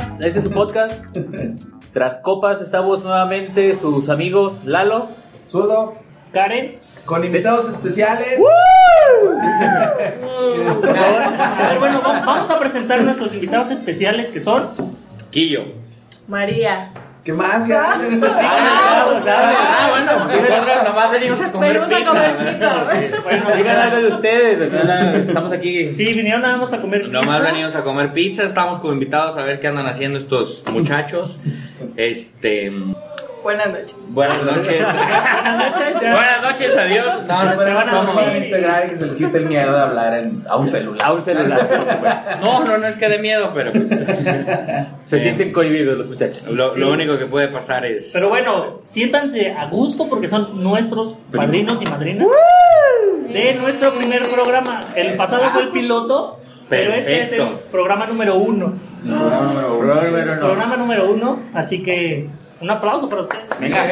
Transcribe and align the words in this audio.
Más 0.00 0.20
este 0.20 0.38
es 0.38 0.44
su 0.44 0.50
podcast. 0.50 1.04
Tras 1.92 2.18
copas 2.18 2.60
estamos 2.60 3.02
nuevamente 3.02 3.74
sus 3.74 4.08
amigos 4.08 4.64
Lalo, 4.64 5.08
Zurdo, 5.48 5.94
Karen. 6.32 6.78
con 7.04 7.24
invitados 7.24 7.68
especiales. 7.68 8.38
A 10.80 11.68
ver, 11.68 11.78
bueno, 11.78 12.00
va- 12.06 12.20
vamos 12.24 12.50
a 12.50 12.58
presentar 12.58 13.02
nuestros 13.02 13.34
invitados 13.34 13.70
especiales 13.70 14.30
que 14.30 14.40
son. 14.40 14.70
Quillo. 15.30 15.64
María. 16.28 16.92
¿Qué 17.24 17.32
más? 17.32 17.68
Ya. 17.68 17.94
Ah, 17.94 19.88
bueno, 19.90 20.12
nosotros 20.24 20.84
nomás 20.84 21.10
venimos 21.10 21.40
a 21.40 21.52
comer 21.52 21.72
Venimos 21.80 21.88
a 21.92 21.96
pizza. 21.96 22.08
comer 22.10 22.54
pizza. 22.54 23.22
Bueno, 23.24 23.56
digan 23.56 23.76
algo 23.76 23.96
de 23.98 24.06
ustedes. 24.08 24.72
Estamos 25.28 25.52
aquí. 25.52 25.88
Sí, 25.90 26.06
vinieron 26.12 26.42
nada 26.42 26.56
más 26.56 26.72
a 26.72 26.80
comer. 26.80 27.08
Nomás 27.08 27.40
pizza. 27.40 27.52
venimos 27.52 27.74
a 27.76 27.84
comer 27.84 28.12
pizza, 28.12 28.44
estamos 28.44 28.80
como 28.80 28.92
invitados 28.94 29.36
a 29.36 29.42
ver 29.42 29.60
qué 29.60 29.68
andan 29.68 29.86
haciendo 29.86 30.18
estos 30.18 30.62
muchachos. 30.72 31.36
Este, 31.96 32.70
Buenas 33.42 33.68
noches. 33.70 33.96
buenas 34.08 34.42
noches. 34.44 34.84
Buenas 34.84 35.72
noches, 35.72 36.00
ya. 36.02 36.12
buenas 36.12 36.42
noches, 36.42 36.76
adiós. 36.76 37.06
No, 37.26 37.44
no, 37.44 37.50
Esperemos 37.52 37.84
van 37.86 37.88
a 37.94 38.02
dormir. 38.22 38.44
integrar 38.44 38.86
que 38.88 38.96
se 38.96 39.06
les 39.06 39.16
quite 39.16 39.38
el 39.38 39.46
miedo 39.46 39.72
de 39.72 39.80
hablar 39.80 40.14
en- 40.18 40.44
a 40.48 40.56
un 40.56 40.68
celular. 40.68 41.06
A 41.06 41.12
un 41.12 41.22
celular, 41.22 41.66
por 41.68 41.78
supuesto. 41.78 42.20
no, 42.42 42.64
no, 42.64 42.78
no 42.78 42.86
es 42.86 42.96
que 42.96 43.08
de 43.08 43.18
miedo, 43.18 43.52
pero 43.54 43.72
pues, 43.72 43.88
Se 45.04 45.18
sienten 45.18 45.52
cohibidos 45.52 45.96
los 45.96 46.08
muchachos. 46.08 46.48
lo, 46.48 46.76
lo 46.76 46.92
único 46.92 47.18
que 47.18 47.26
puede 47.26 47.48
pasar 47.48 47.86
es. 47.86 48.10
Pero 48.12 48.28
bueno, 48.28 48.80
siéntanse 48.82 49.52
a 49.52 49.66
gusto 49.66 50.08
porque 50.08 50.28
son 50.28 50.62
nuestros 50.62 51.14
padrinos 51.34 51.80
y 51.80 51.86
madrinas 51.86 52.26
de 53.32 53.54
nuestro 53.54 53.94
primer 53.94 54.28
programa. 54.30 54.84
El 54.94 55.14
pasado 55.16 55.50
fue 55.52 55.62
el 55.62 55.68
piloto, 55.70 56.40
pero 56.68 56.92
este 56.92 57.22
es 57.22 57.32
el 57.32 57.48
programa 57.70 58.06
número 58.06 58.34
uno. 58.36 58.74
No, 59.02 59.30
no, 59.30 59.52
no, 59.54 59.82
no. 59.82 59.98
Pero 60.00 60.34
no. 60.34 60.40
Programa 60.40 60.76
número 60.76 61.10
uno, 61.10 61.40
así 61.54 61.82
que 61.82 62.28
un 62.60 62.70
aplauso 62.70 63.08
para 63.08 63.22
ustedes. 63.22 63.44
Venga. 63.58 63.84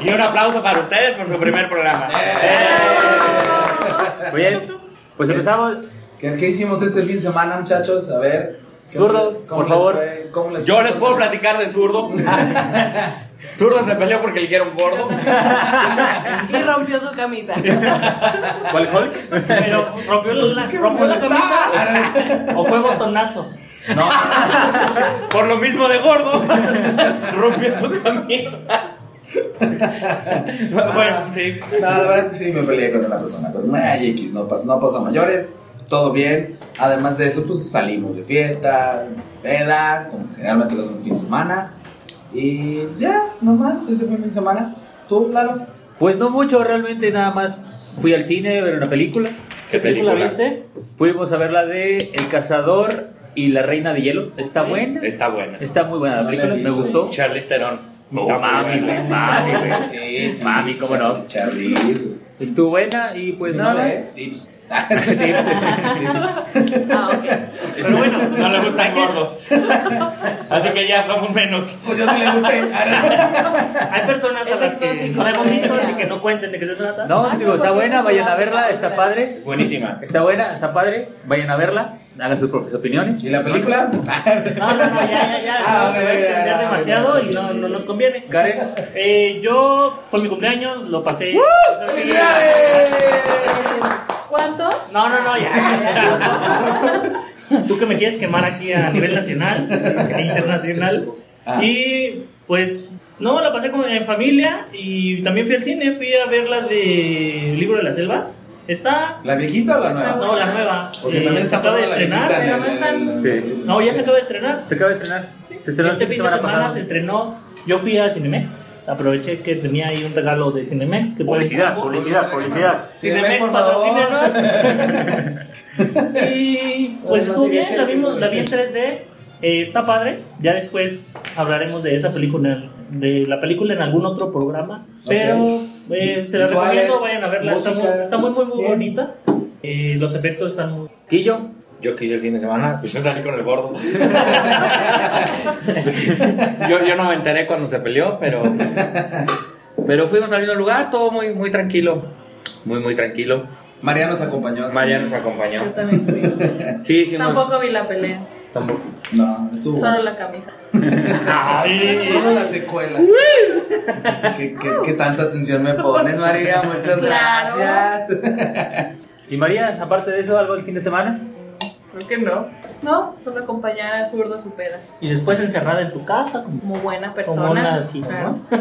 Y 0.00 0.12
un 0.12 0.20
aplauso 0.20 0.62
para 0.62 0.78
ustedes 0.80 1.16
por 1.16 1.28
su 1.28 1.40
primer 1.40 1.68
programa. 1.68 2.08
Muy 4.30 4.40
bien, 4.40 4.72
pues 5.16 5.28
empezamos. 5.30 5.78
¿Qué, 6.18 6.36
qué 6.36 6.48
hicimos 6.48 6.82
este 6.82 7.02
fin 7.02 7.16
de 7.16 7.22
semana, 7.22 7.56
muchachos? 7.58 8.08
A 8.10 8.18
ver. 8.18 8.60
¿qué- 8.86 8.92
Zurdo, 8.98 9.42
cómo 9.48 9.60
por 9.62 9.68
les 9.68 9.68
favor. 9.78 9.94
fue? 9.94 10.28
¿Cómo 10.32 10.50
les 10.56 10.64
Yo 10.64 10.82
les 10.82 10.92
puedo 10.92 11.16
platicar 11.16 11.58
de 11.58 11.68
zurdo. 11.68 12.10
Zurdo 13.56 13.84
se 13.84 13.94
peleó 13.94 14.20
porque 14.20 14.40
le 14.40 14.46
dijeron 14.46 14.70
gordo. 14.76 15.08
Y 16.48 16.62
rompió 16.62 17.00
su 17.00 17.14
camisa. 17.16 17.54
¿Cuál 18.70 18.88
Hulk? 18.94 19.14
Pero 19.46 19.94
rompió, 20.08 20.32
la, 20.34 20.66
rompió 20.80 21.06
la 21.06 21.16
camisa 21.18 22.52
o 22.56 22.64
fue 22.64 22.78
botonazo. 22.80 23.52
No, 23.94 24.08
Por 25.30 25.46
lo 25.46 25.56
mismo 25.58 25.88
de 25.88 25.98
gordo, 25.98 26.42
rompió 27.36 27.80
su 27.80 28.02
camisa. 28.02 28.58
bueno, 29.60 31.34
sí. 31.34 31.60
no, 31.72 31.80
la 31.80 31.98
verdad 31.98 32.18
es 32.18 32.28
que 32.28 32.44
sí 32.44 32.52
me 32.52 32.62
peleé 32.62 32.92
con 32.92 33.04
una 33.04 33.18
persona. 33.18 33.52
Pero 33.52 33.64
ay, 33.74 34.10
X, 34.10 34.32
no 34.32 34.48
pasó, 34.48 34.66
no 34.66 34.80
pasó 34.80 34.98
a 34.98 35.02
mayores. 35.02 35.62
Todo 35.88 36.12
bien. 36.12 36.58
Además 36.78 37.18
de 37.18 37.28
eso, 37.28 37.44
pues 37.46 37.70
salimos 37.70 38.16
de 38.16 38.22
fiesta, 38.22 39.06
peda, 39.42 40.08
como 40.10 40.26
generalmente 40.34 40.74
lo 40.74 40.82
hacemos 40.82 41.02
fin 41.02 41.14
de 41.14 41.20
semana. 41.20 41.74
Y 42.32 42.88
ya, 42.98 43.32
normal, 43.40 43.84
ese 43.88 44.04
fue 44.04 44.16
el 44.16 44.20
fin 44.20 44.28
de 44.28 44.34
semana. 44.34 44.74
¿Tú, 45.08 45.30
Lalo? 45.32 45.66
Pues 45.98 46.18
no 46.18 46.30
mucho, 46.30 46.62
realmente 46.62 47.10
nada 47.10 47.32
más 47.32 47.60
fui 48.00 48.14
al 48.14 48.24
cine 48.24 48.58
a 48.58 48.64
ver 48.64 48.76
una 48.76 48.88
película. 48.88 49.30
¿Qué 49.70 49.78
película 49.78 50.12
película? 50.12 50.44
viste? 50.44 50.64
Fuimos 50.96 51.32
a 51.32 51.36
ver 51.38 51.52
la 51.52 51.66
de 51.66 52.10
El 52.14 52.28
Cazador 52.28 53.17
y 53.38 53.48
la 53.48 53.62
Reina 53.62 53.92
de 53.92 54.02
Hielo. 54.02 54.32
Está 54.36 54.64
buena. 54.64 55.00
Está 55.00 55.28
buena. 55.28 55.58
Está 55.60 55.84
muy 55.84 56.00
buena 56.00 56.16
la 56.16 56.22
No 56.22 56.30
película, 56.30 56.54
me 56.56 56.70
gustó. 56.70 57.08
Charlize 57.08 57.46
Theron. 57.46 57.78
Oh, 58.16 58.38
mami, 58.40 58.80
güey, 58.80 58.98
mami, 59.08 59.52
güey. 59.52 59.72
Sí, 59.88 60.34
sí. 60.36 60.42
Mami, 60.42 60.74
cómo 60.74 60.96
no. 60.96 61.24
Charlize. 61.28 62.14
Estuvo 62.40 62.70
buena 62.70 63.12
y 63.14 63.32
pues 63.32 63.54
¿No 63.54 63.62
nada 63.62 63.84
ves? 63.84 64.06
más. 64.06 64.14
Tips. 64.14 64.50
Ah, 66.90 67.10
ok. 67.12 67.26
Pero 67.76 67.96
bueno, 67.96 68.18
No 68.36 68.48
le 68.48 68.60
gustan 68.60 68.94
gordos. 68.94 69.28
Así 70.50 70.68
que 70.70 70.88
ya 70.88 71.06
somos 71.06 71.30
menos. 71.30 71.78
Pues 71.86 71.96
yo 71.98 72.08
sí 72.08 72.18
le 72.18 72.30
gusté. 72.32 72.60
hay 73.92 74.06
personas 74.06 74.50
a 74.50 74.54
las 74.56 74.74
que 74.78 75.12
no 75.14 75.22
la 75.22 75.30
hemos 75.30 75.50
visto, 75.50 75.74
así 75.74 75.94
que 75.94 76.06
no 76.06 76.20
cuenten 76.20 76.50
de 76.52 76.58
qué 76.58 76.66
se 76.66 76.74
trata. 76.74 77.06
No, 77.06 77.30
digo, 77.38 77.54
está 77.54 77.70
buena, 77.70 78.02
vayan 78.02 78.28
a 78.28 78.34
verla, 78.34 78.68
está 78.70 78.96
padre. 78.96 79.40
Buenísima. 79.44 80.00
Está 80.02 80.22
buena, 80.22 80.54
está 80.54 80.72
padre, 80.72 81.08
vayan 81.24 81.50
a 81.50 81.56
verla, 81.56 81.98
hagan 82.20 82.38
sus 82.38 82.50
propias 82.50 82.74
opiniones. 82.74 83.22
¿Y 83.24 83.30
la 83.30 83.42
película? 83.42 83.90
No, 84.58 84.74
no, 84.74 84.86
no, 84.90 85.00
ya, 85.00 85.10
ya, 85.10 85.42
ya. 85.42 85.58
Ah, 85.66 85.84
no, 85.86 85.92
se 85.92 86.04
va 86.04 86.10
a 86.10 86.12
ok, 86.12 86.18
extender 86.18 86.46
ya, 86.46 86.58
demasiado 86.58 87.22
y 87.22 87.34
no, 87.34 87.52
no 87.54 87.68
nos 87.68 87.84
conviene. 87.84 88.24
Karen, 88.26 88.74
Eh, 88.94 89.40
yo, 89.42 90.02
fue 90.10 90.20
mi 90.22 90.28
cumpleaños, 90.28 90.88
lo 90.88 91.02
pasé. 91.04 91.34
¿Cuántos? 94.28 94.92
No, 94.92 95.08
no, 95.08 95.22
no, 95.22 95.38
ya. 95.38 95.50
ya. 97.50 97.64
Tú 97.66 97.78
que 97.78 97.86
me 97.86 97.96
quieres 97.96 98.18
quemar 98.18 98.44
aquí 98.44 98.72
a 98.72 98.90
nivel 98.90 99.14
nacional 99.14 99.68
e 100.14 100.22
internacional. 100.22 101.08
Ah. 101.46 101.64
Y 101.64 102.24
pues, 102.46 102.90
no, 103.18 103.40
la 103.40 103.52
pasé 103.52 103.70
con, 103.70 103.88
en 103.88 104.04
familia 104.04 104.66
y 104.72 105.22
también 105.22 105.46
fui 105.46 105.56
al 105.56 105.62
cine. 105.62 105.96
Fui 105.96 106.12
a 106.14 106.26
ver 106.26 106.48
la 106.48 106.60
de 106.66 107.54
Libro 107.56 107.78
de 107.78 107.84
la 107.84 107.92
Selva. 107.92 108.30
Está. 108.68 109.18
¿La 109.24 109.34
viejita 109.36 109.78
o 109.78 109.80
la 109.82 109.92
nueva? 109.94 110.16
No, 110.16 110.36
la 110.36 110.52
nueva. 110.52 110.92
Porque 111.02 111.18
Eh, 111.18 111.22
también 111.22 111.42
se 111.42 111.46
está 111.46 111.56
acaba 111.58 111.76
de 111.76 111.86
la 111.86 111.92
estrenar. 111.96 112.30
no 112.60 112.66
están- 112.66 113.22
Sí. 113.22 113.62
No, 113.64 113.80
ya 113.80 113.94
se 113.94 114.00
acaba 114.00 114.16
de 114.16 114.22
estrenar. 114.22 114.62
se 114.66 114.74
acaba 114.74 114.90
de 114.90 114.96
estrenar. 114.96 115.28
Se 115.48 115.54
estrenó 115.70 115.90
Este 115.90 116.04
el 116.04 116.10
fin 116.10 116.22
de 116.22 116.30
semana 116.30 116.70
se 116.70 116.80
estrenó. 116.80 117.36
Yo 117.66 117.78
fui 117.78 117.96
a 117.98 118.08
Cinemex. 118.10 118.66
Aproveché 118.86 119.40
que 119.40 119.54
tenía 119.56 119.88
ahí 119.88 120.04
un 120.04 120.14
regalo 120.14 120.50
de 120.50 120.64
Cinemex. 120.64 121.16
Que 121.16 121.24
pueden- 121.24 121.42
Publicidad, 121.44 121.76
publicidad, 121.76 122.30
publicidad. 122.30 122.84
Cinemex, 122.96 123.44
patrocínenos. 123.46 124.20
y 126.30 126.88
pues 127.06 127.26
No, 127.26 127.30
estuvo 127.32 127.48
bien, 127.48 127.66
sí, 127.66 127.76
la, 127.76 127.86
sí, 127.86 127.92
vimos, 127.92 128.14
sí. 128.14 128.20
la 128.20 128.28
vi 128.28 128.38
en 128.38 128.44
3D. 128.46 128.78
eh, 129.40 129.62
está 129.62 129.86
padre. 129.86 130.20
Ya 130.40 130.54
después 130.54 131.14
hablaremos 131.36 131.82
de 131.82 131.96
esa 131.96 132.12
película, 132.12 132.64
de 132.90 133.26
la 133.26 133.40
película 133.40 133.74
en 133.74 133.82
algún 133.82 134.06
otro 134.06 134.32
programa. 134.32 134.86
Pero 135.06 135.60
eh, 135.90 136.26
se 136.28 136.38
la 136.38 136.46
Visuales, 136.46 136.82
recomiendo, 136.84 137.00
vayan 137.00 137.24
a 137.24 137.28
verla. 137.28 137.52
Está 137.54 137.70
muy, 137.72 137.84
está 138.02 138.18
muy, 138.18 138.30
muy, 138.30 138.44
muy 138.46 138.58
bien. 138.58 138.70
bonita. 138.70 139.14
Eh, 139.62 139.96
los 139.98 140.14
efectos 140.14 140.52
están 140.52 140.72
muy. 140.72 140.88
Quillo, 141.08 141.40
Yo 141.80 141.94
que 141.96 142.04
hice 142.06 142.14
el 142.14 142.20
fin 142.20 142.34
de 142.34 142.40
semana, 142.40 142.78
pues 142.80 142.92
yo 142.92 143.00
salí 143.00 143.22
con 143.22 143.34
el 143.34 143.42
gordo. 143.42 143.72
yo, 146.68 146.84
yo 146.84 146.96
no 146.96 147.04
me 147.08 147.14
enteré 147.14 147.46
cuando 147.46 147.68
se 147.68 147.80
peleó, 147.80 148.18
pero. 148.18 148.42
Pero 149.86 150.08
fuimos 150.08 150.32
al 150.32 150.40
mismo 150.42 150.54
lugar, 150.54 150.90
todo 150.90 151.10
muy, 151.10 151.34
muy 151.34 151.50
tranquilo. 151.50 152.02
Muy, 152.64 152.80
muy 152.80 152.94
tranquilo. 152.94 153.46
María 153.80 154.08
nos 154.08 154.20
acompañó. 154.20 154.70
María 154.72 154.98
nos 154.98 155.10
Yo 155.10 155.16
acompañó. 155.16 155.62
también 155.70 156.04
fui. 156.06 156.84
Sí, 156.84 157.00
hicimos. 157.02 157.28
Tampoco 157.28 157.60
vi 157.60 157.70
la 157.70 157.86
pelea. 157.86 158.20
Tampoco. 158.52 158.80
No, 159.12 159.50
estuvo. 159.52 159.76
Solo 159.76 160.02
la 160.02 160.16
camisa. 160.16 160.50
Ay, 161.26 162.08
Solo 162.12 162.30
las 162.32 162.50
secuelas. 162.50 163.02
¿Qué, 164.36 164.54
qué, 164.60 164.70
qué 164.84 164.92
tanta 164.94 165.24
atención 165.24 165.62
me 165.62 165.74
pones, 165.74 166.16
María? 166.18 166.62
Muchas 166.64 166.98
Claro. 166.98 167.56
gracias. 167.58 168.96
¿Y 169.28 169.36
María, 169.36 169.78
aparte 169.80 170.10
de 170.10 170.20
eso, 170.20 170.38
algo 170.38 170.54
el 170.54 170.62
fin 170.62 170.74
de 170.74 170.80
semana? 170.80 171.20
Creo 171.94 172.08
que 172.08 172.18
no. 172.18 172.46
No, 172.80 173.16
solo 173.24 173.42
acompañar 173.42 173.92
al 173.94 174.08
zurdo 174.08 174.36
a 174.36 174.40
su 174.40 174.50
peda. 174.52 174.78
Y 175.00 175.10
después 175.10 175.40
encerrada 175.40 175.82
en 175.82 175.92
tu 175.92 176.04
casa, 176.04 176.44
como, 176.44 176.60
Como 176.60 176.80
buena 176.80 177.06
como 177.08 177.16
persona. 177.16 177.50
una 177.50 177.74
así, 177.76 178.00
Claro. 178.00 178.38
¿no? 178.50 178.58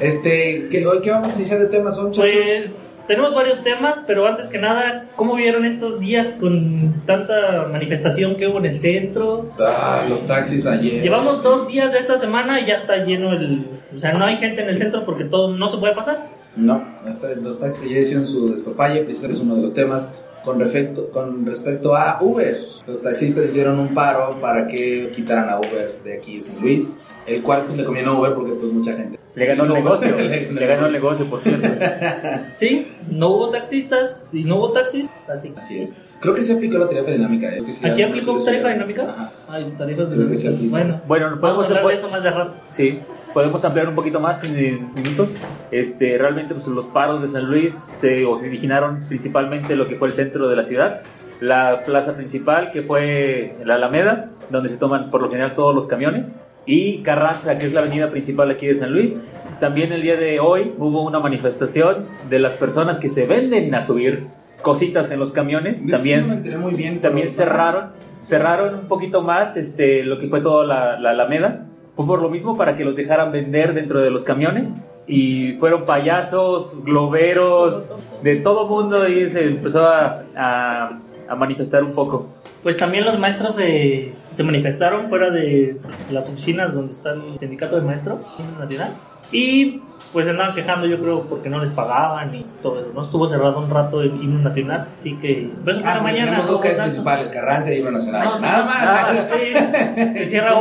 Este, 0.00 0.68
¿qué, 0.70 0.86
hoy 0.86 1.00
qué 1.02 1.10
vamos 1.10 1.34
a 1.34 1.36
iniciar 1.38 1.60
de 1.60 1.66
temas, 1.66 1.94
son 1.96 2.10
Pues 2.12 2.90
tenemos 3.06 3.34
varios 3.34 3.62
temas, 3.62 4.02
pero 4.06 4.26
antes 4.26 4.48
que 4.48 4.58
nada, 4.58 5.06
¿cómo 5.16 5.34
vieron 5.34 5.64
estos 5.64 6.00
días 6.00 6.36
con 6.40 7.02
tanta 7.06 7.68
manifestación 7.70 8.36
que 8.36 8.46
hubo 8.46 8.58
en 8.58 8.66
el 8.66 8.78
centro? 8.78 9.50
Ah, 9.58 10.04
los 10.08 10.26
taxis 10.26 10.66
ayer. 10.66 11.02
Llevamos 11.02 11.42
dos 11.42 11.68
días 11.68 11.92
de 11.92 11.98
esta 11.98 12.16
semana 12.16 12.60
y 12.60 12.66
ya 12.66 12.76
está 12.76 13.04
lleno 13.04 13.32
el... 13.32 13.68
O 13.94 13.98
sea, 13.98 14.12
no 14.12 14.24
hay 14.24 14.36
gente 14.36 14.62
en 14.62 14.68
el 14.68 14.78
centro 14.78 15.04
porque 15.04 15.24
todo 15.24 15.56
no 15.56 15.70
se 15.70 15.78
puede 15.78 15.94
pasar. 15.94 16.28
No, 16.56 16.82
hasta 17.06 17.34
los 17.34 17.58
taxis 17.58 17.84
ayer 17.84 18.02
hicieron 18.02 18.26
su 18.26 18.52
despapalle, 18.52 19.02
precisamente 19.02 19.40
es 19.40 19.44
uno 19.44 19.56
de 19.56 19.62
los 19.62 19.74
temas. 19.74 20.08
Con 20.44 20.60
respecto, 20.60 21.10
con 21.10 21.46
respecto 21.46 21.96
a 21.96 22.18
Uber, 22.20 22.58
los 22.86 23.02
taxistas 23.02 23.46
hicieron 23.46 23.78
un 23.78 23.94
paro 23.94 24.28
para 24.42 24.66
que 24.66 25.10
quitaran 25.10 25.48
a 25.48 25.58
Uber 25.58 26.00
de 26.04 26.18
aquí 26.18 26.36
de 26.36 26.42
San 26.42 26.60
Luis, 26.60 27.00
el 27.26 27.42
cual 27.42 27.64
pues 27.66 27.78
le 27.78 27.84
conviene 27.84 28.08
a 28.08 28.12
Uber 28.12 28.34
porque 28.34 28.52
pues 28.52 28.72
mucha 28.72 28.92
gente 28.94 29.18
Le 29.34 29.46
ganó 29.46 29.64
el 29.64 29.72
negocio. 29.72 30.16
le 30.16 30.66
ganó 30.66 30.86
el 30.86 30.92
negocio, 30.92 31.26
por 31.26 31.40
cierto. 31.40 31.68
Sí, 32.52 32.86
no 33.10 33.28
hubo 33.30 33.50
taxistas 33.50 34.30
y 34.32 34.44
no 34.44 34.56
hubo 34.56 34.72
taxis, 34.72 35.08
así. 35.28 35.52
Así 35.56 35.80
es. 35.82 35.96
Creo 36.20 36.34
que 36.34 36.42
se 36.42 36.54
aplicó 36.54 36.78
la 36.78 36.88
tarifa 36.88 37.10
dinámica. 37.10 37.48
¿eh? 37.54 37.62
Sí, 37.72 37.86
¿Aquí 37.86 38.02
a- 38.02 38.06
aplicó 38.08 38.38
sí, 38.40 38.46
tarifa 38.46 38.68
sí. 38.68 38.72
dinámica? 38.74 39.02
Ajá. 39.10 39.32
Ay, 39.48 39.74
tarifas 39.76 40.08
sí 40.08 40.14
dinámicas. 40.14 40.46
aplica. 40.54 40.70
Bueno, 40.70 41.00
Bueno, 41.06 41.40
podemos 41.40 41.66
hablar 41.66 41.86
de 41.86 41.94
eso 41.94 42.08
más 42.10 42.22
de 42.22 42.30
rato. 42.30 42.54
Sí, 42.72 43.00
podemos 43.34 43.64
ampliar 43.64 43.88
un 43.88 43.94
poquito 43.94 44.20
más 44.20 44.44
en 44.44 44.92
minutos. 44.94 45.30
Este, 45.70 46.16
realmente 46.16 46.54
pues, 46.54 46.66
los 46.68 46.86
paros 46.86 47.20
de 47.20 47.28
San 47.28 47.46
Luis 47.50 47.74
se 47.74 48.24
originaron 48.24 49.04
principalmente 49.08 49.72
en 49.72 49.78
lo 49.80 49.86
que 49.88 49.96
fue 49.96 50.08
el 50.08 50.14
centro 50.14 50.48
de 50.48 50.56
la 50.56 50.62
ciudad, 50.64 51.02
la 51.40 51.82
plaza 51.84 52.14
principal 52.14 52.70
que 52.70 52.82
fue 52.82 53.56
la 53.64 53.74
Alameda, 53.74 54.30
donde 54.50 54.68
se 54.68 54.76
toman 54.76 55.10
por 55.10 55.20
lo 55.20 55.28
general 55.30 55.54
todos 55.54 55.74
los 55.74 55.86
camiones, 55.88 56.34
y 56.66 56.98
Carranza, 57.02 57.58
que 57.58 57.66
es 57.66 57.72
la 57.72 57.80
avenida 57.80 58.10
principal 58.10 58.50
aquí 58.50 58.66
de 58.66 58.74
San 58.74 58.92
Luis. 58.92 59.22
También 59.60 59.92
el 59.92 60.02
día 60.02 60.16
de 60.16 60.40
hoy 60.40 60.72
hubo 60.78 61.02
una 61.02 61.20
manifestación 61.20 62.06
de 62.28 62.38
las 62.38 62.54
personas 62.54 62.98
que 62.98 63.10
se 63.10 63.26
venden 63.26 63.74
a 63.74 63.84
subir 63.84 64.26
cositas 64.62 65.10
en 65.10 65.18
los 65.20 65.32
camiones. 65.32 65.86
También 65.88 66.24
sí 66.42 66.50
muy 66.56 66.74
bien. 66.74 67.00
también 67.00 67.28
cerraron 67.30 67.92
cerraron 68.20 68.74
un 68.74 68.88
poquito 68.88 69.20
más 69.20 69.56
este 69.58 70.02
lo 70.02 70.18
que 70.18 70.28
fue 70.28 70.40
toda 70.40 70.64
la, 70.64 70.98
la 70.98 71.10
Alameda 71.10 71.66
fue 71.94 72.06
por 72.06 72.22
lo 72.22 72.30
mismo 72.30 72.56
para 72.56 72.74
que 72.74 72.82
los 72.82 72.96
dejaran 72.96 73.30
vender 73.32 73.74
dentro 73.74 74.00
de 74.00 74.10
los 74.10 74.24
camiones 74.24 74.78
y 75.06 75.52
fueron 75.60 75.84
payasos 75.84 76.82
globeros 76.84 77.84
de 78.22 78.36
todo 78.36 78.66
mundo 78.66 79.06
y 79.06 79.28
se 79.28 79.44
empezó 79.46 79.86
a, 79.86 80.22
a- 80.34 80.98
a 81.28 81.34
manifestar 81.36 81.84
un 81.84 81.92
poco 81.92 82.28
Pues 82.64 82.78
también 82.78 83.04
los 83.04 83.18
maestros 83.18 83.56
se, 83.56 84.14
manifestaron 84.42 85.10
fuera 85.10 85.30
de 85.30 85.76
las 86.10 86.30
oficinas 86.30 86.72
donde 86.72 86.92
está 86.92 87.12
el 87.12 87.38
sindicato 87.38 87.76
de 87.76 87.82
maestros 87.82 88.20
nacional 88.58 88.96
y 89.30 89.82
pues 90.14 90.26
andaban 90.28 90.54
quejando 90.54 90.86
yo 90.86 90.98
creo 90.98 91.22
porque 91.28 91.50
no 91.50 91.60
les 91.60 91.70
pagaban 91.72 92.34
y 92.34 92.46
todo 92.62 92.80
eso, 92.80 92.90
¿no? 92.94 93.02
Estuvo 93.02 93.26
cerrado 93.26 93.58
un 93.58 93.68
rato 93.68 94.00
el 94.00 94.10
himno 94.22 94.40
nacional, 94.40 94.86
así 94.98 95.16
que... 95.18 95.50
Pues 95.62 95.76
Ah, 95.80 95.82
para 95.82 96.00
mañana... 96.02 96.24
tenemos 96.30 96.46
dos 96.46 96.56
¿no? 96.56 96.62
calles 96.62 96.80
principales, 96.80 97.26
Carranza 97.28 97.74
y 97.74 97.78
Himno 97.78 97.90
Nacional. 97.90 98.24
No, 98.24 98.38
Nada 98.38 98.64
más. 98.64 99.28
Sí. 99.30 100.14
Se 100.18 100.26
cierra 100.30 100.48
Es 100.50 100.56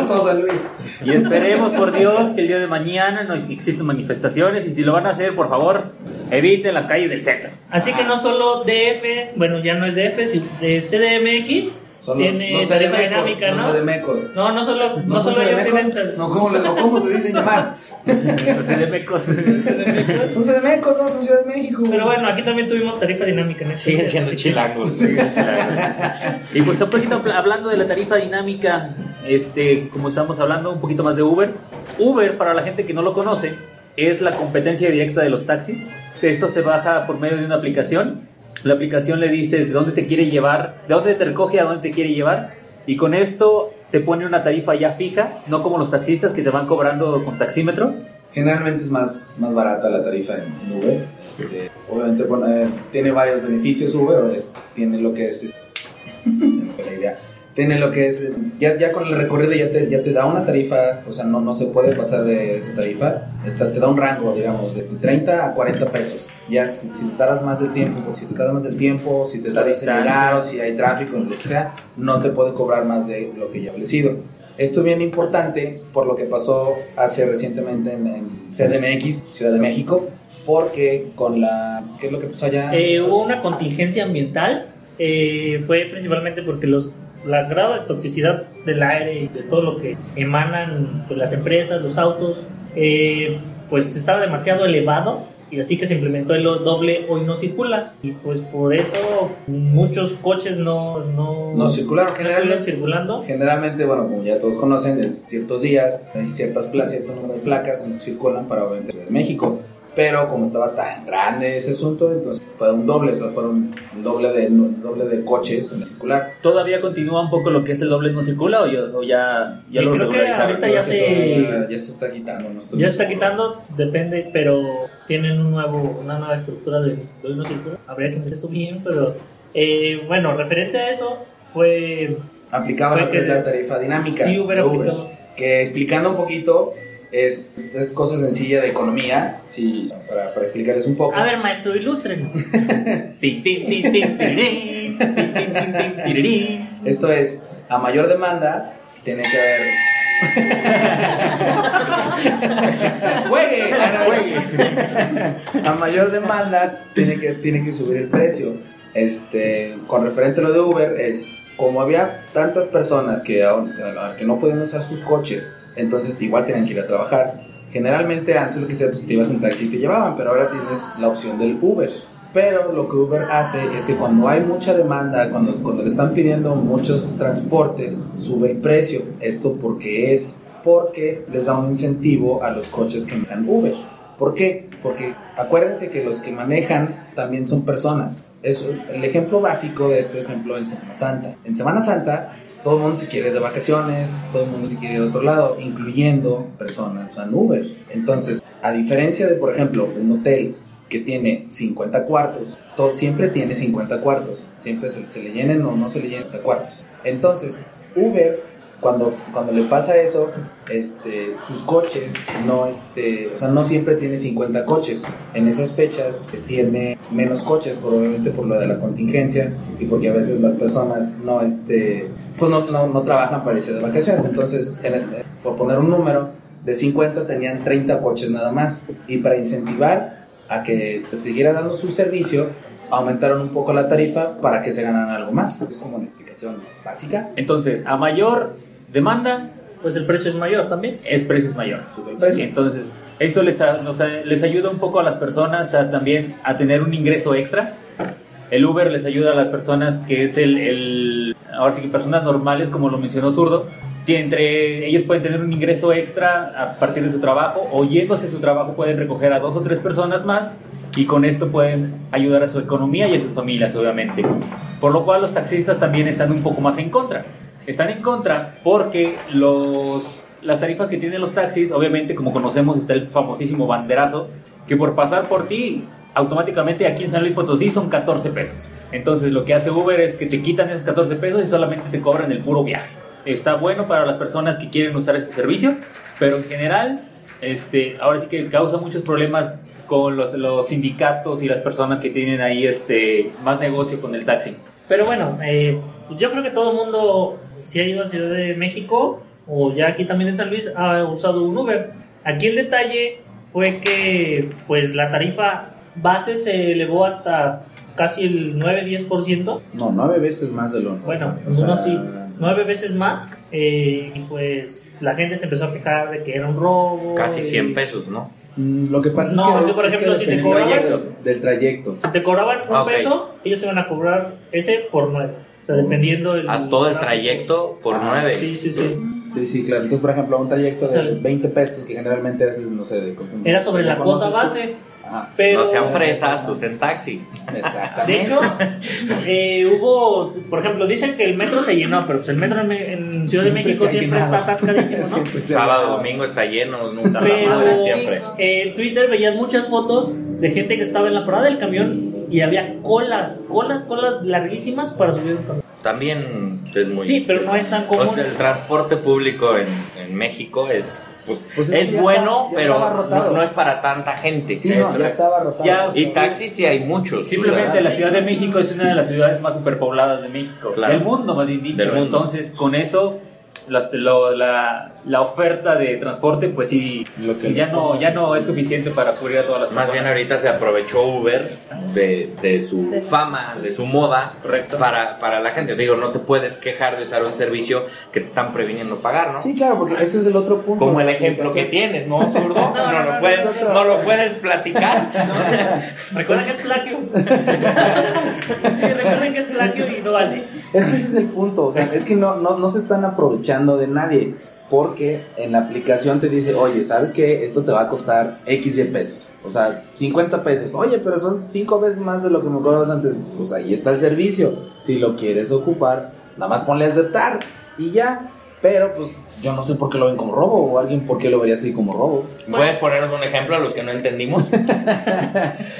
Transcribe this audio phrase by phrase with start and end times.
[0.00, 1.16] un uno y Luis.
[1.22, 5.06] esperemos por Dios que el día de mañana no existen manifestaciones y si lo van
[5.06, 5.92] a hacer por favor
[6.30, 10.26] eviten las calles del centro Así que no solo DF, bueno, ya no es DF,
[10.30, 13.72] sino de CDMX, Son los, tiene los tarifa dinámica, ¿no?
[14.34, 15.92] No, no solo, no, son solo ellos tienen...
[16.18, 17.76] No, ¿cómo, le- no, ¿cómo se dicen llamar?
[18.06, 19.22] los CDMecos.
[19.22, 21.82] Son CDMecos, no, son Ciudad de México.
[21.90, 24.92] Pero bueno, aquí también tuvimos tarifa dinámica en este Siguen siendo que- chilangos.
[26.52, 28.90] Y pues un poquito habl- hablando de la tarifa dinámica,
[29.26, 31.52] este, como estamos hablando un poquito más de Uber.
[31.98, 33.54] Uber, para la gente que no lo conoce,
[33.96, 35.88] es la competencia directa de los taxis.
[36.20, 38.28] Esto se baja por medio de una aplicación.
[38.62, 41.82] La aplicación le dices de dónde te quiere llevar, de dónde te recoge, a dónde
[41.82, 42.52] te quiere llevar.
[42.86, 46.50] Y con esto te pone una tarifa ya fija, no como los taxistas que te
[46.50, 47.94] van cobrando con taxímetro.
[48.32, 51.06] Generalmente es más, más barata la tarifa en, Uber.
[51.20, 54.24] Este, obviamente eh, tiene varios beneficios Uber.
[54.74, 55.44] tiene lo que es...
[55.44, 55.54] es-
[56.24, 57.18] me fue la idea.
[57.54, 58.30] Tiene lo que es...
[58.58, 61.02] Ya, ya con el recorrido ya te, ya te da una tarifa.
[61.08, 63.28] O sea, no, no se puede pasar de esa tarifa.
[63.46, 66.28] Esta, te da un rango, digamos, de 30 a 40 pesos.
[66.50, 69.40] Ya si, si te tardas más del tiempo, si te tardas más del tiempo, si
[69.40, 72.84] te tardas en llegar o si hay tráfico, lo que sea, no te puede cobrar
[72.84, 74.18] más de lo que ya establecido.
[74.56, 79.58] Esto es bien importante por lo que pasó hace recientemente en, en CDMX, Ciudad de
[79.58, 80.08] México,
[80.46, 81.84] porque con la...
[82.00, 82.72] ¿Qué es lo que pasó allá?
[82.72, 84.68] Eh, hubo una contingencia ambiental,
[84.98, 86.94] eh, fue principalmente porque los
[87.26, 91.82] la grado de toxicidad del aire y de todo lo que emanan pues, las empresas,
[91.82, 92.44] los autos,
[92.76, 93.38] eh,
[93.70, 98.12] pues estaba demasiado elevado y así que se implementó el doble hoy no circula y
[98.12, 102.64] pues por eso muchos coches no no, no circularon no generalmente.
[102.64, 103.22] circulando.
[103.24, 107.40] Generalmente, bueno, como ya todos conocen, es ciertos días, hay ciertas placas, cierto número de
[107.40, 109.60] placas que circulan para obviamente México.
[109.96, 114.02] Pero como estaba tan grande ese asunto, entonces fue un doble, o sea, fueron un
[114.02, 116.30] doble de, un doble de coches en el circular.
[116.42, 119.62] ¿Todavía continúa un poco lo que es el doble no circula o ya, o ya,
[119.70, 120.48] ya lo creo que regularizaron?
[120.56, 122.50] ahorita ya se- todavía- ya se está quitando.
[122.50, 123.14] No estoy Ya está seguro.
[123.20, 124.62] quitando, depende, pero
[125.06, 127.78] tienen un nuevo, una nueva estructura de, hoy no circula.
[127.86, 129.14] Habría que meter eso bien, pero
[129.54, 131.18] eh, bueno, referente a eso,
[131.52, 132.16] fue
[132.50, 134.24] aplicaba Fue lo que es la tarifa dinámica.
[134.24, 135.10] Sí, Uber de Uber, aplicaba.
[135.36, 136.72] Que explicando un poquito,
[137.14, 141.16] es, es cosa sencilla de economía, sí, para, para explicarles un poco.
[141.16, 142.32] A ver, maestro, ilústrenos.
[146.84, 149.60] Esto es, a mayor demanda, tiene que haber...
[153.28, 153.72] ¡Juegue!
[155.64, 158.56] a mayor demanda, tiene que, tiene que subir el precio.
[158.92, 161.24] Este, con referente a lo de Uber, es
[161.56, 163.44] como había tantas personas que,
[164.24, 167.40] no podían usar sus coches, entonces igual tenían que ir a trabajar.
[167.70, 170.48] Generalmente antes lo que sea, pues te ibas en taxi y te llevaban, pero ahora
[170.48, 171.90] tienes la opción del Uber.
[172.32, 176.14] Pero lo que Uber hace es que cuando hay mucha demanda, cuando, cuando le están
[176.14, 179.02] pidiendo muchos transportes, sube el precio.
[179.20, 180.40] ¿Esto porque es?
[180.64, 183.74] Porque les da un incentivo a los coches que manejan Uber.
[184.18, 184.68] ¿Por qué?
[184.82, 188.24] Porque acuérdense que los que manejan también son personas.
[188.44, 191.34] Eso, el ejemplo básico de esto es, ejemplo, en Semana Santa.
[191.44, 194.76] En Semana Santa, todo el mundo se quiere ir de vacaciones, todo el mundo se
[194.76, 197.66] quiere ir a otro lado, incluyendo personas que usan Uber.
[197.88, 200.56] Entonces, a diferencia de, por ejemplo, un hotel
[200.90, 205.88] que tiene 50 cuartos, todo, siempre tiene 50 cuartos, siempre se, le llenen o no
[205.88, 206.82] se le llenen 50 cuartos.
[207.02, 207.56] Entonces,
[207.96, 208.42] Uber
[208.84, 210.30] cuando, cuando le pasa eso,
[210.68, 212.12] este, sus coches
[212.46, 215.04] no, este, o sea, no siempre tiene 50 coches.
[215.32, 220.12] En esas fechas tiene menos coches, probablemente por lo de la contingencia y porque a
[220.12, 224.26] veces las personas no, este, pues no, no, no trabajan para irse de vacaciones.
[224.26, 225.04] Entonces, en el-
[225.42, 228.82] por poner un número, de 50 tenían 30 coches nada más.
[229.08, 232.48] Y para incentivar a que siguiera dando su servicio,
[232.90, 235.62] aumentaron un poco la tarifa para que se ganaran algo más.
[235.62, 237.30] Es como una explicación básica.
[237.36, 238.56] Entonces, a mayor
[238.94, 239.50] demanda,
[239.82, 240.98] Pues el precio es mayor también.
[241.04, 241.80] es precios mayor.
[241.94, 242.42] Sube el precio.
[242.44, 246.34] Entonces, esto les, a- nos a- les ayuda un poco a las personas a también
[246.42, 247.74] a tener un ingreso extra.
[248.50, 252.24] El Uber les ayuda a las personas que es el, el- ahora sí que personas
[252.24, 253.66] normales, como lo mencionó Zurdo,
[254.06, 258.26] que entre ellos pueden tener un ingreso extra a partir de su trabajo o yéndose
[258.26, 260.58] a su trabajo pueden recoger a dos o tres personas más
[260.96, 264.22] y con esto pueden ayudar a su economía y a sus familias, obviamente.
[264.80, 267.24] Por lo cual los taxistas también están un poco más en contra.
[267.66, 272.92] Están en contra porque los, las tarifas que tienen los taxis, obviamente como conocemos está
[272.92, 274.28] el famosísimo banderazo,
[274.66, 278.70] que por pasar por ti, automáticamente aquí en San Luis Potosí son 14 pesos.
[278.92, 282.00] Entonces lo que hace Uber es que te quitan esos 14 pesos y solamente te
[282.00, 282.90] cobran el puro viaje.
[283.24, 285.76] Está bueno para las personas que quieren usar este servicio,
[286.18, 287.08] pero en general,
[287.40, 289.54] este, ahora sí que causa muchos problemas
[289.86, 294.26] con los, los sindicatos y las personas que tienen ahí este, más negocio con el
[294.26, 294.54] taxi.
[294.88, 298.30] Pero bueno, eh, pues yo creo que todo el mundo, si ha ido a Ciudad
[298.34, 301.92] de México o ya aquí también en San Luis, ha usado un Uber.
[302.24, 303.20] Aquí el detalle
[303.52, 307.64] fue que pues la tarifa base se elevó hasta
[307.96, 309.60] casi el 9-10%.
[309.74, 311.98] No, nueve veces más de lo Bueno, o sea, uno sí,
[312.38, 313.30] nueve veces más.
[313.52, 317.14] eh, y pues la gente se empezó a quejar de que era un robo.
[317.14, 318.30] Casi y- 100 pesos, ¿no?
[318.56, 320.82] Mm, Lo que pasa No, es es que, por es que ejemplo, si te cobraban-
[320.82, 321.96] del- del trayecto.
[322.02, 322.88] Si te cobraban un Ok.
[322.88, 325.32] peso, ellos te van a cobrar ese por nueve.
[325.62, 326.48] O sea, dependiendo el...
[326.48, 328.38] A todo el trayecto por Ah, 9.
[328.38, 329.00] Sí, sí, sí.
[329.32, 329.82] Sí, sí, claro.
[329.84, 333.00] Entonces, por ejemplo, un trayecto O sea, de 20 pesos que generalmente haces, no sé,
[333.00, 333.50] de costumbre.
[333.50, 334.58] Era sobre la ¿Ya cuota tú?
[335.04, 335.16] Base.
[335.16, 337.22] Ajá, Pero, No sean fresas, usen taxi.
[337.54, 338.12] exactamente.
[338.12, 338.40] de hecho,
[339.26, 342.72] eh, hubo, por ejemplo, dicen que el metro se llenó, pero pues el metro en,
[342.72, 344.34] en Ciudad de México siempre llenado.
[344.36, 345.06] está atascadísimo, ¿no?
[345.14, 348.22] Siempre Sábado, domingo está lleno, nunca la Pero madre siempre.
[348.38, 352.26] eh, en Twitter veías muchas fotos de gente que estaba en la parada del camión
[352.30, 355.64] y había colas, colas, colas larguísimas para subir un camión.
[355.82, 357.06] También es muy...
[357.06, 358.08] Sí, pero no es tan común.
[358.08, 359.68] O sea, el transporte público en,
[360.02, 361.06] en México es...
[361.26, 364.58] Pues, Pues es bueno, está- pero no, no es para tanta gente.
[364.58, 365.64] Sí, no, ya estaba rotado.
[365.64, 367.28] Ya- Y taxis sí hay muchos.
[367.28, 370.28] Simplemente o sea, la Ciudad de México es una de las ciudades más superpobladas de
[370.28, 370.92] México, Claro.
[370.92, 371.76] del mundo más bien dicho.
[371.78, 372.18] Del mundo.
[372.18, 373.18] Entonces, con eso,
[373.68, 378.34] las- lo- la, la oferta de transporte, pues sí, Lo que ya no, ya no
[378.36, 381.56] es suficiente para cubrir a todas las Más bien ahorita se aprovechó Uber
[381.94, 384.78] de, de su De- fama, de su moda, Correcto.
[384.78, 385.76] para, para la gente.
[385.76, 389.38] Digo, no te puedes quejar de usar un servicio que te están previniendo pagar, ¿no?
[389.38, 390.84] Sí, claro, porque ese es el otro punto.
[390.84, 392.54] Como el ejemplo que tienes, ¿no, zurdo?
[392.54, 395.10] No, no, lo no, puedes, no lo puedes platicar.
[396.14, 396.98] Recuerden que es plagio.
[397.14, 400.44] sí, recuerden que es plagio y no vale.
[400.74, 403.04] Es que ese es el punto, o sea, es que no, no, no se están
[403.04, 404.36] aprovechando de nadie,
[404.68, 407.44] porque en la aplicación te dice, oye, ¿sabes qué?
[407.44, 411.44] Esto te va a costar X y pesos, o sea, 50 pesos, oye, pero son
[411.46, 414.98] 5 veces más de lo que me cobrabas antes, pues ahí está el servicio, si
[414.98, 417.40] lo quieres ocupar, nada más ponle aceptar
[417.78, 418.32] y ya,
[418.64, 419.10] pero pues
[419.42, 421.56] yo no sé por qué lo ven como robo, o alguien por qué lo vería
[421.56, 422.24] así como robo.
[422.50, 424.42] ¿Puedes ponernos un ejemplo a los que no entendimos?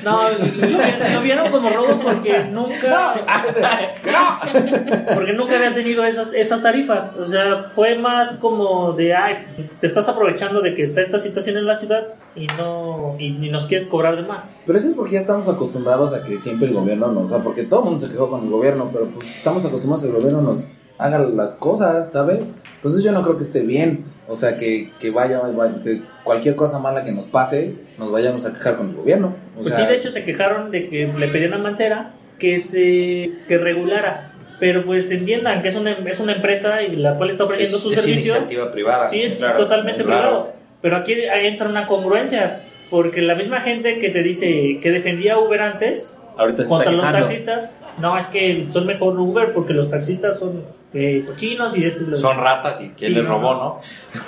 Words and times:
No, 0.05 0.29
lo, 0.29 0.39
vieron- 0.39 1.15
lo 1.15 1.21
vieron 1.23 1.51
como 1.51 1.71
robo 1.71 1.99
porque 2.03 2.45
nunca. 2.53 3.15
Porque 5.15 5.33
nunca 5.33 5.57
había 5.57 5.73
tenido 5.75 6.05
esas, 6.05 6.35
esas 6.35 6.63
tarifas. 6.63 7.15
O 7.17 7.25
sea, 7.25 7.71
fue 7.75 7.97
más 7.97 8.37
como 8.37 8.93
de, 8.93 9.15
ay, 9.15 9.47
te 9.81 9.87
estás 9.87 10.09
aprovechando 10.09 10.61
de 10.61 10.75
que 10.75 10.83
está 10.83 11.01
esta 11.01 11.19
situación 11.19 11.57
en 11.57 11.65
la 11.67 11.77
ciudad 11.77 12.09
y 12.37 12.47
no 12.59 13.17
y, 13.19 13.31
ni 13.31 13.49
nos 13.49 13.65
quieres 13.65 13.87
cobrar 13.87 14.17
de 14.17 14.23
más. 14.23 14.45
Pero 14.67 14.79
eso 14.79 14.89
es 14.89 14.95
porque 14.95 15.13
ya 15.13 15.21
estamos 15.21 15.49
acostumbrados 15.49 16.13
a 16.13 16.23
que 16.23 16.39
siempre 16.39 16.69
el 16.69 16.75
gobierno 16.75 17.11
nos, 17.13 17.25
o 17.25 17.29
sea, 17.31 17.39
porque 17.39 17.63
todo 17.63 17.81
el 17.81 17.87
mundo 17.91 18.05
se 18.07 18.13
quejó 18.13 18.29
con 18.29 18.45
el 18.45 18.51
gobierno, 18.51 18.91
pero 18.93 19.07
pues 19.07 19.27
estamos 19.35 19.65
acostumbrados 19.65 20.05
a 20.05 20.07
que 20.11 20.13
el 20.17 20.19
gobierno 20.23 20.43
nos 20.43 20.65
haga 20.99 21.19
las 21.19 21.55
cosas, 21.57 22.13
¿sabes? 22.13 22.55
Entonces 22.77 23.03
yo 23.03 23.13
no 23.13 23.23
creo 23.23 23.37
que 23.37 23.45
esté 23.45 23.61
bien, 23.63 24.05
o 24.29 24.37
sea, 24.37 24.57
que, 24.57 24.91
que 25.01 25.11
vaya, 25.11 25.41
vaya- 25.41 25.83
que 25.83 26.03
cualquier 26.23 26.55
cosa 26.57 26.79
mala 26.79 27.05
que 27.05 27.13
nos 27.13 27.27
pase, 27.27 27.75
nos 27.99 28.11
vayamos 28.13 28.45
a 28.47 28.53
quejar 28.53 28.77
con 28.77 28.91
el 28.91 28.97
gobierno. 28.97 29.35
O 29.57 29.63
Pues 29.63 29.75
sea, 29.75 29.85
sí, 29.85 29.91
de 29.91 29.97
hecho 29.99 30.11
se 30.13 30.25
quejaron 30.25 30.71
de 30.71 30.89
que 30.89 31.07
le 31.07 31.29
pedían 31.29 31.55
a 31.55 31.59
Mancera 31.59 32.13
que 32.39 32.59
se 32.59 33.33
que 33.49 33.59
regulara. 33.59 34.31
Pero 34.61 34.85
pues 34.85 35.11
entiendan 35.11 35.63
que 35.63 35.69
es 35.69 35.77
una, 35.77 35.93
es 35.93 36.21
una 36.21 36.37
empresa 36.37 36.81
y 36.83 36.95
la 36.97 37.17
cual 37.17 37.31
está 37.31 37.45
ofreciendo 37.45 37.77
su 37.77 37.91
servicio. 37.93 38.35
privada. 38.73 39.09
Sí, 39.11 39.23
es 39.23 39.37
Claro, 39.37 39.59
totalmente 39.59 40.05
privado. 40.05 40.53
Pero 40.81 40.97
aquí 40.97 41.13
ahí 41.25 41.47
entra 41.49 41.69
una 41.69 41.87
congruencia. 41.87 42.63
Porque 42.89 43.21
la 43.23 43.35
misma 43.35 43.61
gente 43.61 43.99
que 43.99 44.11
te 44.11 44.23
dice 44.23 44.79
que 44.81 44.91
defendía 44.91 45.39
Uber 45.39 45.61
antes 45.61 46.19
Ahorita 46.37 46.65
contra 46.67 46.93
los 46.93 47.03
taxistas, 47.03 47.73
no, 47.99 48.17
es 48.17 48.27
que 48.29 48.67
son 48.73 48.87
mejor 48.87 49.19
Uber 49.19 49.53
porque 49.53 49.73
los 49.73 49.91
taxistas 49.91 50.39
son 50.39 50.63
eh, 50.95 51.25
cochinos 51.27 51.77
y 51.77 51.85
esto 51.85 52.05
y 52.05 52.07
lo 52.07 52.17
Son 52.17 52.39
ratas 52.39 52.81
y 52.81 52.91
quién 52.91 53.11
Sí, 53.11 53.15
les 53.17 53.27
robó, 53.27 53.55
no. 53.55 53.79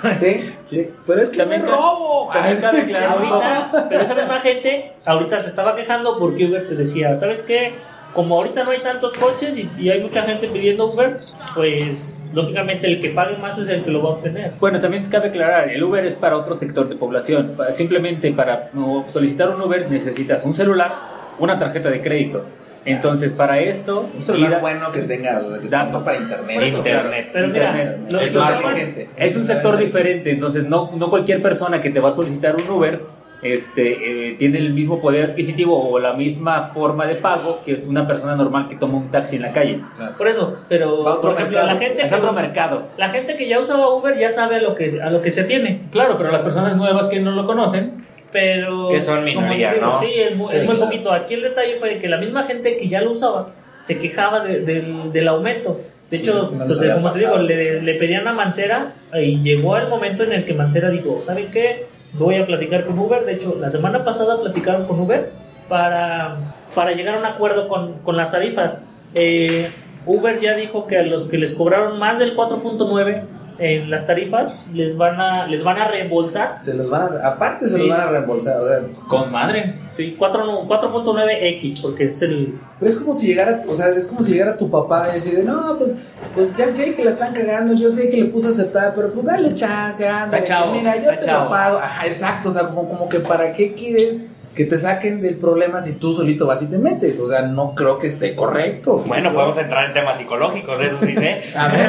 ¿no? 0.05 0.15
sí, 0.15 0.51
sí, 0.65 0.91
pero 1.07 1.23
es 1.23 1.31
que 1.31 1.39
También 1.39 1.63
ca- 1.63 1.69
robo. 1.71 2.29
también 2.33 2.61
cabe 2.61 2.81
aclarar- 2.83 3.09
Ahorita, 3.17 3.87
pero 3.89 4.03
esa 4.03 4.15
misma 4.15 4.41
gente 4.41 4.93
ahorita 5.05 5.41
se 5.41 5.49
estaba 5.49 5.77
quejando 5.77 6.19
porque 6.19 6.47
Uber 6.47 6.69
te 6.69 6.75
decía, 6.75 7.15
¿sabes 7.15 7.43
qué? 7.43 7.75
como 8.13 8.37
ahorita 8.39 8.65
no 8.65 8.71
hay 8.71 8.79
tantos 8.79 9.13
coches 9.13 9.59
y, 9.59 9.71
y 9.79 9.91
hay 9.91 10.01
mucha 10.03 10.23
gente 10.23 10.49
pidiendo 10.49 10.87
Uber, 10.91 11.19
pues 11.55 12.17
lógicamente 12.33 12.87
el 12.87 12.99
que 12.99 13.11
pague 13.11 13.37
más 13.37 13.59
es 13.59 13.69
el 13.69 13.85
que 13.85 13.91
lo 13.91 14.03
va 14.03 14.09
a 14.09 14.13
obtener. 14.15 14.53
Bueno, 14.59 14.81
también 14.81 15.05
cabe 15.11 15.29
aclarar, 15.29 15.69
el 15.69 15.83
Uber 15.85 16.03
es 16.07 16.17
para 16.17 16.39
otro 16.39 16.57
sector 16.57 16.89
de 16.89 16.97
población. 16.97 17.53
Para- 17.59 17.73
Simplemente 17.73 18.33
para 18.33 18.71
solicitar 19.13 19.51
un 19.51 19.61
Uber 19.61 19.91
necesitas 19.91 20.45
un 20.47 20.55
celular, 20.57 20.93
una 21.39 21.59
tarjeta 21.59 21.91
de 21.91 22.01
crédito. 22.01 22.43
Entonces, 22.87 23.33
para 23.33 23.59
esto, 23.61 24.09
Un 24.15 24.23
celular 24.23 24.61
bueno 24.61 24.93
que 24.93 25.01
tenga, 25.03 25.41
que 25.61 25.69
Datos. 25.69 26.05
para 26.05 26.19
internet. 26.19 26.63
Eso, 26.63 26.77
Internet. 26.79 27.31
Pero 27.33 27.49
mira, 27.49 27.71
Internet. 27.71 27.99
los- 28.13 28.23
Es 28.23 28.33
los 28.35 28.51
inteligente. 28.51 29.09
es 29.17 29.37
un 29.37 29.47
sector 29.47 29.77
diferente, 29.77 30.31
entonces 30.31 30.67
no, 30.69 30.91
no 30.97 31.11
cualquier 31.11 31.43
persona 31.43 31.81
que 31.83 31.91
te 31.91 32.01
va 32.01 32.11
a 32.11 32.13
solicitar 32.13 32.57
un 32.57 32.69
Uber 32.71 33.01
este, 33.43 34.31
eh, 34.31 34.37
tiene 34.39 34.59
el 34.59 34.73
mismo 34.73 35.01
poder 35.01 35.31
adquisitivo 35.31 35.91
o 35.91 35.99
la 35.99 36.15
misma 36.15 36.71
forma 36.73 37.07
de 37.07 37.17
pago 37.17 37.61
que 37.65 37.83
una 37.87 38.07
persona 38.07 38.35
normal 38.35 38.67
que 38.69 38.77
toma 38.77 38.97
un 38.97 39.11
taxi 39.11 39.37
en 39.37 39.43
la 39.43 39.53
calle. 39.53 39.81
Por 40.17 40.27
eso, 40.27 40.61
pero 40.71 41.05
Va 41.05 41.11
a 41.11 41.15
otro 41.15 41.31
por 41.33 41.39
ejemplo, 41.41 41.59
mercado. 41.59 41.75
la 41.79 41.87
gente 41.87 42.03
Es 42.03 42.09
que, 42.09 42.15
otro 42.15 42.33
mercado. 42.33 42.83
la 42.97 43.09
gente 43.11 43.37
que 43.37 43.47
ya 43.47 43.61
usaba 43.61 43.95
Uber 43.95 44.19
ya 44.19 44.31
sabe 44.31 44.57
a 44.57 44.61
lo 44.63 44.75
que 44.75 45.01
a 45.03 45.11
lo 45.11 45.21
que 45.21 45.31
se 45.31 45.45
tiene, 45.45 45.83
Claro, 45.93 46.17
pero 46.17 46.33
las 46.33 46.41
personas 46.43 46.77
nuevas 46.77 47.09
que 47.09 47.21
no 47.21 47.33
lo 47.33 47.45
conocen, 47.47 48.07
pero 48.37 48.89
Que 48.89 49.01
son 49.01 49.15
como 49.21 49.25
minoría, 49.41 49.71
te 49.71 49.75
digo, 49.77 49.87
¿no? 49.87 50.01
Sí, 50.01 50.11
es, 50.15 50.37
muy- 50.37 50.51
Sí, 50.51 50.57
es 50.59 50.65
muy 50.67 50.75
claro. 50.77 50.91
poquito. 50.91 51.13
Aquí 51.13 51.35
el 51.35 51.43
detalle 51.43 51.77
fue 51.81 51.99
que 51.99 52.07
la 52.09 52.19
misma 52.19 52.45
gente 52.45 52.77
que 52.77 52.87
ya 52.87 53.01
lo 53.01 53.13
usaba 53.13 53.47
se 53.81 53.99
quejaba 53.99 54.41
de- 54.41 54.61
del, 54.61 55.11
del 55.11 55.29
aumento. 55.29 55.81
De 56.11 56.19
hecho, 56.19 56.51
no 56.55 56.67
pues, 56.67 56.79
como 56.93 57.13
te 57.13 57.21
digo, 57.21 57.39
le, 57.39 57.81
le 57.81 57.95
pedían 57.95 58.29
a 58.29 58.33
Mancera 58.35 58.93
y 59.19 59.41
llegó 59.41 59.79
el 59.79 59.89
momento 59.89 60.23
en 60.23 60.33
el 60.35 60.45
que 60.45 60.53
Mancera 60.53 60.91
dijo, 60.91 61.21
¿saben 61.23 61.51
qué? 61.51 61.87
Voy 62.13 62.37
a 62.37 62.45
platicar 62.47 62.85
con 62.85 62.99
Uber. 62.99 63.25
De 63.25 63.33
hecho, 63.33 63.57
la 63.59 63.71
semana 63.71 64.05
pasada 64.05 64.39
platicaron 64.41 64.87
con 64.87 65.01
Uber 65.01 65.31
para, 65.71 66.37
para 66.75 66.93
llegar 66.93 67.15
a 67.15 67.19
un 67.21 67.25
acuerdo 67.27 67.69
con, 67.69 68.01
con 68.01 68.17
las 68.19 68.33
tarifas. 68.33 68.87
Eh, 69.15 69.71
Uber 70.05 70.39
ya 70.41 70.55
dijo 70.55 70.87
que 70.87 70.99
a 70.99 71.03
los 71.03 71.27
que 71.27 71.39
les 71.39 71.55
cobraron 71.55 71.99
más 71.99 72.19
del 72.19 72.37
4.9 72.37 73.23
en 73.59 73.91
las 73.91 74.07
tarifas 74.07 74.67
les 74.73 74.97
van 74.97 75.21
a 75.21 75.47
les 75.47 75.63
van 75.65 75.79
a 75.79 75.89
reembolsar 75.89 76.57
Se 76.61 76.75
los 76.75 76.91
van 76.91 77.03
a, 77.23 77.29
aparte 77.29 77.67
se 77.69 77.75
Sí. 77.77 77.79
los 77.81 77.89
van 77.89 78.01
a 78.01 78.11
reembolsar. 78.11 78.61
O 78.61 78.69
sea, 78.69 78.81
con 79.09 79.31
madre. 79.33 79.77
sí 79.93 80.15
4 80.19 80.45
no- 80.45 80.67
4.9x 80.69 81.81
porque 81.83 82.05
es 82.07 82.23
el 82.23 82.59
pero 82.79 82.91
es 82.91 82.99
como 82.99 83.15
si 83.15 83.29
llegara, 83.29 83.63
o 83.67 83.75
sea, 83.75 83.89
es 83.89 84.07
como 84.07 84.23
si 84.23 84.33
llegara 84.33 84.59
tu 84.59 84.71
papá 84.71 85.09
y 85.11 85.15
decir, 85.15 85.43
no, 85.47 85.77
pues, 85.79 85.97
pues 86.35 86.55
ya 86.59 86.71
sé 86.71 86.95
que 86.95 87.03
la 87.05 87.13
están 87.13 87.33
cagando, 87.33 87.73
yo 87.73 87.89
sé 87.91 88.11
que 88.11 88.19
le 88.19 88.27
puse 88.27 88.49
aceptar, 88.49 88.93
pero 88.95 89.13
pues 89.15 89.25
dale 89.25 89.55
chance, 89.55 90.07
anda, 90.07 90.39
mira, 90.73 90.97
yo 91.03 91.19
te 91.19 91.25
chavo. 91.25 91.45
lo 91.45 91.51
pago. 91.51 91.79
Ajá, 91.79 92.07
exacto, 92.07 92.51
o 92.51 92.53
sea, 92.53 92.65
como, 92.69 92.87
como 92.87 93.09
que 93.09 93.21
para 93.21 93.55
qué 93.55 93.73
quieres 93.73 94.25
que 94.57 94.65
te 94.65 94.79
saquen 94.79 95.21
del 95.21 95.37
problema 95.37 95.83
si 95.83 95.99
tú 95.99 96.15
solito 96.15 96.47
vas 96.47 96.63
y 96.63 96.67
te 96.71 96.79
metes. 96.79 97.21
O 97.21 97.27
sea, 97.29 97.43
no 97.43 97.75
creo 97.75 97.99
que 97.99 98.07
esté 98.07 98.35
correcto. 98.35 99.05
Bueno, 99.07 99.33
podemos 99.35 99.59
entrar 99.59 99.85
en 99.85 99.93
temas 99.93 100.17
psicológicos, 100.19 100.81
eso 100.81 100.97
sí 101.05 101.15
sé. 101.15 101.43
A 101.57 101.69
ver, 101.69 101.89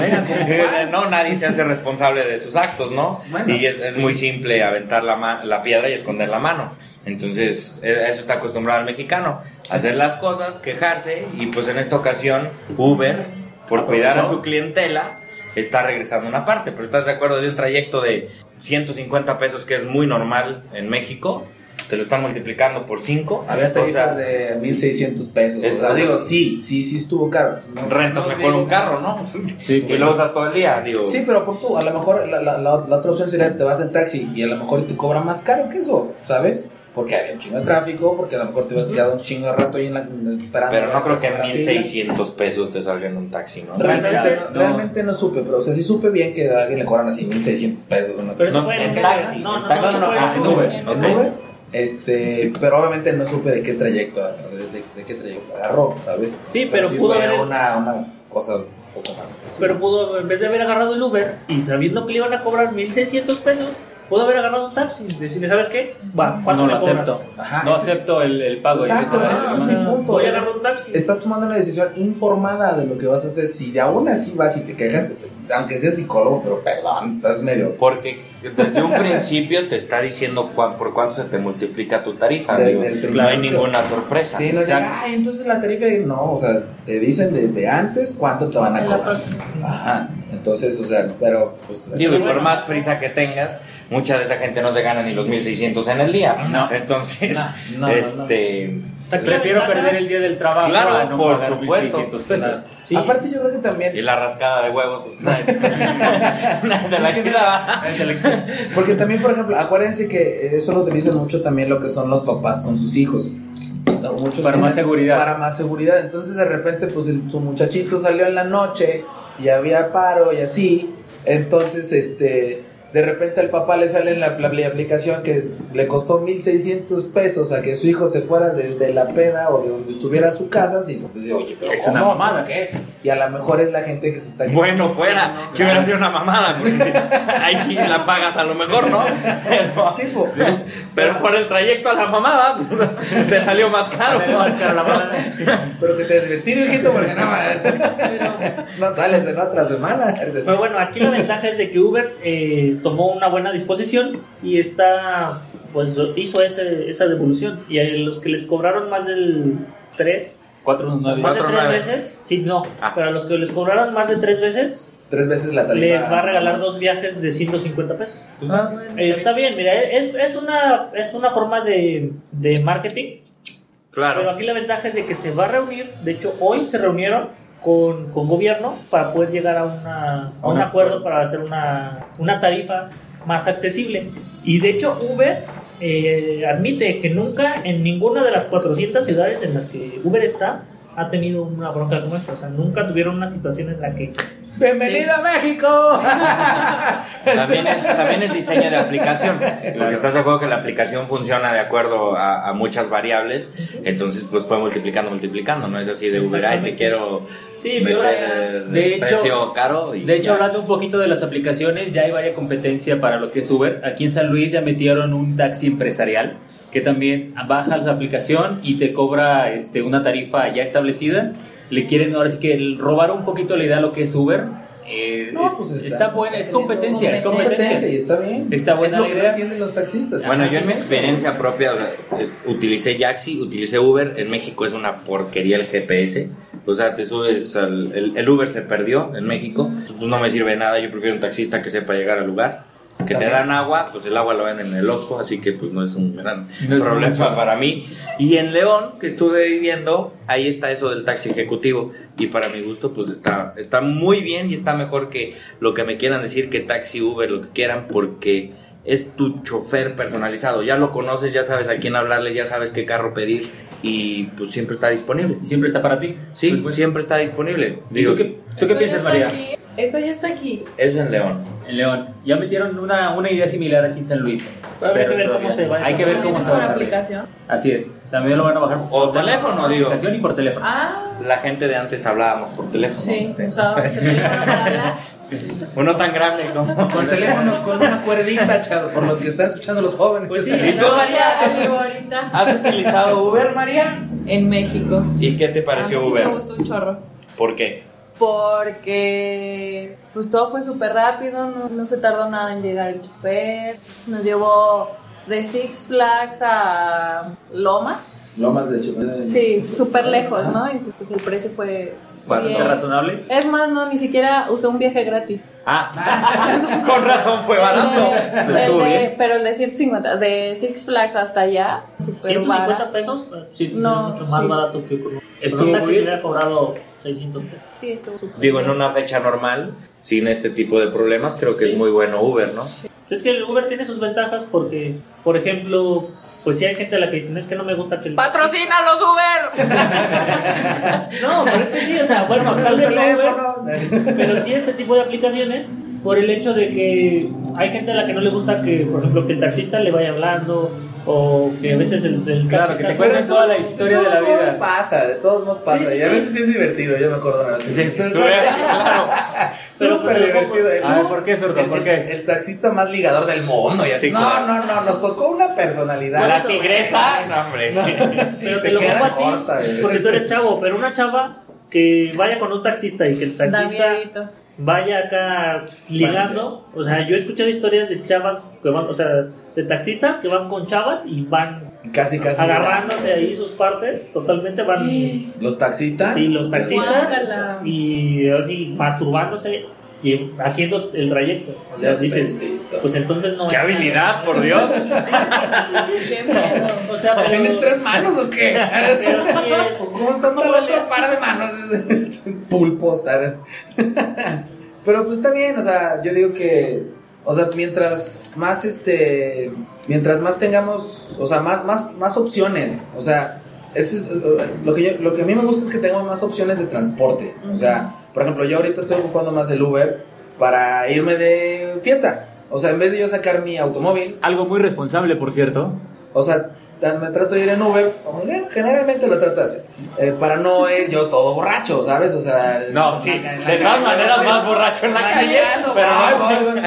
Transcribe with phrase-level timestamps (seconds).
[0.00, 0.90] venga, ¿cómo cuál?
[0.90, 3.20] no, nadie se hace responsable de sus actos, ¿no?
[3.30, 3.54] Bueno.
[3.54, 6.72] y es, es muy simple aventar la, la piedra y esconder la mano.
[7.04, 9.40] Entonces, e- eso está acostumbrado al mexicano.
[9.68, 12.48] Hacer las cosas, quejarse, y pues en esta ocasión,
[12.78, 13.26] Uber,
[13.68, 15.20] por cuidar a su clientela,
[15.54, 16.72] está regresando una parte.
[16.72, 20.88] Pero ¿estás de acuerdo de un trayecto de 150 pesos que es muy normal en
[20.88, 21.46] México?
[21.88, 23.46] Te lo están multiplicando por 5.
[23.48, 25.64] Había tarifas de 1600 pesos.
[25.64, 27.60] Es- o sea, digo, sí, sí, sí estuvo caro.
[27.74, 29.24] No- rentas no mejor digo- un carro, ¿no?
[29.60, 31.08] Sí, y lo usas todo el día, digo.
[31.10, 33.64] Sí, pero por tú, a lo mejor la, la, la, la otra opción sería te
[33.64, 36.70] vas en taxi y a lo mejor te cobra más caro que eso, ¿sabes?
[36.94, 39.46] Porque había un chingo de tráfico, porque a lo mejor te vas quedado un chingo
[39.46, 40.70] de rato ahí en la esperando.
[40.72, 41.54] Pero no creo que en la fila.
[41.54, 43.74] 1600 pesos te salga en un taxi, ¿no?
[43.76, 46.84] Realmente, no, realmente no supe, pero o sea, sí supe bien que a alguien le
[46.84, 48.16] cobran así 1600 pesos.
[48.18, 49.92] Una pero eso No, fue en taxi, no, en no, taxi.
[49.92, 50.72] no, no, no, fue ah, en Uber.
[50.72, 50.88] En.
[50.88, 51.47] Uber.
[51.72, 56.34] Este, pero obviamente no supe de qué trayecto, de, de- de qué trayecto agarró, ¿sabes?
[56.50, 59.56] Sí, pero pudo fue haber- una, una cosa un poco más accesible.
[59.60, 62.42] pero pudo en vez de haber agarrado el Uber y sabiendo que le iban a
[62.42, 63.68] cobrar 1600 pesos
[64.08, 65.96] pudo haber agarrado un taxi y decirle ¿sabes qué?
[66.18, 66.94] va ¿cuánto no me lo cobras?
[66.96, 67.22] acepto.
[67.40, 68.84] Ajá, no ese- acepto el, el pago.
[68.84, 70.12] Exacto, Dices, ese "Ah, es O mi sea, punto.
[70.12, 73.28] voy a agarrar un taxi Estás tomando una decisión informada de lo que vas a
[73.28, 73.48] hacer.
[73.48, 75.12] Si de aún así vas y te quejas,
[75.54, 77.74] aunque seas psicólogo, pero perdón, estás medio.
[77.76, 78.22] Porque
[78.56, 82.54] desde un principio te está diciendo cuán- por cuánto se te multiplica tu tarifa.
[82.56, 82.82] Desde digo.
[82.84, 83.22] el no principio.
[83.22, 84.38] hay ninguna sorpresa.
[84.38, 85.86] Sí, no es de, ay, entonces la tarifa.
[86.06, 89.16] No, o sea, te dicen desde antes cuánto te van a En la cobrar.
[89.16, 89.44] próxima.
[89.64, 91.56] Ajá, entonces, o sea, pero.
[91.66, 93.58] Pues, Digo, y por más prisa que tengas,
[93.90, 96.34] mucha de esa gente no se gana ni los 1600 en el día.
[96.50, 96.70] No.
[96.70, 97.44] Entonces, No,
[97.80, 98.80] no, no, este.
[99.10, 101.98] Prefiero perder el día del trabajo Claro, a no por pagar supuesto.
[101.98, 102.26] 1.600 pesos.
[102.46, 102.58] Claro.
[102.86, 102.96] Sí.
[102.96, 103.96] Aparte, yo creo que también.
[103.96, 105.44] Y la rascada de huevos, pues nadie,
[106.62, 107.82] nadie la quitaba.
[108.74, 112.22] Porque también, por ejemplo, acuérdense que eso lo utilizan mucho también lo que son los
[112.24, 113.32] papás con sus hijos.
[114.18, 115.18] Muchos Para más seguridad.
[115.18, 116.00] Para más seguridad.
[116.00, 119.04] Entonces, de repente, pues el- su muchachito salió en la noche
[119.38, 120.94] y había paro y así.
[121.24, 122.64] Entonces, este.
[122.92, 127.52] De repente al papá le sale en la, la aplicación que le costó 1600 pesos
[127.52, 130.80] a que su hijo se fuera desde la peda o de donde estuviera su casa.
[130.90, 132.38] Y pues, dice, oye, pero Es una mamada.
[132.40, 132.70] ¿Por qué?
[133.02, 135.98] Y a lo mejor es la gente que se está Bueno, fuera, que hubiera sido
[135.98, 139.04] una mamada, si- ahí sí la pagas a lo mejor, ¿no?
[139.46, 140.28] Pero, Tipo,
[140.94, 144.20] pero por el trayecto a la mamada, pues, te salió más caro.
[145.80, 150.14] Pero que te has divertido, hijito, porque nada más no sales en otra semana.
[150.32, 154.58] Pero bueno, aquí la ventaja es de que Uber eh, tomó una buena disposición y
[154.58, 157.60] está, pues hizo ese, esa devolución.
[157.68, 159.58] Y a los que les cobraron más del
[159.96, 161.22] 3, 419.
[161.22, 161.78] más de Cuatro, 3 nueve.
[161.84, 162.92] veces, sí, no, Ah.
[162.94, 165.86] pero a los que les cobraron más de 3 veces, Tres veces la tarifa.
[165.86, 168.20] les va a regalar dos viajes de 150 pesos.
[168.48, 173.20] Ah, está bien, mira, es, es, una, es una forma de, de marketing,
[173.90, 174.30] pero Claro.
[174.30, 177.28] aquí la ventaja es de que se va a reunir, de hecho hoy se reunieron
[177.62, 182.06] con, con gobierno para poder llegar a, una, a un Un acuerdo para hacer una,
[182.18, 182.88] una tarifa
[183.26, 184.10] más accesible.
[184.44, 185.44] Y de hecho Uber
[185.80, 190.62] eh, admite que nunca en ninguna de las 400 ciudades en las que Uber está
[190.96, 192.32] ha tenido una bronca como esta.
[192.32, 194.12] O sea, nunca tuvieron una situación en la que
[194.58, 195.66] ¡Bienvenido a México!
[197.24, 199.38] También es, también es diseño de aplicación.
[199.38, 203.50] Porque estás de acuerdo que la aplicación funciona de acuerdo a, a muchas variables.
[203.84, 205.68] Entonces, pues fue multiplicando, multiplicando.
[205.68, 207.26] No es así de Uber, ay, te quiero
[207.60, 209.94] Sí, pero meter de de hecho- precio caro.
[209.94, 210.32] Y De hecho, ya.
[210.34, 213.82] hablando un poquito de las aplicaciones, ya hay varias competencia para lo que es Uber.
[213.84, 216.38] Aquí en San Luis ya metieron un taxi empresarial
[216.72, 221.32] que también bajas la aplicación y te cobra este, una tarifa ya establecida.
[221.70, 224.44] Le quieren ahora sí que robar un poquito la idea de lo que es Uber.
[224.90, 227.88] Eh, No, es- pues está, buena, es competencia, es competencia.
[227.88, 228.48] y está bien.
[228.50, 229.22] Está buena es lo la que idea.
[229.24, 230.26] no entienden los taxistas.
[230.26, 231.72] Bueno, yo en mi experiencia propia
[232.18, 234.14] eh, utilicé Jaxi, utilicé Uber.
[234.16, 236.30] En México es una porquería el GPS.
[236.64, 237.92] O sea, te subes al.
[237.94, 239.70] El, el Uber se perdió en México.
[239.98, 240.80] Pues no me sirve nada.
[240.80, 242.64] Yo prefiero un taxista que sepa llegar al lugar.
[243.08, 245.72] Que te dan agua, pues el agua lo ven en el Oxxo, así que pues
[245.72, 247.34] no es un gran No es problema mucho.
[247.34, 247.86] para mí.
[248.18, 251.90] Y en León, que estuve viviendo, ahí está eso del taxi ejecutivo.
[252.18, 255.84] Y para mi gusto, pues está, está muy bien y está mejor que lo que
[255.84, 258.52] me quieran decir que taxi, Uber, lo que quieran, porque
[258.84, 260.62] es tu chofer personalizado.
[260.62, 263.50] Ya lo conoces, ya sabes a quién hablarle, ya sabes qué carro pedir
[263.82, 265.38] y pues siempre está disponible.
[265.44, 266.16] Y siempre está para ti.
[266.32, 267.80] Sí, Pues, siempre está disponible.
[267.90, 269.28] ¿Y Digo, tú qué, tú piensas, María?
[269.28, 269.57] aquí.
[269.78, 270.64] Eso ya está aquí.
[270.76, 271.38] es en León.
[271.68, 272.08] En León.
[272.24, 274.42] Ya metieron una, una idea similar aquí en San Luis.
[274.80, 277.26] Pero hay que ver cómo se va Hay que ver cómo ¿Tienes se va aplicación?
[277.46, 278.06] Así es.
[278.10, 278.78] También lo van a bajar.
[278.90, 279.86] O teléfono, por digo.
[279.86, 280.64] aplicación y por teléfono.
[280.68, 283.00] Ah, La gente de antes hablábamos por teléfono.
[283.02, 283.34] sí.
[283.38, 283.74] Teléfono.
[285.76, 286.88] Uno tan grande como...
[286.88, 290.28] Con teléfonos con una cuerdita, chavo, por los que están escuchando los jóvenes.
[290.28, 290.52] Pues sí.
[290.52, 292.30] ¿Y tú, María?
[292.32, 293.98] ¿Has utilizado Uber, María?
[294.26, 295.04] En México.
[295.18, 296.26] ¿Y qué te A pareció mí sí Uber?
[296.26, 296.98] me gustó un chorro.
[297.36, 297.84] ¿Por qué?
[298.18, 303.78] Porque pues todo fue súper rápido, no, no se tardó nada en llegar el chofer.
[304.06, 304.90] Nos llevó
[305.26, 308.20] de Six Flags a Lomas.
[308.36, 308.94] Lomas de hecho.
[309.14, 310.68] Sí, súper lejos, ¿no?
[310.68, 311.96] Entonces pues el precio fue
[312.28, 312.68] Bastante bien.
[312.68, 313.24] razonable.
[313.28, 315.44] Es más, no, ni siquiera usé un viaje gratis.
[315.66, 318.00] Ah, con razón fue El barato.
[318.00, 322.66] de- Pues el de- pero el de 150, de Six Flags hasta allá, súper 150
[322.68, 322.90] barato.
[322.92, 324.48] pesos, sí, No, es mucho más sí.
[324.48, 325.84] barato que con Estuvo muy bien.
[326.02, 327.60] hubiera cobrado 600 pesos.
[327.78, 328.76] Sí, estuvo súper Digo, en bien.
[328.76, 331.72] una fecha normal, sin este tipo de problemas, creo que Sí.
[331.72, 332.66] es muy bueno Uber, ¿no?
[333.10, 336.08] Es que el Uber tiene sus ventajas porque, por ejemplo,
[336.48, 338.14] pues si hay gente a la que dicen es que no me gusta el...
[338.14, 339.68] ¡Patrocina los Uber!
[341.20, 344.72] No, pero es que sí, o sea, bueno, tal vez no Uber, pero sí este
[344.72, 345.70] tipo de aplicaciones
[346.02, 349.00] por el hecho de que hay gente a la que no le gusta que, por
[349.00, 350.72] ejemplo, que el taxista le vaya hablando
[351.10, 354.10] o que a veces el, el Claro, que te cuenten suene- toda la historia de
[354.10, 354.56] la vida.
[354.58, 355.78] pasa, de todos modos pasa.
[355.78, 357.66] Sí, sí, y a veces sí es divertido, yo me acuerdo una vez.
[358.12, 359.08] Claro.
[359.74, 360.70] Súper divertido.
[360.70, 362.12] El- A ver, ¿por qué, el- ¿Por el- qué?
[362.12, 363.86] El, taxista más ligador del mundo.
[363.86, 364.06] Y así.
[364.08, 364.46] Sí, no, claro.
[364.46, 366.28] no, no, nos tocó una personalidad.
[366.28, 367.20] La tigresa.
[367.28, 367.80] No, hombre, sí.
[368.40, 368.80] Pero te lo
[369.16, 371.36] corta, porque tú eres chavo, pero una chava
[371.70, 377.14] que vaya con un taxista y que el taxista vaya acá ligando, o sea, yo
[377.14, 379.06] he escuchado historias de chavas que van, o sea,
[379.54, 382.40] de taxistas que van con chavas y van Casi, casi.
[382.40, 384.88] agarrándose ahí sus partes, totalmente van
[385.40, 386.14] Los taxistas.
[386.14, 387.60] sí, los taxistas Guácala.
[387.64, 389.66] y así masturbándose
[390.02, 391.56] y haciendo el trayecto.
[391.74, 392.34] O sea, dices,
[392.80, 394.62] pues entonces no ¡Qué es- habilidad, por Dios!
[396.90, 398.58] O sea, pero, ¿Tienen tres manos o qué?
[399.04, 401.52] pero sí es ¿Cómo está el otro par de manos?
[402.50, 403.34] Pulpos, ¿sabes?
[404.84, 406.82] Pero pues está bien, o sea, yo digo que,
[407.24, 409.52] o sea, mientras más este,
[409.86, 413.42] mientras más tengamos, o sea, más, más, más opciones, o sea,
[413.74, 414.10] eso es,
[414.64, 416.66] lo que yo, lo que a mí me gusta es que tengamos más opciones de
[416.66, 420.02] transporte, o sea, por ejemplo, yo ahorita estoy ocupando más el Uber
[420.40, 424.58] para irme de fiesta, o sea, en vez de yo sacar mi automóvil, Algo muy
[424.58, 425.70] responsable, por cierto.
[426.12, 429.64] o sea, me trato de ir en Uber, como bien, generalmente lo trato de hacer,
[429.98, 432.14] eh, para no ir yo todo borracho, ¿sabes?
[432.14, 434.26] O sea, No, sí, en la de calle, todas maneras sí.
[434.26, 435.38] más borracho en la calle,
[435.74, 435.88] pero
[436.18, 436.62] voy, no-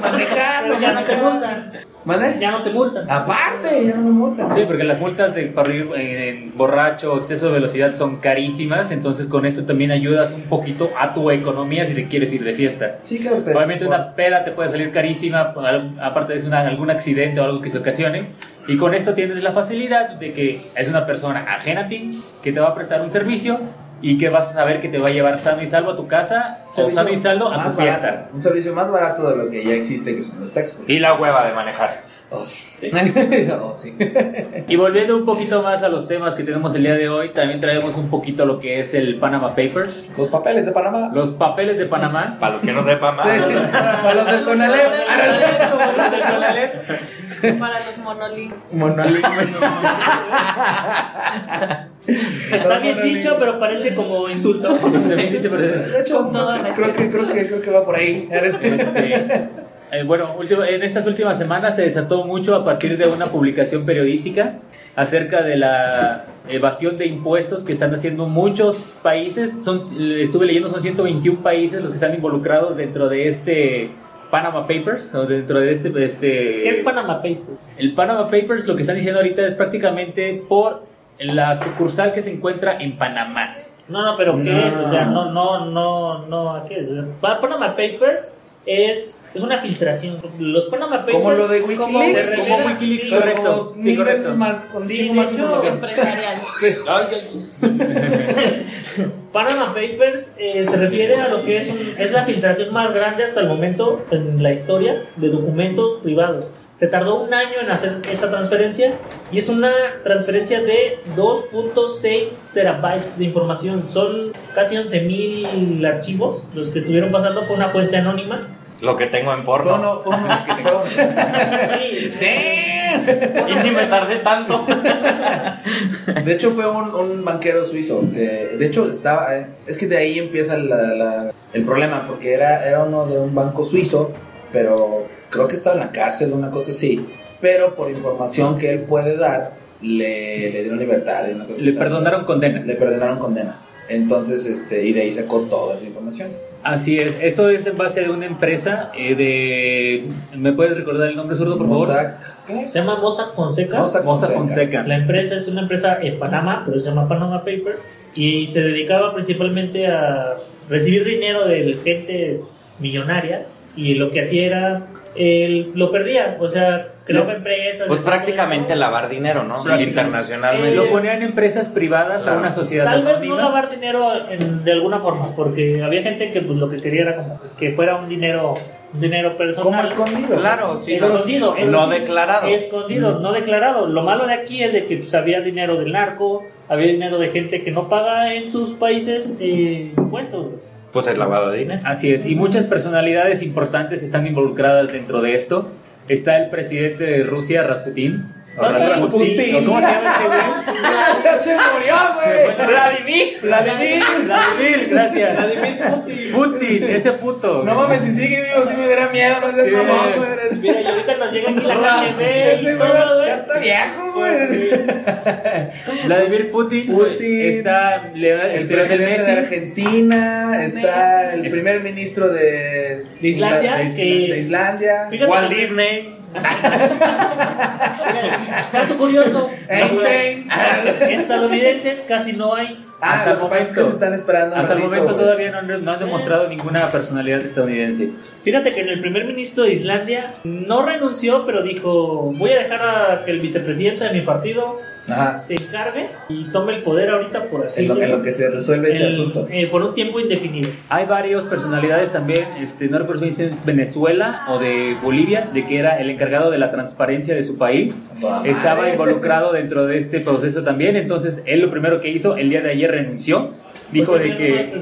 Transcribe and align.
manejando. 0.00 0.78
ya 0.80 0.92
no 0.92 1.02
te 1.02 1.16
multan, 1.16 1.72
¿Mande? 2.04 2.36
ya 2.40 2.50
no 2.50 2.62
te 2.62 2.70
multan. 2.70 3.08
Aparte, 3.10 3.86
ya 3.86 3.94
no 3.94 4.02
me 4.02 4.10
multan. 4.10 4.54
Sí, 4.54 4.62
porque 4.66 4.82
las 4.84 4.98
multas 4.98 5.34
de 5.34 5.44
para 5.46 5.72
ir 5.72 5.88
en, 5.94 5.98
en 6.44 6.56
borracho 6.56 7.12
o 7.12 7.18
exceso 7.18 7.46
de 7.46 7.52
velocidad 7.52 7.94
son 7.94 8.16
carísimas, 8.16 8.90
entonces 8.90 9.26
con 9.28 9.46
esto 9.46 9.64
también 9.64 9.92
ayudas 9.92 10.32
un 10.32 10.42
poquito 10.42 10.90
a 10.98 11.14
tu 11.14 11.30
economía 11.30 11.86
si 11.86 11.94
te 11.94 12.08
quieres 12.08 12.32
ir 12.32 12.42
de 12.44 12.54
fiesta. 12.54 12.96
Sí, 13.04 13.20
claro. 13.20 13.38
te- 13.38 13.54
Obviamente 13.54 13.86
una 13.86 14.14
peda 14.14 14.42
te 14.44 14.50
puede 14.52 14.70
salir 14.70 14.90
carísima, 14.90 15.54
aparte 16.02 16.34
de 16.38 16.46
una- 16.46 16.60
algún 16.66 16.90
accidente 16.90 17.40
o 17.40 17.44
algo 17.44 17.60
que 17.60 17.70
se 17.70 17.78
ocasione. 17.78 18.26
Y 18.68 18.76
con 18.76 18.94
esto 18.94 19.14
tienes 19.14 19.42
la 19.42 19.52
facilidad 19.52 20.10
de 20.10 20.32
que 20.32 20.70
es 20.74 20.88
una 20.88 21.06
persona 21.06 21.54
ajena 21.54 21.82
a 21.82 21.88
ti, 21.88 22.22
que 22.42 22.52
te 22.52 22.60
va 22.60 22.68
a 22.68 22.74
prestar 22.74 23.00
un 23.00 23.10
servicio 23.10 23.60
y 24.00 24.18
que 24.18 24.28
vas 24.28 24.50
a 24.50 24.52
saber 24.52 24.80
que 24.80 24.88
te 24.88 24.98
va 24.98 25.08
a 25.08 25.12
llevar 25.12 25.38
sano 25.38 25.62
y 25.62 25.68
salvo 25.68 25.92
a 25.92 25.96
tu 25.96 26.06
casa 26.06 26.64
o 26.74 26.90
sano 26.90 27.10
y 27.10 27.16
salvo 27.16 27.50
a 27.50 27.64
tu 27.64 27.70
fiesta. 27.80 28.06
barato, 28.06 28.30
un 28.34 28.42
servicio 28.42 28.74
más 28.74 28.90
barato 28.90 29.30
de 29.30 29.36
lo 29.36 29.50
que 29.50 29.64
ya 29.64 29.74
existe, 29.74 30.14
que 30.14 30.22
son 30.22 30.40
los 30.40 30.52
taxis. 30.52 30.80
Y 30.86 30.98
la 30.98 31.14
hueva 31.14 31.46
de 31.46 31.54
manejar. 31.54 32.02
Oh, 32.32 32.46
sí. 32.46 32.58
Sí. 32.80 32.90
oh, 33.52 33.74
sí. 33.76 33.94
Y 34.66 34.76
volviendo 34.76 35.16
un 35.16 35.24
poquito 35.26 35.62
más 35.62 35.82
a 35.82 35.88
los 35.88 36.08
temas 36.08 36.34
que 36.34 36.42
tenemos 36.44 36.74
el 36.74 36.82
día 36.82 36.94
de 36.94 37.08
hoy, 37.08 37.30
también 37.30 37.60
traemos 37.60 37.96
un 37.96 38.08
poquito 38.08 38.46
lo 38.46 38.58
que 38.58 38.80
es 38.80 38.94
el 38.94 39.18
Panama 39.18 39.50
Papers, 39.50 40.08
Los 40.16 40.28
papeles 40.28 40.64
de 40.66 40.72
Panamá. 40.72 41.10
los 41.14 41.32
papeles 41.32 41.78
de 41.78 41.86
Panamá. 41.86 42.36
Para 42.40 42.54
los 42.54 42.62
que 42.62 42.72
no 42.72 42.84
sepan 42.84 43.16
más. 43.16 43.26
Sí. 43.26 43.32
Para 44.02 44.14
los 44.14 44.26
del 44.26 44.42
Conalep. 44.44 44.92
Para 47.58 47.86
los 47.86 47.98
monolinks. 47.98 48.74
Monolingüe. 48.74 49.22
Está 52.52 52.78
bien 52.78 53.02
dicho, 53.02 53.36
pero 53.38 53.58
parece 53.60 53.94
como 53.94 54.28
insulto. 54.28 54.76
De 54.88 55.28
hecho, 55.36 55.50
creo, 55.50 56.94
que, 56.94 57.10
creo, 57.10 57.32
que, 57.32 57.46
creo 57.46 57.62
que 57.62 57.70
va 57.70 57.84
por 57.84 57.94
ahí. 57.96 58.28
Eh, 59.92 60.04
bueno, 60.04 60.34
último- 60.38 60.64
en 60.64 60.82
estas 60.82 61.06
últimas 61.06 61.36
semanas 61.38 61.76
se 61.76 61.82
desató 61.82 62.24
mucho 62.24 62.54
a 62.56 62.64
partir 62.64 62.96
de 62.96 63.08
una 63.08 63.26
publicación 63.26 63.84
periodística 63.84 64.54
acerca 64.96 65.42
de 65.42 65.56
la 65.56 66.24
evasión 66.48 66.96
de 66.96 67.06
impuestos 67.06 67.62
que 67.62 67.72
están 67.74 67.94
haciendo 67.94 68.26
muchos 68.26 68.78
países. 69.02 69.62
Son, 69.64 69.80
estuve 70.18 70.46
leyendo, 70.46 70.70
son 70.70 70.80
121 70.82 71.42
países 71.42 71.80
los 71.80 71.90
que 71.90 71.94
están 71.94 72.14
involucrados 72.14 72.76
dentro 72.76 73.08
de 73.08 73.28
este 73.28 73.90
Panama 74.30 74.66
Papers, 74.66 75.14
o 75.14 75.26
dentro 75.26 75.60
de 75.60 75.72
este... 75.72 76.04
este 76.04 76.28
¿Qué 76.62 76.68
es 76.70 76.80
Panama 76.80 77.16
Paper? 77.18 77.42
El 77.76 77.94
Panama 77.94 78.24
Papers 78.30 78.66
lo 78.66 78.74
que 78.74 78.80
están 78.80 78.96
diciendo 78.96 79.20
ahorita 79.20 79.46
es 79.46 79.54
prácticamente 79.54 80.42
por 80.48 80.84
la 81.18 81.54
sucursal 81.56 82.14
que 82.14 82.22
se 82.22 82.32
encuentra 82.32 82.78
en 82.80 82.96
Panamá. 82.96 83.54
No, 83.88 84.02
no, 84.02 84.16
pero 84.16 84.36
¿qué 84.38 84.44
No. 84.52 84.58
es? 84.58 84.74
O 84.78 84.88
sea, 84.90 85.04
no, 85.04 85.30
no, 85.32 85.66
no, 85.66 86.26
no, 86.28 86.64
¿qué 86.66 86.80
es? 86.80 86.88
Panama 87.20 87.76
Papers 87.76 88.38
es, 88.66 89.20
es 89.34 89.42
una 89.42 89.60
filtración. 89.60 90.20
Los 90.38 90.66
Panama 90.66 90.98
Papers. 91.00 91.16
Como 91.18 91.30
lo 91.32 91.48
de 91.48 91.62
Wikileaks. 91.62 92.38
Como 92.38 92.56
Wikileaks, 92.66 93.08
sí, 93.08 93.10
correcto. 93.14 93.42
como 93.42 93.74
Sí, 93.74 93.80
mil 93.80 93.96
correcto. 93.96 94.22
veces 94.22 94.36
más, 94.36 94.56
con 94.72 94.86
Sí, 94.86 95.08
de 95.08 95.14
más 95.14 95.26
hecho, 95.26 95.34
información. 95.34 95.74
Empresarial. 95.74 96.42
Panama 99.32 99.68
Papers 99.74 100.34
eh, 100.38 100.64
se 100.64 100.76
refiere 100.76 101.16
a 101.16 101.28
lo 101.28 101.42
que 101.44 101.56
es, 101.56 101.68
un- 101.70 101.94
es 101.98 102.12
la 102.12 102.24
filtración 102.24 102.72
más 102.72 102.92
grande 102.94 103.24
hasta 103.24 103.40
el 103.40 103.48
momento 103.48 104.04
en 104.10 104.42
la 104.42 104.52
historia 104.52 105.04
de 105.16 105.28
documentos 105.28 106.00
privados. 106.02 106.46
Se 106.74 106.88
tardó 106.88 107.22
un 107.22 107.32
año 107.34 107.60
en 107.60 107.70
hacer 107.70 108.00
esa 108.10 108.30
transferencia 108.30 108.94
y 109.30 109.38
es 109.38 109.48
una 109.48 109.70
transferencia 110.02 110.60
de 110.62 110.98
2.6 111.16 112.50
terabytes 112.54 113.18
de 113.18 113.24
información. 113.26 113.84
Son 113.88 114.32
casi 114.54 114.76
11.000 114.76 115.86
archivos 115.86 116.48
los 116.54 116.70
que 116.70 116.80
estuvieron 116.80 117.12
pasando 117.12 117.46
por 117.46 117.56
una 117.56 117.68
fuente 117.68 117.96
anónima. 117.98 118.48
Lo 118.80 118.96
que 118.96 119.06
tengo 119.06 119.32
en 119.32 119.44
porno. 119.44 119.76
uno, 119.76 120.00
fue 120.00 120.16
uno, 120.16 120.44
fue 120.62 120.72
uno. 120.72 120.82
Y 123.48 123.54
ni 123.64 123.70
me 123.70 123.86
tardé 123.86 124.16
tanto. 124.16 124.66
De 126.24 126.32
hecho 126.32 126.50
fue 126.52 126.68
un, 126.68 126.94
un 126.94 127.24
banquero 127.24 127.64
suizo 127.64 128.02
que 128.12 128.56
de 128.58 128.66
hecho 128.66 128.90
estaba 128.90 129.36
eh, 129.36 129.46
es 129.66 129.78
que 129.78 129.86
de 129.86 129.96
ahí 129.96 130.18
empieza 130.18 130.56
la- 130.58 130.94
la- 130.94 131.32
el 131.52 131.64
problema 131.64 132.06
porque 132.06 132.34
era 132.34 132.66
era 132.66 132.82
uno 132.84 133.06
de 133.06 133.18
un 133.18 133.34
banco 133.34 133.64
suizo 133.64 134.12
pero 134.52 135.06
creo 135.32 135.48
que 135.48 135.56
estaba 135.56 135.74
en 135.74 135.80
la 135.80 135.90
cárcel 135.90 136.32
una 136.32 136.50
cosa 136.50 136.70
así 136.70 137.04
pero 137.40 137.74
por 137.74 137.90
información 137.90 138.58
que 138.58 138.72
él 138.72 138.80
puede 138.82 139.16
dar 139.16 139.54
le, 139.80 140.50
le 140.52 140.60
dieron 140.60 140.78
libertad 140.78 141.26
y 141.28 141.32
una 141.32 141.44
cosa 141.46 141.58
Le 141.58 141.72
perdonaron 141.72 142.24
condena. 142.24 142.60
le 142.60 142.74
perdonaron 142.76 143.18
condena 143.18 143.60
entonces 143.88 144.46
este 144.46 144.84
y 144.86 144.92
de 144.92 145.00
ahí 145.00 145.12
sacó 145.12 145.40
toda 145.42 145.74
esa 145.74 145.86
información 145.86 146.30
Así 146.62 146.96
es. 146.98 147.16
Esto 147.20 147.48
es 147.50 147.66
en 147.66 147.76
base 147.76 148.02
de 148.02 148.10
una 148.10 148.24
empresa 148.24 148.92
eh, 148.96 149.16
de... 149.16 150.08
¿Me 150.38 150.52
puedes 150.52 150.76
recordar 150.76 151.08
el 151.08 151.16
nombre 151.16 151.36
zurdo, 151.36 151.58
por 151.58 151.66
favor? 151.66 151.88
Mossack 151.88 152.46
¿qué? 152.46 152.68
Se 152.68 152.78
llama 152.78 153.00
Mossack 153.00 153.34
Fonseca. 153.34 153.78
Mossack 153.78 154.04
Mossack 154.04 154.32
Fonseca. 154.32 154.58
Fonseca. 154.60 154.82
La 154.86 154.96
empresa 154.96 155.34
es 155.34 155.48
una 155.48 155.62
empresa 155.62 155.98
en 156.00 156.20
Panamá, 156.20 156.62
pero 156.64 156.78
se 156.78 156.88
llama 156.88 157.08
Panama 157.08 157.40
Papers, 157.40 157.84
y 158.14 158.46
se 158.46 158.60
dedicaba 158.62 159.12
principalmente 159.12 159.88
a 159.88 160.34
recibir 160.68 161.04
dinero 161.04 161.44
de 161.48 161.78
gente 161.82 162.40
millonaria, 162.78 163.46
y 163.76 163.94
lo 163.94 164.10
que 164.10 164.20
hacía 164.20 164.46
era, 164.46 164.86
él 165.16 165.72
lo 165.74 165.90
perdía, 165.90 166.36
o 166.40 166.48
sea, 166.48 166.88
creaba 167.04 167.32
empresas. 167.34 167.86
Pues 167.88 168.00
prácticamente 168.00 168.76
lavar 168.76 169.08
dinero, 169.08 169.42
¿no? 169.42 169.54
Prácticamente. 169.54 169.88
Internacionalmente. 169.90 170.76
Lo 170.76 170.90
ponían 170.90 171.16
en 171.16 171.22
empresas 171.24 171.68
privadas 171.68 172.20
a 172.22 172.24
Claro. 172.24 172.38
una 172.40 172.52
sociedad 172.52 172.84
Tal 172.84 173.04
vez 173.04 173.20
no 173.22 173.36
lavar 173.36 173.70
dinero 173.70 174.10
en- 174.30 174.62
de 174.64 174.72
alguna 174.72 175.00
forma, 175.00 175.34
porque 175.34 175.82
había 175.82 176.02
gente 176.02 176.32
que 176.32 176.40
pues, 176.42 176.58
lo 176.58 176.68
que 176.70 176.76
quería 176.76 177.02
era 177.02 177.16
como 177.16 177.38
pues, 177.38 177.52
que 177.52 177.70
fuera 177.72 177.96
un 177.96 178.08
dinero, 178.08 178.54
dinero 178.92 179.36
personal. 179.36 179.64
como 179.64 179.82
escondido 179.82 180.38
Claro, 180.38 180.80
sí. 180.82 180.94
Escondido, 180.94 181.56
no, 181.58 181.70
no 181.70 181.86
sí. 181.92 181.98
declarado. 182.00 182.46
Escondido, 182.48 183.18
no 183.20 183.32
declarado. 183.32 183.86
Lo 183.86 184.02
malo 184.02 184.26
de 184.26 184.34
aquí 184.34 184.62
es 184.62 184.72
de 184.72 184.86
que 184.86 184.98
pues, 184.98 185.14
había 185.14 185.40
dinero 185.40 185.76
del 185.76 185.92
narco, 185.92 186.44
había 186.68 186.86
dinero 186.86 187.18
de 187.18 187.28
gente 187.30 187.62
que 187.64 187.70
no 187.72 187.88
paga 187.88 188.32
en 188.34 188.50
sus 188.50 188.72
países 188.74 189.36
eh, 189.40 189.92
impuestos. 189.96 190.46
Pues 190.92 191.06
el 191.06 191.18
lavado 191.18 191.50
de 191.50 191.58
dinero. 191.58 191.80
Así 191.84 192.12
es. 192.12 192.26
Y 192.26 192.34
muchas 192.34 192.64
personalidades 192.66 193.42
importantes 193.42 194.02
están 194.02 194.26
involucradas 194.26 194.92
dentro 194.92 195.22
de 195.22 195.34
esto. 195.34 195.70
Está 196.08 196.42
el 196.42 196.50
presidente 196.50 197.04
de 197.04 197.24
Rusia, 197.24 197.62
Rasputin. 197.62 198.26
O 198.54 198.66
Ok. 198.66 198.70
Rasputin, 198.78 199.54
¿o 199.56 199.64
¿Cómo 199.64 199.80
se 199.80 199.86
llama 199.86 200.10
este 200.12 200.26
güey? 200.26 200.40
ya 201.24 201.34
se 201.38 201.56
murió 201.56 201.94
güey 202.14 202.66
Vladimir. 202.68 203.28
Vladimir 203.42 204.02
Vladimir, 204.24 204.88
gracias. 204.90 205.38
Vladimir 205.38 205.78
Putin. 205.78 206.32
Putin, 206.32 206.84
ese 206.90 207.12
puto. 207.12 207.62
no 207.64 207.74
mames 207.74 208.00
si 208.02 208.10
sigue 208.10 208.42
vivo 208.42 208.64
si 208.68 208.76
me 208.76 208.86
diera 208.86 209.08
miedo 209.08 209.36
no 209.40 209.52
seas 209.52 209.66
Sí. 209.68 209.74
mamón 209.74 210.12
güey 210.18 210.32
Mira, 210.60 210.80
y 210.80 210.86
ahorita 210.86 211.16
nos 211.16 211.32
llega 211.32 211.50
aquí 211.50 211.60
la 211.62 211.74
KGB 211.74 212.20
Ese 212.52 212.74
güey 212.76 212.90
ya 213.26 213.34
está 213.36 213.58
viejo, 213.58 214.12
güey. 214.12 214.32
Vladimir 216.04 216.50
Putin, 216.50 216.86
Putin. 216.92 217.40
está 217.56 218.10
El 218.14 218.66
presidente 218.68 219.22
de. 219.22 219.32
Argentina, 219.32 220.64
está 220.64 221.34
el 221.34 221.48
primer 221.48 221.80
ministro 221.80 222.28
de, 222.28 223.04
De 223.20 223.28
Islandia, 223.28 223.76
de, 223.76 224.38
Islandia. 224.38 225.08
Walt 225.26 225.50
Disney. 225.52 226.21
Caso 228.72 228.96
curioso, 228.96 229.50
estadounidenses 231.10 232.04
casi 232.08 232.32
no 232.32 232.54
hay. 232.54 232.86
Ah, 233.04 233.14
Hasta 233.14 233.32
el 233.32 233.38
lo 233.38 233.44
que 233.44 233.50
pasa 233.50 233.62
es 233.62 233.68
que 233.68 233.74
momento. 233.80 233.88
se 233.88 233.94
están 234.04 234.14
esperando 234.14 234.54
Hasta 234.56 234.62
el 234.62 234.68
ratito, 234.68 234.86
momento 234.88 235.12
güey. 235.14 235.24
todavía 235.24 235.50
no 235.50 235.58
han, 235.58 235.84
no 235.84 235.90
han 235.92 235.98
demostrado 235.98 236.48
ninguna 236.48 236.92
personalidad 236.92 237.40
estadounidense. 237.40 238.10
Fíjate 238.44 238.72
que 238.72 238.80
en 238.82 238.88
el 238.90 239.00
primer 239.00 239.24
ministro 239.24 239.64
de 239.64 239.72
Islandia 239.72 240.34
no 240.44 240.86
renunció, 240.86 241.44
pero 241.44 241.62
dijo, 241.64 242.32
voy 242.36 242.50
a 242.52 242.58
dejar 242.60 242.82
a 242.82 243.24
que 243.24 243.32
el 243.32 243.40
vicepresidente 243.40 244.04
de 244.04 244.12
mi 244.12 244.20
partido 244.20 244.76
Ajá. 245.08 245.36
se 245.40 245.54
encargue 245.54 246.10
y 246.28 246.44
tome 246.52 246.76
el 246.76 246.82
poder 246.84 247.10
ahorita 247.10 247.46
por 247.46 247.66
así 247.66 247.82
En 247.82 247.88
lo, 247.88 248.00
en 248.00 248.08
lo 248.12 248.22
que 248.22 248.32
se 248.32 248.48
resuelve 248.48 248.92
ese 248.92 249.08
el- 249.08 249.12
asunto. 249.14 249.48
eh, 249.50 249.66
por 249.66 249.82
un 249.82 249.94
tiempo 249.94 250.20
indefinido. 250.20 250.70
Hay 250.88 251.06
varias 251.06 251.44
personalidades 251.46 252.12
también, 252.12 252.44
este, 252.60 252.86
no 252.86 253.00
recuerdo 253.00 253.24
si 253.32 253.42
de 253.42 253.52
Venezuela 253.64 254.42
o 254.48 254.60
de 254.60 254.94
Bolivia, 255.02 255.48
de 255.52 255.66
que 255.66 255.80
era 255.80 255.98
el 256.00 256.08
encargado 256.08 256.52
de 256.52 256.58
la 256.58 256.70
transparencia 256.70 257.34
de 257.34 257.42
su 257.42 257.58
país. 257.58 258.06
Estaba 258.44 258.88
involucrado 258.90 259.52
dentro 259.52 259.86
de 259.86 259.98
este 259.98 260.20
proceso 260.20 260.62
también, 260.62 260.94
entonces 260.94 261.42
él 261.46 261.62
lo 261.62 261.70
primero 261.72 262.00
que 262.00 262.08
hizo 262.10 262.36
el 262.36 262.48
día 262.48 262.60
de 262.60 262.70
ayer 262.70 262.91
renunció. 262.92 263.50
Dijo 263.90 264.16
de 264.18 264.36
que 264.36 264.72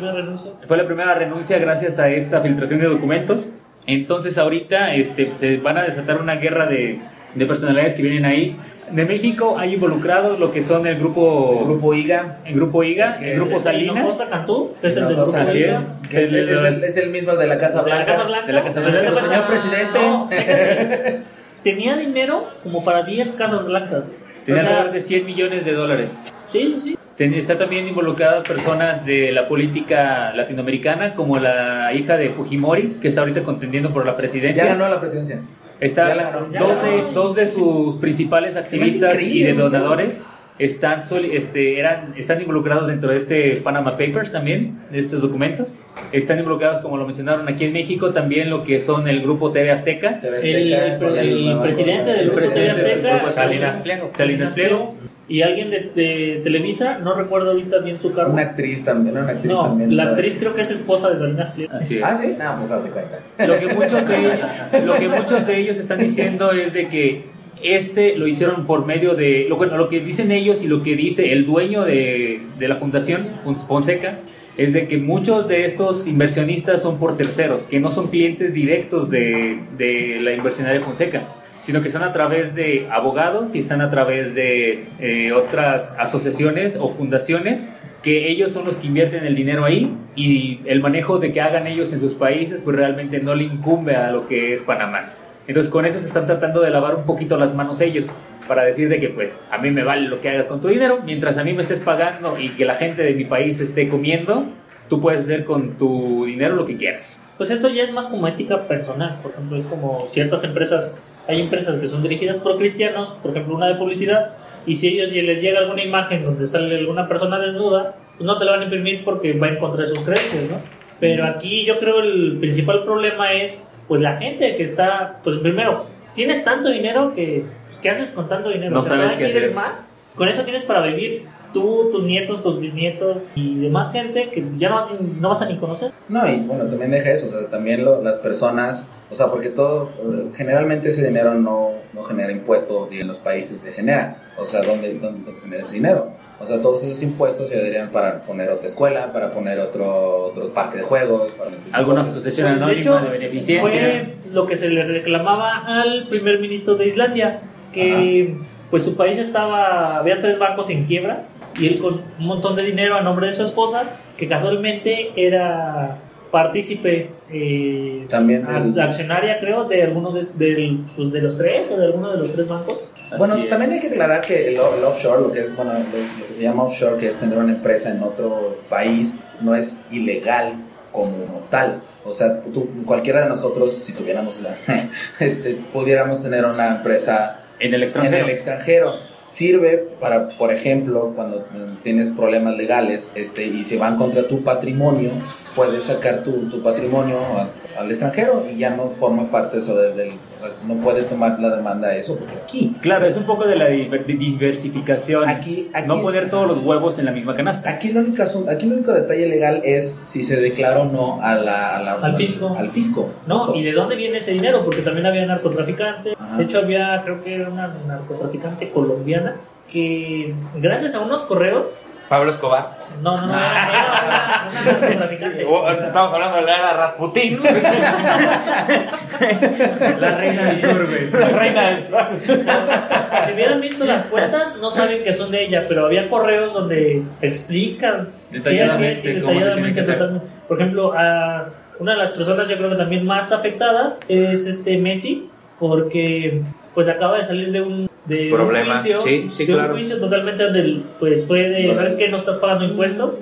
fue 0.69 0.77
la 0.77 0.87
primera 0.87 1.15
renuncia 1.15 1.59
gracias 1.59 1.99
a 1.99 2.09
esta 2.11 2.41
filtración 2.43 2.81
de 2.81 2.87
documentos. 2.87 3.49
Entonces 3.87 4.39
ahorita 4.39 4.95
este, 4.95 5.33
se 5.37 5.57
van 5.57 5.79
a 5.79 5.83
desatar 5.83 6.21
una 6.21 6.37
guerra 6.37 6.67
de, 6.67 7.01
de 7.35 7.47
personalidades 7.47 7.95
que 7.95 8.03
vienen 8.03 8.25
ahí. 8.25 8.57
De 8.93 9.05
México 9.05 9.57
hay 9.59 9.75
involucrados 9.75 10.39
lo 10.39 10.53
que 10.53 10.63
son 10.63 10.87
el 10.87 10.97
grupo, 10.99 11.59
El 11.61 11.67
grupo 11.67 11.95
IGA. 11.95 12.39
el 12.45 12.55
grupo 12.55 12.83
IGA, 12.85 13.19
el 13.21 13.37
grupo 13.37 13.61
Salinas. 13.61 14.05
Cantú, 14.29 14.75
que 14.81 14.89
es 14.89 14.97
el 14.97 15.07
grupo 15.07 15.23
es. 15.25 15.55
Ica, 15.55 15.83
Que 16.09 16.23
es, 16.25 16.33
el, 16.33 16.49
es 16.49 16.65
el- 16.65 16.85
es 16.85 16.97
el 16.97 17.11
mismo 17.11 17.35
de 17.37 17.47
la 17.47 17.59
Casa 17.59 17.83
de 17.83 17.91
la 17.91 17.97
Blanca. 17.97 18.13
Casa 18.13 18.25
Blanca. 18.27 18.53
De. 18.53 19.21
Señor 19.21 19.47
presidente. 19.47 19.99
No, 20.01 20.29
fíjate, 20.29 21.21
tenía 21.63 21.97
dinero 21.97 22.49
como 22.63 22.85
para 22.85 23.03
10 23.05 23.33
casas 23.33 23.65
blancas. 23.65 24.05
Tiene 24.45 24.61
O 24.61 24.63
sea, 24.63 24.71
alrededor 24.73 24.95
de 24.95 25.03
100 25.03 25.27
millones 25.27 25.65
de 25.65 25.73
dólares. 25.73 26.33
Sí, 26.47 26.77
sí. 26.83 26.99
Ten- 27.21 27.35
Está 27.35 27.59
también 27.59 27.87
involucradas 27.87 28.49
personas 28.49 29.05
de 29.05 29.31
la 29.31 29.47
política 29.47 30.33
latinoamericana, 30.35 31.13
como 31.13 31.39
la 31.39 31.93
hija 31.93 32.17
de 32.17 32.31
Fujimori, 32.31 32.97
que 33.03 33.09
está 33.09 33.21
ahorita 33.21 33.43
contendiendo 33.43 33.93
por 33.93 34.07
la 34.07 34.17
presidencia. 34.17 34.65
Ya 34.65 34.71
ganó 34.71 34.89
la 34.89 34.99
presidencia. 35.01 35.43
Está 35.81 36.09
Ya 36.09 36.15
la 36.15 36.23
ganó. 36.31 36.47
dos, 36.47 36.83
de, 36.83 37.13
dos 37.13 37.37
de 37.37 37.47
sus 37.47 37.97
principales 37.97 38.57
activistas 38.57 39.21
y 39.21 39.43
de 39.43 39.53
donadores 39.53 40.23
están, 40.59 41.03
este, 41.31 41.79
eran, 41.79 42.15
están 42.17 42.41
involucrados 42.41 42.87
dentro 42.87 43.11
de 43.11 43.19
este 43.19 43.57
Panama 43.59 43.99
Papers 43.99 44.33
también, 44.33 44.79
de 44.91 45.01
estos 45.01 45.21
documentos. 45.21 45.79
Están 46.13 46.39
involucrados, 46.39 46.81
como 46.81 46.97
lo 46.97 47.05
mencionaron 47.05 47.47
aquí 47.51 47.67
en 47.67 47.75
México, 47.75 48.15
también 48.15 48.49
lo 48.49 48.65
que 48.65 48.81
son 48.81 49.09
el 49.09 49.21
grupo 49.21 49.53
TV 49.53 49.71
Azteca. 49.71 50.21
TV 50.23 50.39
El, 50.39 50.73
Azteca, 50.75 50.87
el- 50.95 50.99
con 50.99 51.19
el 51.19 51.45
nueva- 51.45 51.63
presidente 51.65 52.11
del 52.13 52.21
el 52.21 52.27
grupo 52.31 52.41
TV 52.41 52.51
presidente 52.55 52.83
del 52.83 53.07
Azteca, 53.11 53.33
Salinas 53.33 53.77
Pliego. 53.77 54.11
Salinas 54.17 54.51
Pliego. 54.53 54.95
Y 55.31 55.43
alguien 55.43 55.71
de, 55.71 55.91
de 55.95 56.41
Televisa, 56.45 56.99
no 56.99 57.15
recuerdo 57.15 57.53
ahorita 57.53 57.79
bien 57.79 57.99
su 58.01 58.13
cargo. 58.13 58.33
Una 58.35 58.43
actriz 58.43 58.85
también, 58.85 59.17
una 59.17 59.31
actriz 59.31 59.53
no, 59.53 59.63
también. 59.63 59.97
la 59.97 60.11
actriz 60.11 60.37
creo 60.39 60.55
que 60.55 60.63
es 60.63 60.71
esposa 60.73 61.11
de 61.11 61.19
Salinas 61.19 61.51
Pliego. 61.53 61.73
Así 61.73 61.97
es. 61.99 62.03
Ah, 62.05 62.17
sí, 62.17 62.35
no, 62.39 62.57
pues 62.59 62.73
hace 62.73 62.91
cuenta. 62.91 63.21
Lo 63.47 63.59
que 63.59 63.67
muchos 63.69 64.07
de 64.09 64.19
ellos, 64.19 64.35
lo 64.85 64.95
que 64.99 65.09
muchos 65.09 65.47
de 65.47 65.59
ellos 65.59 65.77
están 65.79 66.01
diciendo 66.01 66.51
es 66.53 66.73
de 66.75 66.89
que 66.89 67.25
este 67.63 68.17
lo 68.17 68.27
hicieron 68.27 68.67
por 68.67 68.87
medio 68.87 69.15
de 69.15 69.47
lo, 69.49 69.57
bueno, 69.57 69.77
lo 69.77 69.89
que 69.89 70.01
dicen 70.01 70.33
ellos 70.33 70.63
y 70.63 70.67
lo 70.67 70.83
que 70.83 70.97
dice 70.97 71.31
el 71.33 71.47
dueño 71.47 71.85
de, 71.85 72.41
de 72.59 72.69
la 72.69 72.77
fundación 72.77 73.27
Fons- 73.45 73.67
Fonseca 73.67 74.19
es 74.57 74.73
de 74.73 74.89
que 74.89 74.99
muchos 74.99 75.47
de 75.47 75.65
estos 75.65 76.07
inversionistas 76.07 76.83
son 76.83 76.99
por 76.99 77.17
terceros, 77.17 77.65
que 77.65 77.79
no 77.79 77.93
son 77.93 78.09
clientes 78.09 78.53
directos 78.53 79.09
de, 79.11 79.59
de 79.79 80.19
la 80.21 80.33
inversionaria 80.35 80.81
Fonseca. 80.81 81.23
Sino 81.63 81.83
que 81.83 81.91
son 81.91 82.03
a 82.03 82.13
través 82.13 82.55
de 82.55 82.89
abogados 82.91 83.55
y 83.55 83.61
están 83.61 83.81
a 83.81 83.91
través 83.91 84.35
de 84.35 84.87
eh, 84.99 85.33
otras 85.33 85.95
asociaciones 85.99 86.77
o 86.81 86.89
fundaciones 86.89 87.67
que 88.03 88.31
ellos 88.31 88.53
son 88.53 88.65
los 88.65 88.77
que 88.77 88.87
invierten 88.87 89.25
el 89.25 89.35
dinero 89.35 89.65
ahí 89.65 89.95
y 90.17 90.61
el 90.65 90.81
manejo 90.81 91.19
de 91.19 91.33
que 91.33 91.41
hagan 91.41 91.67
ellos 91.67 91.93
en 91.93 92.01
sus 92.01 92.15
países 92.15 92.61
pues 92.65 92.77
realmente 92.77 93.21
no 93.21 93.35
le 93.35 93.45
incumbe 93.45 93.95
a 93.97 94.11
lo 94.11 94.27
que 94.27 94.55
es 94.55 94.63
Panamá. 94.63 95.11
Entonces 95.47 95.71
con 95.71 95.85
eso 95.85 96.01
se 96.01 96.07
están 96.07 96.27
tratando 96.27 96.61
de 96.61 96.71
lavar 96.71 96.95
un 96.95 97.05
poquito 97.05 97.37
las 97.37 97.55
manos 97.55 97.81
ellos 97.81 98.11
para 98.49 98.65
decir 98.65 98.89
de 98.89 99.01
que 99.01 99.11
pues 99.11 99.39
a 99.51 99.59
mí 99.59 99.71
me 99.71 99.85
vale 99.85 100.09
lo 100.09 100.21
que 100.21 100.31
hagas 100.31 100.47
con 100.47 100.61
tu 100.61 100.69
dinero, 100.69 101.01
mientras 101.05 101.39
a 101.39 101.45
mí 101.45 101.53
me 101.53 101.63
estés 101.63 101.81
pagando 101.81 102.39
y 102.39 102.51
que 102.51 102.65
la 102.65 102.75
gente 102.75 103.03
de 103.03 103.15
mi 103.15 103.25
país 103.25 103.61
esté 103.61 103.89
comiendo, 103.89 104.47
tú 104.89 105.01
puedes 105.01 105.21
hacer 105.21 105.45
con 105.45 105.77
tu 105.77 106.25
dinero 106.25 106.57
lo 106.57 106.67
que 106.67 106.77
quieras. 106.77 107.21
Pues 107.37 107.51
esto 107.51 107.69
ya 107.69 107.85
es 107.85 107.93
más 107.93 108.09
como 108.09 108.29
ética 108.29 108.67
personal, 108.67 109.19
por 109.23 109.33
ejemplo, 109.33 109.57
es 109.57 109.67
como 109.67 110.01
ciertas 110.11 110.45
empresas, 110.45 110.95
hay 111.31 111.41
empresas 111.41 111.77
que 111.79 111.87
son 111.87 112.03
dirigidas 112.03 112.41
por 112.41 112.59
cristianos, 112.59 113.11
por 113.23 113.31
ejemplo 113.31 113.55
una 113.55 113.69
de 113.69 113.75
publicidad, 113.77 114.33
y 114.67 114.77
si 114.77 114.89
ellos 114.89 115.13
les 115.13 115.41
llega 115.41 115.61
alguna 115.61 115.83
imagen 115.83 116.25
donde 116.25 116.47
sale 116.47 116.77
alguna 116.77 117.09
persona 117.09 117.39
desnuda, 117.39 117.97
pues 118.17 118.27
no 118.27 118.37
te 118.37 118.45
la 118.45 118.53
van 118.53 118.61
a 118.61 118.65
imprimir 118.65 119.05
porque 119.05 119.33
va 119.33 119.49
en 119.49 119.57
contra 119.59 119.83
de 119.83 119.89
sus 119.89 120.01
creencias, 120.01 120.51
¿no? 120.51 120.61
Pero 120.99 121.25
aquí 121.25 121.65
yo 121.65 121.79
creo 121.79 122.01
el 122.01 122.37
principal 122.41 122.85
problema 122.85 123.33
es, 123.33 123.67
pues 123.89 124.03
la 124.03 124.19
gente 124.19 124.57
que 124.57 124.63
está, 124.65 125.21
pues 125.25 125.39
primero, 125.39 125.87
tienes 126.15 126.45
tanto 126.45 126.69
dinero 126.69 127.15
que, 127.15 127.45
¿qué 127.81 127.89
haces 127.89 128.11
con 128.13 128.29
tanto 128.29 128.51
dinero? 128.51 128.73
No 128.73 128.81
O 128.81 128.83
sea, 128.83 128.97
sabes 128.97 129.13
¿todavía 129.13 129.27
qué 129.27 129.33
quieres 129.33 129.51
hacer. 129.57 129.69
más? 129.69 129.93
Con 130.21 130.29
eso 130.29 130.43
tienes 130.43 130.65
para 130.67 130.83
vivir 130.87 131.25
tú, 131.55 131.89
tus 131.91 132.05
nietos, 132.05 132.43
tus 132.43 132.61
bisnietos 132.61 133.29
y 133.35 133.59
demás 133.59 133.91
gente 133.91 134.29
que 134.31 134.45
ya 134.59 134.69
no 134.69 134.75
vas, 134.75 134.91
no 135.19 135.31
vas 135.31 135.41
a 135.41 135.47
ni 135.47 135.57
conocer. 135.57 135.93
No, 136.11 136.31
y 136.31 136.41
bueno, 136.41 136.65
también 136.67 136.91
deja 136.91 137.11
eso, 137.11 137.27
o 137.29 137.31
sea, 137.31 137.49
también 137.49 137.87
lo- 137.87 138.03
las 138.03 138.19
personas, 138.19 138.87
o 139.11 139.15
sea, 139.15 139.29
porque 139.29 139.49
todo, 139.49 139.89
generalmente 140.37 140.91
ese 140.91 141.07
dinero 141.07 141.33
no, 141.35 141.71
no 141.95 142.03
genera 142.03 142.31
impuesto 142.33 142.91
y 142.93 143.01
en 143.01 143.09
los 143.09 143.17
países 143.17 143.61
se 143.61 143.73
genera, 143.73 144.23
o 144.37 144.45
sea, 144.45 144.61
¿dónde, 144.61 144.93
dónde 144.99 145.33
se 145.33 145.41
genera 145.41 145.63
ese 145.63 145.73
dinero? 145.77 146.13
O 146.39 146.45
sea, 146.45 146.61
todos 146.61 146.85
esos 146.85 147.03
impuestos 147.03 147.49
se 147.49 147.57
deberían 147.57 147.89
para 147.91 148.21
poner 148.23 148.51
otra 148.51 148.67
escuela, 148.67 149.11
para 149.15 149.31
poner 149.31 149.59
otro, 149.59 150.25
otro 150.27 150.53
parque 150.53 150.77
de 150.77 150.83
juegos, 150.85 151.33
para 151.33 151.53
Alguna 151.73 152.03
asociación 152.03 152.47
Pues, 152.49 152.59
de 152.59 152.65
anónima 152.67 152.81
hecho, 152.83 152.95
de 153.07 153.11
beneficencia. 153.19 153.61
Fue 153.63 154.15
lo 154.33 154.47
que 154.47 154.57
se 154.59 154.69
le 154.69 154.85
reclamaba 154.85 155.65
al 155.67 156.09
primer 156.09 156.39
ministro 156.41 156.77
de 156.77 156.89
Islandia, 156.89 157.41
que 157.73 158.37
pues 158.71 158.85
su 158.85 158.97
país 158.97 159.19
estaba, 159.19 159.99
había 159.99 160.21
tres 160.21 160.39
bancos 160.39 160.71
en 160.71 160.85
quiebra 160.85 161.25
y 161.59 161.67
él 161.67 161.81
con 161.81 162.01
un 162.19 162.27
montón 162.27 162.55
de 162.57 162.63
dinero 162.65 162.95
a 162.97 163.03
nombre 163.03 163.27
de 163.27 163.33
su 163.33 163.43
esposa, 163.43 163.83
que 164.17 164.29
casualmente 164.29 165.11
era 165.17 165.99
partícipe 166.31 167.11
eh, 167.33 168.07
También 168.09 168.47
del- 168.47 168.81
accionaria 168.81 169.41
creo 169.41 169.65
de 169.65 169.83
alguno 169.83 170.13
de, 170.13 170.25
del- 170.37 170.85
pues, 170.97 171.11
de 171.11 171.21
los 171.21 171.37
tres 171.37 171.63
o 171.71 171.77
de 171.77 171.87
alguno 171.87 172.13
de 172.13 172.19
los 172.19 172.33
tres 172.33 172.47
bancos 172.47 172.89
Bueno, 173.19 173.35
Así 173.35 173.45
es. 173.45 173.51
también 173.51 173.73
hay 173.73 173.81
que 173.81 173.89
aclarar 173.89 174.21
que 174.21 174.49
el, 174.51 174.55
el 174.55 174.85
offshore, 174.85 175.21
lo 175.23 175.33
que 175.33 175.41
es, 175.41 175.57
bueno, 175.57 175.73
lo, 175.73 175.79
lo 176.21 176.27
que 176.29 176.33
se 176.33 176.43
llama 176.43 176.63
offshore, 176.65 176.97
que 176.99 177.09
es 177.09 177.17
tener 177.19 177.37
una 177.37 177.53
empresa 177.53 177.91
en 177.91 178.01
otro 178.05 178.59
país, 178.69 179.17
no 179.41 179.57
es 179.57 179.85
ilegal 179.91 180.55
como 180.93 181.43
tal. 181.51 181.81
O 182.05 182.13
sea, 182.13 182.41
tú, 182.43 182.69
cualquiera 182.87 183.23
de 183.25 183.29
nosotros, 183.29 183.75
si 183.75 183.93
tuviéramos 183.95 184.41
la, 184.43 184.57
este, 185.21 185.55
pudiéramos 185.73 186.23
tener 186.23 186.45
una 186.45 186.77
empresa 186.77 187.41
en 187.61 187.75
el 187.75 187.83
en 187.83 187.83
extranjero. 187.85 188.25
el 188.27 188.31
extranjero. 188.31 188.95
Sirve 189.29 189.87
para, 190.01 190.29
por 190.31 190.53
ejemplo, 190.53 191.13
cuando 191.15 191.47
tienes 191.85 192.09
problemas 192.11 192.57
legales 192.57 193.13
este, 193.15 193.45
y 193.47 193.63
se 193.63 193.79
van 193.79 193.97
contra 193.97 194.27
tu 194.27 194.43
patrimonio, 194.43 195.13
puedes 195.55 195.85
sacar 195.85 196.25
tu, 196.25 196.51
tu 196.51 196.63
patrimonio 196.65 197.19
a- 197.19 197.49
al 197.79 197.91
extranjero 197.91 198.45
y 198.51 198.59
ya 198.59 198.71
no 198.71 198.91
forma 198.91 199.31
parte 199.31 199.59
eso 199.59 199.77
de- 199.77 199.93
del... 199.95 200.11
O 200.11 200.41
sea, 200.43 200.51
no 200.67 200.75
puede 200.83 201.03
tomar 201.03 201.39
la 201.39 201.55
demanda 201.55 201.95
eso 201.95 202.17
porque 202.19 202.35
aquí 202.35 202.75
Claro, 202.81 203.05
es 203.07 203.17
un 203.17 203.25
poco 203.25 203.45
de 203.47 203.57
la 203.57 203.69
diver- 203.69 204.07
diversificación. 204.07 205.29
Aquí, 205.29 205.71
aquí, 205.75 205.87
no 205.87 206.01
poner 206.01 206.31
todos 206.31 206.49
los 206.49 206.65
huevos 206.65 206.99
en 206.99 207.05
la 207.05 207.13
misma 207.13 207.35
canasta. 207.37 207.69
Aquí 207.71 207.89
el 207.91 207.99
único 207.99 208.23
asunto, 208.23 208.51
aquí 208.51 208.67
el 208.67 208.73
único 208.73 208.93
detalle 208.93 209.27
legal 209.29 209.61
es 209.65 210.01
si 210.07 210.25
se 210.25 210.41
declara 210.41 210.81
o 210.81 210.85
no 210.87 211.21
a 211.23 211.35
la, 211.35 211.77
a 211.77 211.83
la- 211.83 211.93
Al 211.95 212.17
fisco. 212.17 212.55
Al 212.57 212.71
fisco. 212.71 213.11
no 213.27 213.55
y 213.55 213.63
de 213.63 213.73
dónde 213.73 213.97
viene 213.97 214.19
ese 214.19 214.33
dinero 214.33 214.65
porque 214.65 214.83
también 214.83 215.07
había 215.07 215.27
narcotraficantes 215.27 216.15
Ajá. 216.19 216.37
de 216.39 216.45
hecho 216.45 216.59
había 216.59 217.03
creo 217.05 217.23
que 217.23 217.35
era 217.35 217.49
una 217.49 217.69
narcotraficante 217.87 218.71
colombiana 218.71 219.35
que 219.71 220.35
gracias 220.57 220.95
a 220.95 221.01
unos 221.01 221.23
correos 221.23 221.69
Pablo 222.11 222.33
Escobar. 222.33 222.77
No, 223.03 223.17
no, 223.17 223.27
no. 223.29 223.39
Oh, 225.47 225.71
Estamos 225.71 226.13
hablando 226.13 226.39
de 226.39 226.43
la 226.43 226.59
era 226.59 226.73
Rasputín. 226.73 227.39
La 230.01 230.17
reina 230.17 230.43
del 230.43 230.61
sur, 230.61 230.89
güey. 230.89 231.09
La 231.09 231.29
reina 231.29 231.71
del. 231.71 231.85
Si 231.85 233.33
hubieran 233.33 233.61
visto 233.61 233.85
las 233.85 234.07
cuentas, 234.07 234.57
no 234.57 234.73
saben 234.73 235.05
que 235.05 235.13
son 235.15 235.31
de 235.31 235.45
ella, 235.45 235.67
pero 235.69 235.87
había 235.87 236.11
correos 236.11 236.53
donde 236.53 237.05
explican 237.23 238.09
Detalladamente. 238.33 239.23
Por 240.49 240.57
ejemplo, 240.61 240.93
a 240.93 241.47
una 241.79 241.93
de 241.93 241.99
las 241.99 242.11
personas 242.11 242.49
yo 242.49 242.57
creo 242.57 242.71
que 242.71 242.77
también 242.77 243.07
más 243.07 243.31
afectadas 243.31 244.01
es 244.09 244.49
este 244.49 244.79
Messi, 244.79 245.31
porque 245.61 246.43
pues 246.75 246.89
acaba 246.89 247.19
de 247.19 247.23
salir 247.23 247.53
de 247.53 247.61
un 247.63 247.90
de 248.07 248.31
Problema, 248.31 248.75
un 248.75 248.81
juicio, 248.81 249.03
sí, 249.03 249.29
sí, 249.31 249.47
de 249.47 249.53
claro. 249.53 249.75
un 249.75 249.79
juicio 249.79 249.99
totalmente 249.99 250.51
del 250.51 250.83
pues 250.99 251.27
fue 251.27 251.49
de 251.49 251.75
sabes 251.75 251.97
que 251.97 252.09
no 252.09 252.17
estás 252.17 252.39
pagando 252.39 252.65
impuestos 252.65 253.21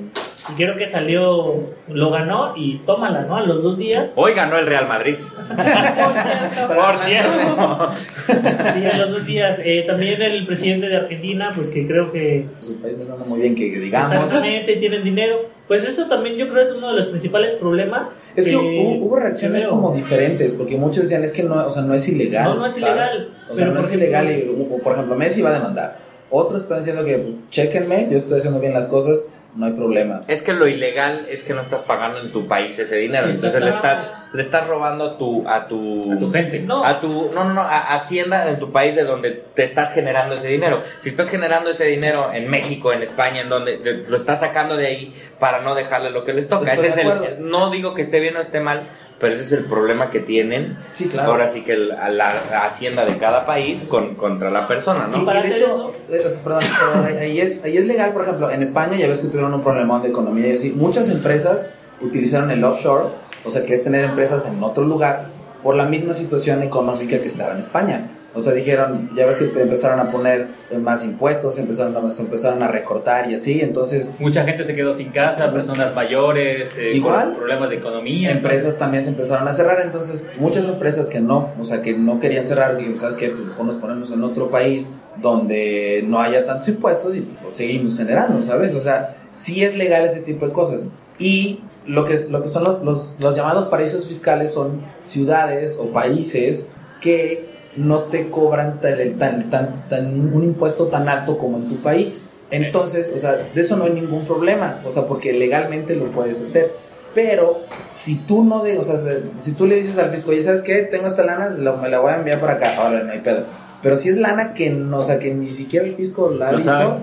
creo 0.56 0.76
que 0.76 0.86
salió 0.86 1.54
lo 1.88 2.10
ganó 2.10 2.54
y 2.56 2.78
tómala, 2.78 3.22
¿no? 3.22 3.36
A 3.36 3.42
los 3.42 3.62
dos 3.62 3.76
días 3.78 4.12
Hoy 4.16 4.34
ganó 4.34 4.58
el 4.58 4.66
Real 4.66 4.86
Madrid. 4.88 5.16
Por 5.48 6.98
cierto. 7.04 7.90
Sí, 8.26 8.84
a 8.86 8.96
los 8.98 9.10
dos 9.10 9.26
días. 9.26 9.60
Eh, 9.64 9.84
también 9.86 10.20
el 10.22 10.46
presidente 10.46 10.88
de 10.88 10.96
Argentina, 10.96 11.52
pues 11.54 11.68
que 11.70 11.86
creo 11.86 12.10
que 12.12 12.46
Su 12.60 12.80
país 12.80 12.96
no 12.98 13.14
anda 13.14 13.24
muy 13.26 13.40
bien 13.40 13.54
que 13.54 13.64
digamos. 13.64 14.12
exactamente 14.12 14.76
tienen 14.76 15.04
dinero. 15.04 15.58
Pues 15.66 15.84
eso 15.84 16.06
también 16.06 16.36
yo 16.36 16.48
creo 16.48 16.62
es 16.62 16.70
uno 16.72 16.88
de 16.88 16.94
los 16.96 17.06
principales 17.06 17.54
problemas. 17.54 18.22
Es 18.34 18.46
que 18.48 18.56
hubo, 18.56 19.04
hubo 19.06 19.16
reacciones 19.16 19.66
como 19.66 19.92
diferentes, 19.94 20.54
porque 20.54 20.76
muchos 20.76 21.04
decían 21.04 21.24
es 21.24 21.32
que 21.32 21.42
no, 21.42 21.66
o 21.66 21.70
sea, 21.70 21.82
no 21.82 21.92
es 21.94 22.08
ilegal. 22.08 22.44
No, 22.44 22.54
no 22.54 22.66
es 22.66 22.72
¿sabes? 22.72 22.86
ilegal, 22.88 23.28
O 23.50 23.54
sea, 23.54 23.66
no 23.66 23.74
por 23.74 23.84
es 23.84 23.92
ilegal. 23.92 24.30
Y, 24.30 24.78
por 24.82 24.92
ejemplo, 24.94 25.14
Messi 25.16 25.42
va 25.42 25.50
a 25.50 25.54
demandar. 25.54 25.98
Otros 26.30 26.62
están 26.62 26.78
diciendo 26.78 27.04
que, 27.04 27.18
pues, 27.18 27.34
chéquenme, 27.50 28.08
yo 28.10 28.18
estoy 28.18 28.38
haciendo 28.38 28.60
bien 28.60 28.72
las 28.74 28.86
cosas, 28.86 29.20
no 29.58 29.66
hay 29.66 29.72
problema. 29.72 30.20
Es 30.28 30.42
que 30.42 30.52
lo 30.52 30.68
ilegal 30.68 31.26
es 31.28 31.42
que 31.42 31.52
no 31.52 31.60
estás 31.60 31.82
pagando 31.82 32.20
en 32.20 32.30
tu 32.30 32.46
país 32.46 32.78
ese 32.78 32.94
dinero. 32.96 33.28
Entonces 33.28 33.60
le 33.60 33.70
estás, 33.70 34.04
le 34.32 34.42
estás 34.42 34.66
robando 34.66 35.04
a 35.04 35.18
tu, 35.18 35.48
a 35.48 35.66
tu, 35.68 36.12
A 36.12 36.18
tu 36.18 36.30
gente. 36.30 36.60
No. 36.60 36.84
a 36.84 37.00
tu, 37.00 37.30
no, 37.34 37.44
no, 37.44 37.54
no, 37.54 37.60
a 37.62 37.94
Hacienda 37.94 38.48
en 38.50 38.58
tu 38.58 38.70
país 38.72 38.94
de 38.94 39.04
donde 39.04 39.30
te 39.32 39.64
estás 39.64 39.92
generando 39.92 40.34
ese 40.34 40.48
dinero. 40.48 40.82
Si 40.98 41.08
estás 41.08 41.30
generando 41.30 41.70
ese 41.70 41.84
dinero 41.84 42.32
en 42.32 42.48
México, 42.50 42.92
en 42.92 43.02
España, 43.02 43.40
en 43.40 43.48
donde 43.48 43.78
te- 43.78 43.94
lo 44.08 44.16
estás 44.16 44.40
sacando 44.40 44.76
de 44.76 44.86
ahí 44.86 45.14
para 45.38 45.62
no 45.62 45.74
dejarle 45.74 46.10
lo 46.10 46.24
que 46.24 46.34
les 46.34 46.48
toca. 46.48 46.72
Ese 46.74 46.88
es 46.88 46.96
el, 46.98 47.48
no 47.50 47.70
digo 47.70 47.94
que 47.94 48.02
esté 48.02 48.20
bien 48.20 48.36
o 48.36 48.40
esté 48.40 48.60
mal, 48.60 48.90
pero 49.18 49.32
ese 49.32 49.42
es 49.42 49.52
el 49.52 49.64
problema 49.64 50.10
que 50.10 50.20
tienen. 50.20 50.78
Sí, 50.92 51.08
claro. 51.08 51.30
Ahora 51.32 51.48
sí 51.48 51.62
que 51.62 51.72
el- 51.72 51.92
a 51.92 52.08
la, 52.10 52.28
Hacienda 52.64 53.04
de 53.06 53.16
cada 53.16 53.46
país 53.46 53.84
con, 53.88 54.14
contra 54.14 54.50
la 54.50 54.68
persona, 54.68 55.08
Y, 55.14 55.18
¿no? 55.18 55.24
para 55.24 55.40
y 55.46 55.48
de 55.50 55.56
hecho, 55.56 55.94
eh, 56.10 56.22
o 56.26 56.28
sea, 56.28 56.42
perdón, 56.44 56.62
pero 56.78 57.04
ahí- 57.06 57.16
ahí 57.16 57.40
es, 57.40 57.64
ahí 57.64 57.76
es 57.78 57.86
legal, 57.86 58.12
por 58.12 58.22
ejemplo, 58.22 58.50
en 58.50 58.62
España 58.62 58.96
ya 58.96 59.08
ves 59.08 59.20
que 59.20 59.28
tuvieron 59.28 59.54
un 59.54 59.62
problemón 59.62 60.02
de 60.02 60.08
economía 60.08 60.48
y 60.48 60.52
así. 60.56 60.70
Muchas 60.70 61.08
empresas 61.08 61.66
utilizaron 62.00 62.50
el 62.50 62.62
offshore, 62.62 63.08
o 63.44 63.50
sea, 63.50 63.64
que 63.64 63.74
es 63.74 63.82
tener 63.82 64.04
empresas 64.04 64.46
en 64.46 64.62
otro 64.62 64.84
lugar, 64.84 65.26
por 65.62 65.74
la 65.74 65.86
misma 65.86 66.14
situación 66.14 66.62
económica 66.62 67.18
que 67.18 67.28
estaba 67.28 67.52
en 67.52 67.58
España. 67.58 68.10
O 68.34 68.40
sea, 68.40 68.52
dijeron, 68.52 69.10
ya 69.16 69.26
ves 69.26 69.38
que 69.38 69.44
empezaron 69.60 69.98
a 69.98 70.12
poner 70.12 70.48
más 70.80 71.04
impuestos, 71.04 71.58
empezaron 71.58 71.96
a, 71.96 72.12
se 72.12 72.22
empezaron 72.22 72.62
a 72.62 72.68
recortar 72.68 73.28
y 73.30 73.34
así, 73.34 73.60
entonces 73.62 74.14
Mucha 74.18 74.44
gente 74.44 74.64
se 74.64 74.76
quedó 74.76 74.92
sin 74.92 75.10
casa, 75.10 75.50
personas 75.50 75.94
mayores, 75.94 76.76
eh, 76.76 76.92
Igual. 76.94 77.34
problemas 77.34 77.70
de 77.70 77.76
economía. 77.76 78.30
empresas 78.30 78.78
también 78.78 79.04
se 79.04 79.10
empezaron 79.10 79.48
a 79.48 79.54
cerrar, 79.54 79.80
entonces 79.80 80.24
muchas 80.38 80.68
empresas 80.68 81.08
que 81.08 81.20
no, 81.20 81.50
o 81.58 81.64
sea, 81.64 81.82
que 81.82 81.94
no 81.96 82.20
querían 82.20 82.46
cerrar, 82.46 82.76
dijeron, 82.76 82.98
¿sabes 82.98 83.16
qué? 83.16 83.30
Pues 83.30 83.44
mejor 83.44 83.64
nos 83.64 83.76
ponemos 83.76 84.12
en 84.12 84.22
otro 84.22 84.50
país 84.50 84.92
donde 85.16 86.04
no 86.06 86.20
haya 86.20 86.46
tantos 86.46 86.68
impuestos 86.68 87.16
y 87.16 87.22
pues, 87.22 87.56
seguimos 87.56 87.96
generando, 87.96 88.42
¿sabes? 88.44 88.74
O 88.74 88.82
sea, 88.82 89.16
sí 89.36 89.64
es 89.64 89.76
legal 89.76 90.04
ese 90.04 90.20
tipo 90.20 90.46
de 90.46 90.52
cosas. 90.52 90.90
Y 91.18 91.60
lo 91.86 92.04
que, 92.04 92.18
lo 92.30 92.42
que 92.42 92.48
son 92.48 92.64
los, 92.64 92.82
los, 92.82 93.16
los 93.20 93.34
llamados 93.36 93.66
paraísos 93.66 94.06
fiscales 94.06 94.52
son 94.52 94.82
ciudades 95.04 95.78
o 95.80 95.88
países 95.92 96.68
que 97.00 97.48
no 97.76 98.00
te 98.04 98.30
cobran 98.30 98.80
tan, 98.80 99.18
tan, 99.18 99.50
tan, 99.50 99.88
tan- 99.88 100.34
un 100.34 100.44
impuesto 100.44 100.86
tan 100.86 101.08
alto 101.08 101.38
como 101.38 101.56
en 101.58 101.68
tu 101.68 101.82
país. 101.82 102.28
Entonces, 102.50 103.12
o 103.14 103.18
sea, 103.18 103.32
de 103.54 103.60
eso 103.60 103.76
no 103.76 103.84
hay 103.84 103.92
ningún 103.92 104.26
problema, 104.26 104.80
o 104.86 104.90
sea, 104.90 105.06
porque 105.06 105.32
legalmente 105.32 105.94
lo 105.94 106.10
puedes 106.10 106.42
hacer. 106.42 106.72
Pero 107.14 107.60
si 107.92 108.16
tú 108.16 108.44
no 108.44 108.62
de, 108.62 108.78
o 108.78 108.84
sea, 108.84 108.96
si 109.36 109.52
tú 109.52 109.66
le 109.66 109.76
dices 109.76 109.98
al 109.98 110.10
fisco, 110.10 110.30
oye, 110.30 110.42
¿sabes 110.42 110.62
qué? 110.62 110.76
Tengo 110.82 111.06
esta 111.08 111.24
lana, 111.24 111.48
me 111.80 111.88
la 111.88 112.00
voy 112.00 112.12
a 112.12 112.16
enviar 112.16 112.40
para 112.40 112.54
acá, 112.54 112.76
ahora 112.76 113.02
no 113.02 113.12
hay 113.12 113.20
pedo. 113.20 113.44
Pero 113.82 113.96
si 113.96 114.08
es 114.08 114.16
lana 114.16 114.54
que 114.54 114.70
no, 114.70 114.98
o 115.00 115.04
sea, 115.04 115.18
que 115.18 115.32
ni 115.34 115.50
siquiera 115.50 115.86
el 115.86 115.94
fisco 115.94 116.30
la 116.30 116.48
ha 116.48 116.52
Lo 116.52 116.58
visto, 116.58 116.72
sabe. 116.72 117.00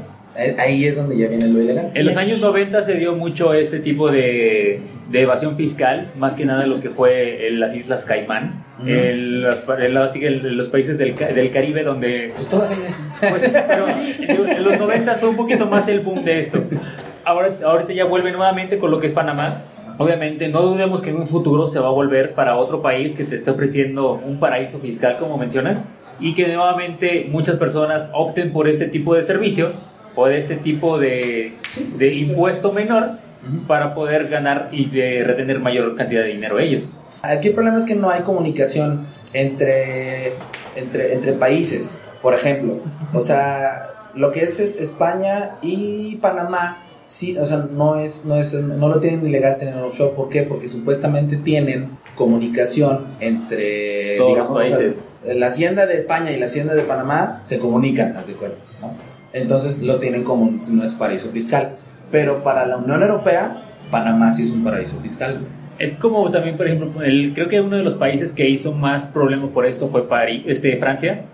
Ahí 0.59 0.85
es 0.85 0.97
donde 0.97 1.17
ya 1.17 1.27
viene 1.29 1.47
lo 1.47 1.61
ilegal. 1.61 1.91
En 1.93 2.05
los 2.05 2.17
años 2.17 2.39
90 2.39 2.83
se 2.83 2.95
dio 2.95 3.15
mucho 3.15 3.53
este 3.53 3.79
tipo 3.79 4.11
de, 4.11 4.81
de 5.09 5.21
evasión 5.21 5.55
fiscal, 5.55 6.11
más 6.17 6.35
que 6.35 6.43
nada 6.45 6.65
lo 6.65 6.81
que 6.81 6.89
fue 6.89 7.47
en 7.47 7.59
las 7.61 7.73
Islas 7.73 8.03
Caimán, 8.03 8.65
en 8.85 9.41
los, 9.41 9.59
en 9.79 9.93
los- 9.93 10.15
en 10.15 10.57
los 10.57 10.69
países 10.69 10.97
del, 10.97 11.15
del 11.15 11.51
Caribe 11.51 11.83
donde 11.83 12.33
Pues 12.35 12.49
todavía 12.49 12.77
Pues, 13.21 13.49
pero 13.67 13.87
en 14.49 14.63
los 14.63 14.77
90 14.77 15.13
fue 15.15 15.29
un 15.29 15.37
poquito 15.37 15.65
más 15.67 15.87
el 15.87 16.01
boom 16.01 16.25
de 16.25 16.39
esto. 16.39 16.61
Ahora, 17.23 17.55
ahorita 17.63 17.93
ya 17.93 18.03
vuelve 18.05 18.31
nuevamente 18.31 18.77
con 18.77 18.91
lo 18.91 18.99
que 18.99 19.07
es 19.07 19.13
Panamá. 19.13 19.63
Obviamente, 19.97 20.49
no 20.49 20.61
dudemos 20.63 21.01
que 21.01 21.11
en 21.11 21.15
un 21.15 21.27
futuro 21.27 21.69
se 21.69 21.79
va 21.79 21.87
a 21.87 21.91
volver 21.91 22.33
para 22.33 22.57
otro 22.57 22.81
país 22.81 23.15
que 23.15 23.23
te 23.23 23.37
está 23.37 23.51
ofreciendo 23.51 24.11
un 24.25 24.37
paraíso 24.39 24.79
fiscal, 24.79 25.15
como 25.17 25.37
mencionas, 25.37 25.87
y 26.19 26.33
que 26.33 26.47
nuevamente 26.47 27.25
muchas 27.31 27.55
personas 27.55 28.09
opten 28.13 28.51
por 28.51 28.67
este 28.67 28.87
tipo 28.89 29.15
de 29.15 29.23
servicio 29.23 29.71
o 30.15 30.27
de 30.27 30.37
este 30.37 30.55
tipo 30.55 30.97
de, 30.97 31.53
de 31.97 32.13
impuesto 32.13 32.71
menor 32.71 33.19
para 33.67 33.93
poder 33.93 34.27
ganar 34.27 34.69
y 34.71 34.89
de 34.89 35.23
retener 35.23 35.59
mayor 35.59 35.95
cantidad 35.95 36.23
de 36.23 36.29
dinero 36.29 36.59
ellos. 36.59 36.91
Aquí 37.21 37.49
el 37.49 37.53
problema 37.53 37.77
es 37.77 37.85
que 37.85 37.95
no 37.95 38.09
hay 38.09 38.21
comunicación 38.21 39.07
entre, 39.33 40.33
entre, 40.75 41.13
entre 41.13 41.33
países. 41.33 41.99
Por 42.21 42.33
ejemplo, 42.33 42.79
o 43.13 43.21
sea, 43.21 43.87
lo 44.15 44.31
que 44.31 44.43
es, 44.43 44.59
es 44.59 44.79
España 44.79 45.57
y 45.61 46.15
Panamá, 46.15 46.83
sí, 47.05 47.37
o 47.37 47.45
sea, 47.45 47.67
no 47.71 47.97
es, 47.99 48.25
no 48.25 48.35
es, 48.35 48.53
no 48.53 48.87
lo 48.87 48.99
tienen 48.99 49.25
ilegal 49.27 49.59
tener 49.59 49.75
offshore. 49.75 50.15
¿Por 50.15 50.29
qué? 50.29 50.43
Porque 50.43 50.67
supuestamente 50.67 51.37
tienen 51.37 51.97
comunicación 52.15 53.15
entre 53.19 54.17
Todos 54.17 54.37
los 54.37 54.49
o 54.49 54.53
sea, 54.53 54.77
países. 54.77 55.17
la 55.23 55.47
hacienda 55.47 55.85
de 55.85 55.97
España 55.97 56.31
y 56.31 56.39
la 56.39 56.47
hacienda 56.47 56.73
de 56.73 56.83
Panamá 56.83 57.41
se 57.43 57.59
comunican, 57.59 58.15
de 58.25 58.33
cuenta, 58.33 58.57
¿no? 58.81 59.14
Entonces 59.35 59.81
lo 59.81 59.97
tienen 59.97 60.23
como 60.23 60.49
no 60.69 60.83
es 60.83 60.95
paraíso 60.95 61.29
fiscal. 61.29 61.75
Pero 62.09 62.41
para 62.43 62.65
la 62.65 62.77
Unión 62.77 63.01
Europea, 63.01 63.63
Panamá 63.91 64.31
sí 64.31 64.43
es 64.43 64.51
un 64.51 64.63
paraíso 64.63 64.99
fiscal. 65.01 65.41
Es 65.77 65.91
como 65.95 66.31
también, 66.31 66.55
por 66.55 66.67
ejemplo, 66.67 67.03
el, 67.03 67.33
creo 67.33 67.49
que 67.49 67.59
uno 67.59 67.75
de 67.75 67.83
los 67.83 67.95
países 67.95 68.31
que 68.31 68.47
hizo 68.47 68.71
más 68.71 69.03
problema 69.03 69.49
por 69.49 69.65
esto 69.65 69.89
fue 69.89 70.07
París, 70.07 70.43
este, 70.47 70.77
Francia. 70.77 71.25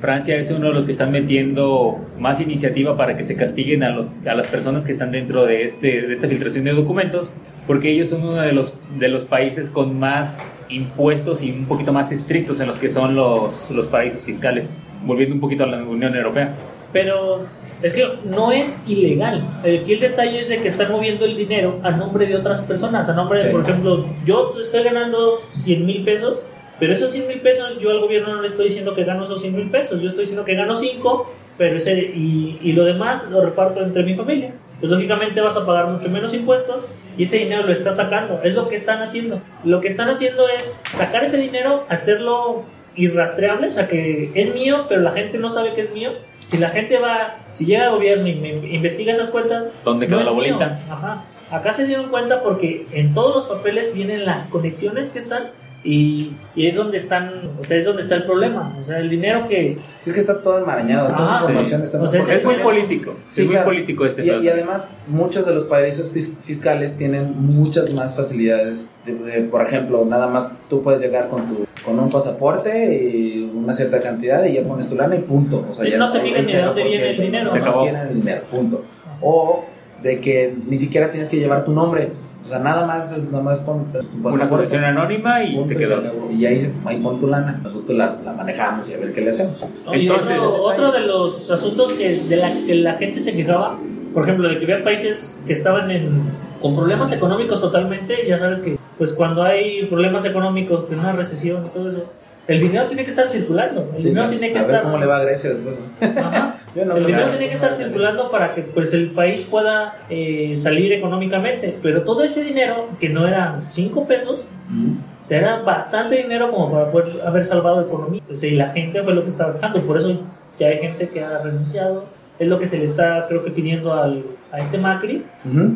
Francia 0.00 0.36
es 0.36 0.50
uno 0.50 0.66
de 0.66 0.74
los 0.74 0.86
que 0.86 0.92
están 0.92 1.12
metiendo 1.12 2.04
más 2.18 2.40
iniciativa 2.40 2.96
para 2.96 3.16
que 3.16 3.22
se 3.22 3.36
castiguen 3.36 3.84
a, 3.84 3.90
los, 3.90 4.10
a 4.26 4.34
las 4.34 4.48
personas 4.48 4.84
que 4.84 4.92
están 4.92 5.12
dentro 5.12 5.46
de, 5.46 5.64
este, 5.64 6.02
de 6.02 6.12
esta 6.12 6.26
filtración 6.26 6.64
de 6.64 6.72
documentos, 6.72 7.32
porque 7.66 7.92
ellos 7.92 8.10
son 8.10 8.22
uno 8.24 8.42
de 8.42 8.52
los, 8.52 8.76
de 8.98 9.08
los 9.08 9.24
países 9.24 9.70
con 9.70 9.98
más 9.98 10.38
impuestos 10.68 11.42
y 11.42 11.52
un 11.52 11.66
poquito 11.66 11.92
más 11.92 12.10
estrictos 12.10 12.60
en 12.60 12.66
los 12.66 12.76
que 12.78 12.90
son 12.90 13.14
los, 13.14 13.70
los 13.70 13.86
paraísos 13.86 14.22
fiscales, 14.22 14.68
volviendo 15.06 15.36
un 15.36 15.40
poquito 15.40 15.62
a 15.62 15.68
la 15.68 15.82
Unión 15.84 16.14
Europea. 16.14 16.54
Pero 16.92 17.44
es 17.82 17.92
que 17.92 18.06
no 18.24 18.52
es 18.52 18.82
ilegal. 18.86 19.42
Aquí 19.60 19.94
el 19.94 20.00
detalle 20.00 20.40
es 20.40 20.48
de 20.48 20.60
que 20.60 20.68
están 20.68 20.90
moviendo 20.90 21.24
el 21.24 21.36
dinero 21.36 21.78
a 21.82 21.90
nombre 21.90 22.26
de 22.26 22.36
otras 22.36 22.62
personas. 22.62 23.08
A 23.08 23.14
nombre 23.14 23.40
de, 23.42 23.48
Sí. 23.48 23.52
por 23.52 23.62
ejemplo, 23.62 24.06
yo 24.24 24.52
estoy 24.60 24.82
ganando 24.82 25.36
100 25.36 25.84
mil 25.84 26.04
pesos, 26.04 26.40
pero 26.80 26.92
esos 26.94 27.12
100 27.12 27.28
mil 27.28 27.40
pesos 27.40 27.78
yo 27.80 27.90
al 27.90 28.00
gobierno 28.00 28.34
no 28.34 28.40
le 28.42 28.48
estoy 28.48 28.66
diciendo 28.66 28.94
que 28.94 29.04
gano 29.04 29.24
esos 29.24 29.40
100 29.42 29.54
mil 29.56 29.70
pesos. 29.70 30.00
Yo 30.00 30.08
estoy 30.08 30.22
diciendo 30.22 30.44
que 30.44 30.54
gano 30.54 30.74
5, 30.74 31.32
pero 31.58 31.76
ese, 31.76 31.94
y, 31.98 32.58
y 32.62 32.72
lo 32.72 32.84
demás 32.84 33.24
lo 33.30 33.42
reparto 33.44 33.82
entre 33.82 34.02
mi 34.02 34.14
familia. 34.14 34.52
Pues 34.80 34.92
lógicamente 34.92 35.40
vas 35.40 35.56
a 35.56 35.64
pagar 35.64 35.86
mucho 35.88 36.10
menos 36.10 36.34
impuestos 36.34 36.92
y 37.16 37.22
ese 37.22 37.38
dinero 37.38 37.62
lo 37.66 37.72
estás 37.72 37.96
sacando. 37.96 38.40
Es 38.42 38.54
lo 38.54 38.68
que 38.68 38.76
están 38.76 39.00
haciendo. 39.00 39.40
Lo 39.64 39.80
que 39.80 39.88
están 39.88 40.10
haciendo 40.10 40.48
es 40.50 40.78
sacar 40.96 41.24
ese 41.24 41.38
dinero, 41.38 41.84
hacerlo 41.88 42.64
irrastreable, 42.94 43.68
o 43.68 43.72
sea 43.72 43.88
que 43.88 44.30
es 44.34 44.54
mío, 44.54 44.84
pero 44.88 45.00
la 45.02 45.12
gente 45.12 45.38
no 45.38 45.48
sabe 45.50 45.72
que 45.74 45.80
es 45.82 45.92
mío. 45.94 46.10
Si 46.46 46.58
la 46.58 46.68
gente 46.68 46.98
va, 47.00 47.38
si 47.50 47.66
llega 47.66 47.86
al 47.86 47.96
gobierno 47.96 48.28
y 48.28 48.36
me 48.36 48.50
investiga 48.72 49.12
esas 49.12 49.30
cuentas, 49.30 49.64
¿Dónde 49.84 50.06
quedó 50.06 50.20
no 50.20 50.26
la 50.26 50.30
bolita? 50.30 50.78
Ajá. 50.88 51.24
Acá 51.50 51.72
se 51.72 51.86
dieron 51.86 52.08
cuenta 52.08 52.42
porque 52.42 52.86
en 52.92 53.14
todos 53.14 53.34
los 53.34 53.44
papeles 53.46 53.92
vienen 53.94 54.24
las 54.24 54.46
conexiones 54.46 55.10
que 55.10 55.18
están 55.18 55.50
y, 55.86 56.36
y 56.56 56.66
es 56.66 56.74
donde 56.74 56.96
están, 56.98 57.52
o 57.60 57.64
sea, 57.64 57.76
es 57.76 57.84
donde 57.84 58.02
está 58.02 58.16
el 58.16 58.24
problema. 58.24 58.76
O 58.78 58.82
sea, 58.82 58.98
el 58.98 59.08
dinero 59.08 59.46
que 59.48 59.78
Es 60.04 60.12
que 60.12 60.20
está 60.20 60.42
todo 60.42 60.58
enmarañado, 60.58 61.06
toda 61.14 61.18
Ah, 61.20 61.36
esa 61.38 61.50
información 61.52 61.80
sí. 61.80 61.86
está 61.86 62.02
O 62.02 62.06
sea, 62.08 62.20
Es 62.36 62.44
muy 62.44 62.56
político, 62.56 63.14
Sí, 63.30 63.42
es 63.42 63.46
muy 63.46 63.54
claro. 63.54 63.66
político 63.70 64.04
este 64.04 64.24
Y, 64.26 64.30
y 64.30 64.48
además, 64.48 64.88
muchos 65.06 65.46
de 65.46 65.54
los 65.54 65.64
paraísos 65.64 66.12
fis- 66.12 66.36
fiscales 66.42 66.96
tienen 66.96 67.32
muchas 67.36 67.92
más 67.94 68.16
facilidades. 68.16 68.88
De, 69.06 69.14
de, 69.14 69.42
por 69.42 69.62
ejemplo, 69.62 70.04
nada 70.04 70.26
más 70.26 70.48
tú 70.68 70.82
puedes 70.82 71.00
llegar 71.00 71.28
con 71.28 71.46
tu 71.48 71.66
con 71.84 72.00
un 72.00 72.10
pasaporte 72.10 72.96
y 73.00 73.48
una 73.54 73.72
cierta 73.72 74.00
cantidad 74.00 74.44
y 74.44 74.54
ya 74.54 74.64
pones 74.64 74.88
tu 74.88 74.96
lana 74.96 75.14
y 75.14 75.20
punto. 75.20 75.64
O 75.70 75.72
sea, 75.72 75.84
Sí, 75.84 75.92
ya 75.92 75.98
no 75.98 76.08
se 76.08 76.18
fijan 76.18 76.44
ni 76.44 76.52
de 76.52 76.62
dónde 76.62 76.82
0%, 76.82 76.88
viene 76.88 77.10
el 77.10 77.20
dinero, 77.20 77.50
Se 77.50 77.58
acabó. 77.58 77.86
el 77.86 78.14
dinero, 78.14 78.42
punto. 78.50 78.82
O 79.22 79.64
de 80.02 80.20
que 80.20 80.54
ni 80.66 80.76
siquiera 80.78 81.10
tienes 81.12 81.28
que 81.28 81.36
llevar 81.38 81.64
tu 81.64 81.70
nombre. 81.72 82.10
O 82.46 82.48
sea, 82.48 82.60
nada 82.60 82.86
más, 82.86 83.10
es- 83.16 83.28
nada 83.30 83.42
más 83.42 83.58
pon 83.58 83.86
tu 83.92 84.28
Una 84.28 84.44
asociación 84.44 84.84
anónima 84.84 85.42
y 85.42 85.64
se 85.66 85.76
quedó. 85.76 86.00
Y 86.30 86.46
ahí, 86.46 86.72
pon 87.02 87.18
tu 87.20 87.26
lana. 87.26 87.58
Nosotros 87.62 87.98
la, 87.98 88.16
la 88.24 88.32
manejamos 88.32 88.88
y 88.88 88.94
a 88.94 88.98
ver 88.98 89.12
qué 89.12 89.20
le 89.20 89.30
hacemos. 89.30 89.56
Entonces- 89.92 90.38
otro, 90.38 90.62
otro 90.62 90.92
de 90.92 91.00
los 91.00 91.50
asuntos 91.50 91.92
que 91.94 92.20
de 92.20 92.36
la 92.36 92.52
que 92.66 92.74
la 92.76 92.92
gente 92.94 93.18
se 93.20 93.34
quejaba, 93.34 93.76
por 94.14 94.22
ejemplo, 94.22 94.48
de 94.48 94.58
que 94.58 94.64
había 94.64 94.84
países 94.84 95.36
que 95.46 95.52
estaban 95.54 95.90
en, 95.90 96.22
con 96.62 96.76
problemas 96.76 97.12
económicos 97.12 97.60
totalmente, 97.60 98.26
ya 98.28 98.38
sabes 98.38 98.60
que 98.60 98.78
pues 98.96 99.12
cuando 99.12 99.42
hay 99.42 99.84
problemas 99.86 100.24
económicos, 100.24 100.84
que 100.84 100.94
una 100.94 101.12
recesión 101.12 101.66
y 101.66 101.68
todo 101.70 101.88
eso, 101.90 102.04
el 102.48 102.60
dinero 102.60 102.86
tiene 102.86 103.04
que 103.04 103.10
estar 103.10 103.26
circulando, 103.28 103.90
el 103.94 104.00
Sí, 104.00 104.08
dinero 104.08 104.28
tiene 104.30 104.52
que 104.52 104.58
a 104.58 104.62
ver 104.62 104.70
estar... 104.70 104.82
cómo 104.84 104.98
le 104.98 105.06
va 105.06 105.16
a 105.18 105.20
Grecia 105.24 105.50
después. 105.50 105.78
Ajá. 106.00 106.56
Yo 106.76 106.84
no 106.84 106.96
el 106.96 107.06
dinero 107.06 107.30
tiene 107.30 107.48
que 107.48 107.54
estar 107.54 107.74
circulando 107.74 108.30
para 108.30 108.54
que 108.54 108.62
pues 108.62 108.92
el 108.94 109.10
país 109.12 109.42
pueda 109.50 109.98
eh, 110.10 110.54
salir 110.58 110.92
económicamente, 110.92 111.76
pero 111.82 112.02
todo 112.02 112.22
ese 112.22 112.44
dinero, 112.44 112.88
que 113.00 113.08
no 113.08 113.26
eran 113.26 113.68
5 113.70 114.06
pesos, 114.06 114.40
Ujú. 114.68 114.96
o 115.22 115.26
sea, 115.26 115.38
era 115.38 115.58
bastante 115.60 116.16
dinero 116.16 116.50
como 116.50 116.70
para 116.70 116.90
poder 116.92 117.08
haber 117.24 117.44
salvado 117.44 117.80
la 117.80 117.86
economía. 117.86 118.20
Pues, 118.26 118.42
y 118.42 118.50
la 118.50 118.68
gente 118.68 119.02
fue 119.02 119.14
lo 119.14 119.22
que 119.24 119.30
estaba 119.30 119.54
quejando. 119.54 119.80
Por 119.80 119.96
eso 119.96 120.20
ya 120.60 120.66
hay 120.68 120.78
gente 120.78 121.08
que 121.08 121.22
ha 121.24 121.38
renunciado. 121.38 122.04
Es 122.38 122.46
lo 122.46 122.58
que 122.58 122.66
se 122.66 122.78
le 122.78 122.84
está, 122.84 123.24
creo 123.28 123.42
que, 123.42 123.50
pidiendo 123.50 123.94
al, 123.94 124.22
a 124.52 124.58
este 124.60 124.78
Macri. 124.78 125.24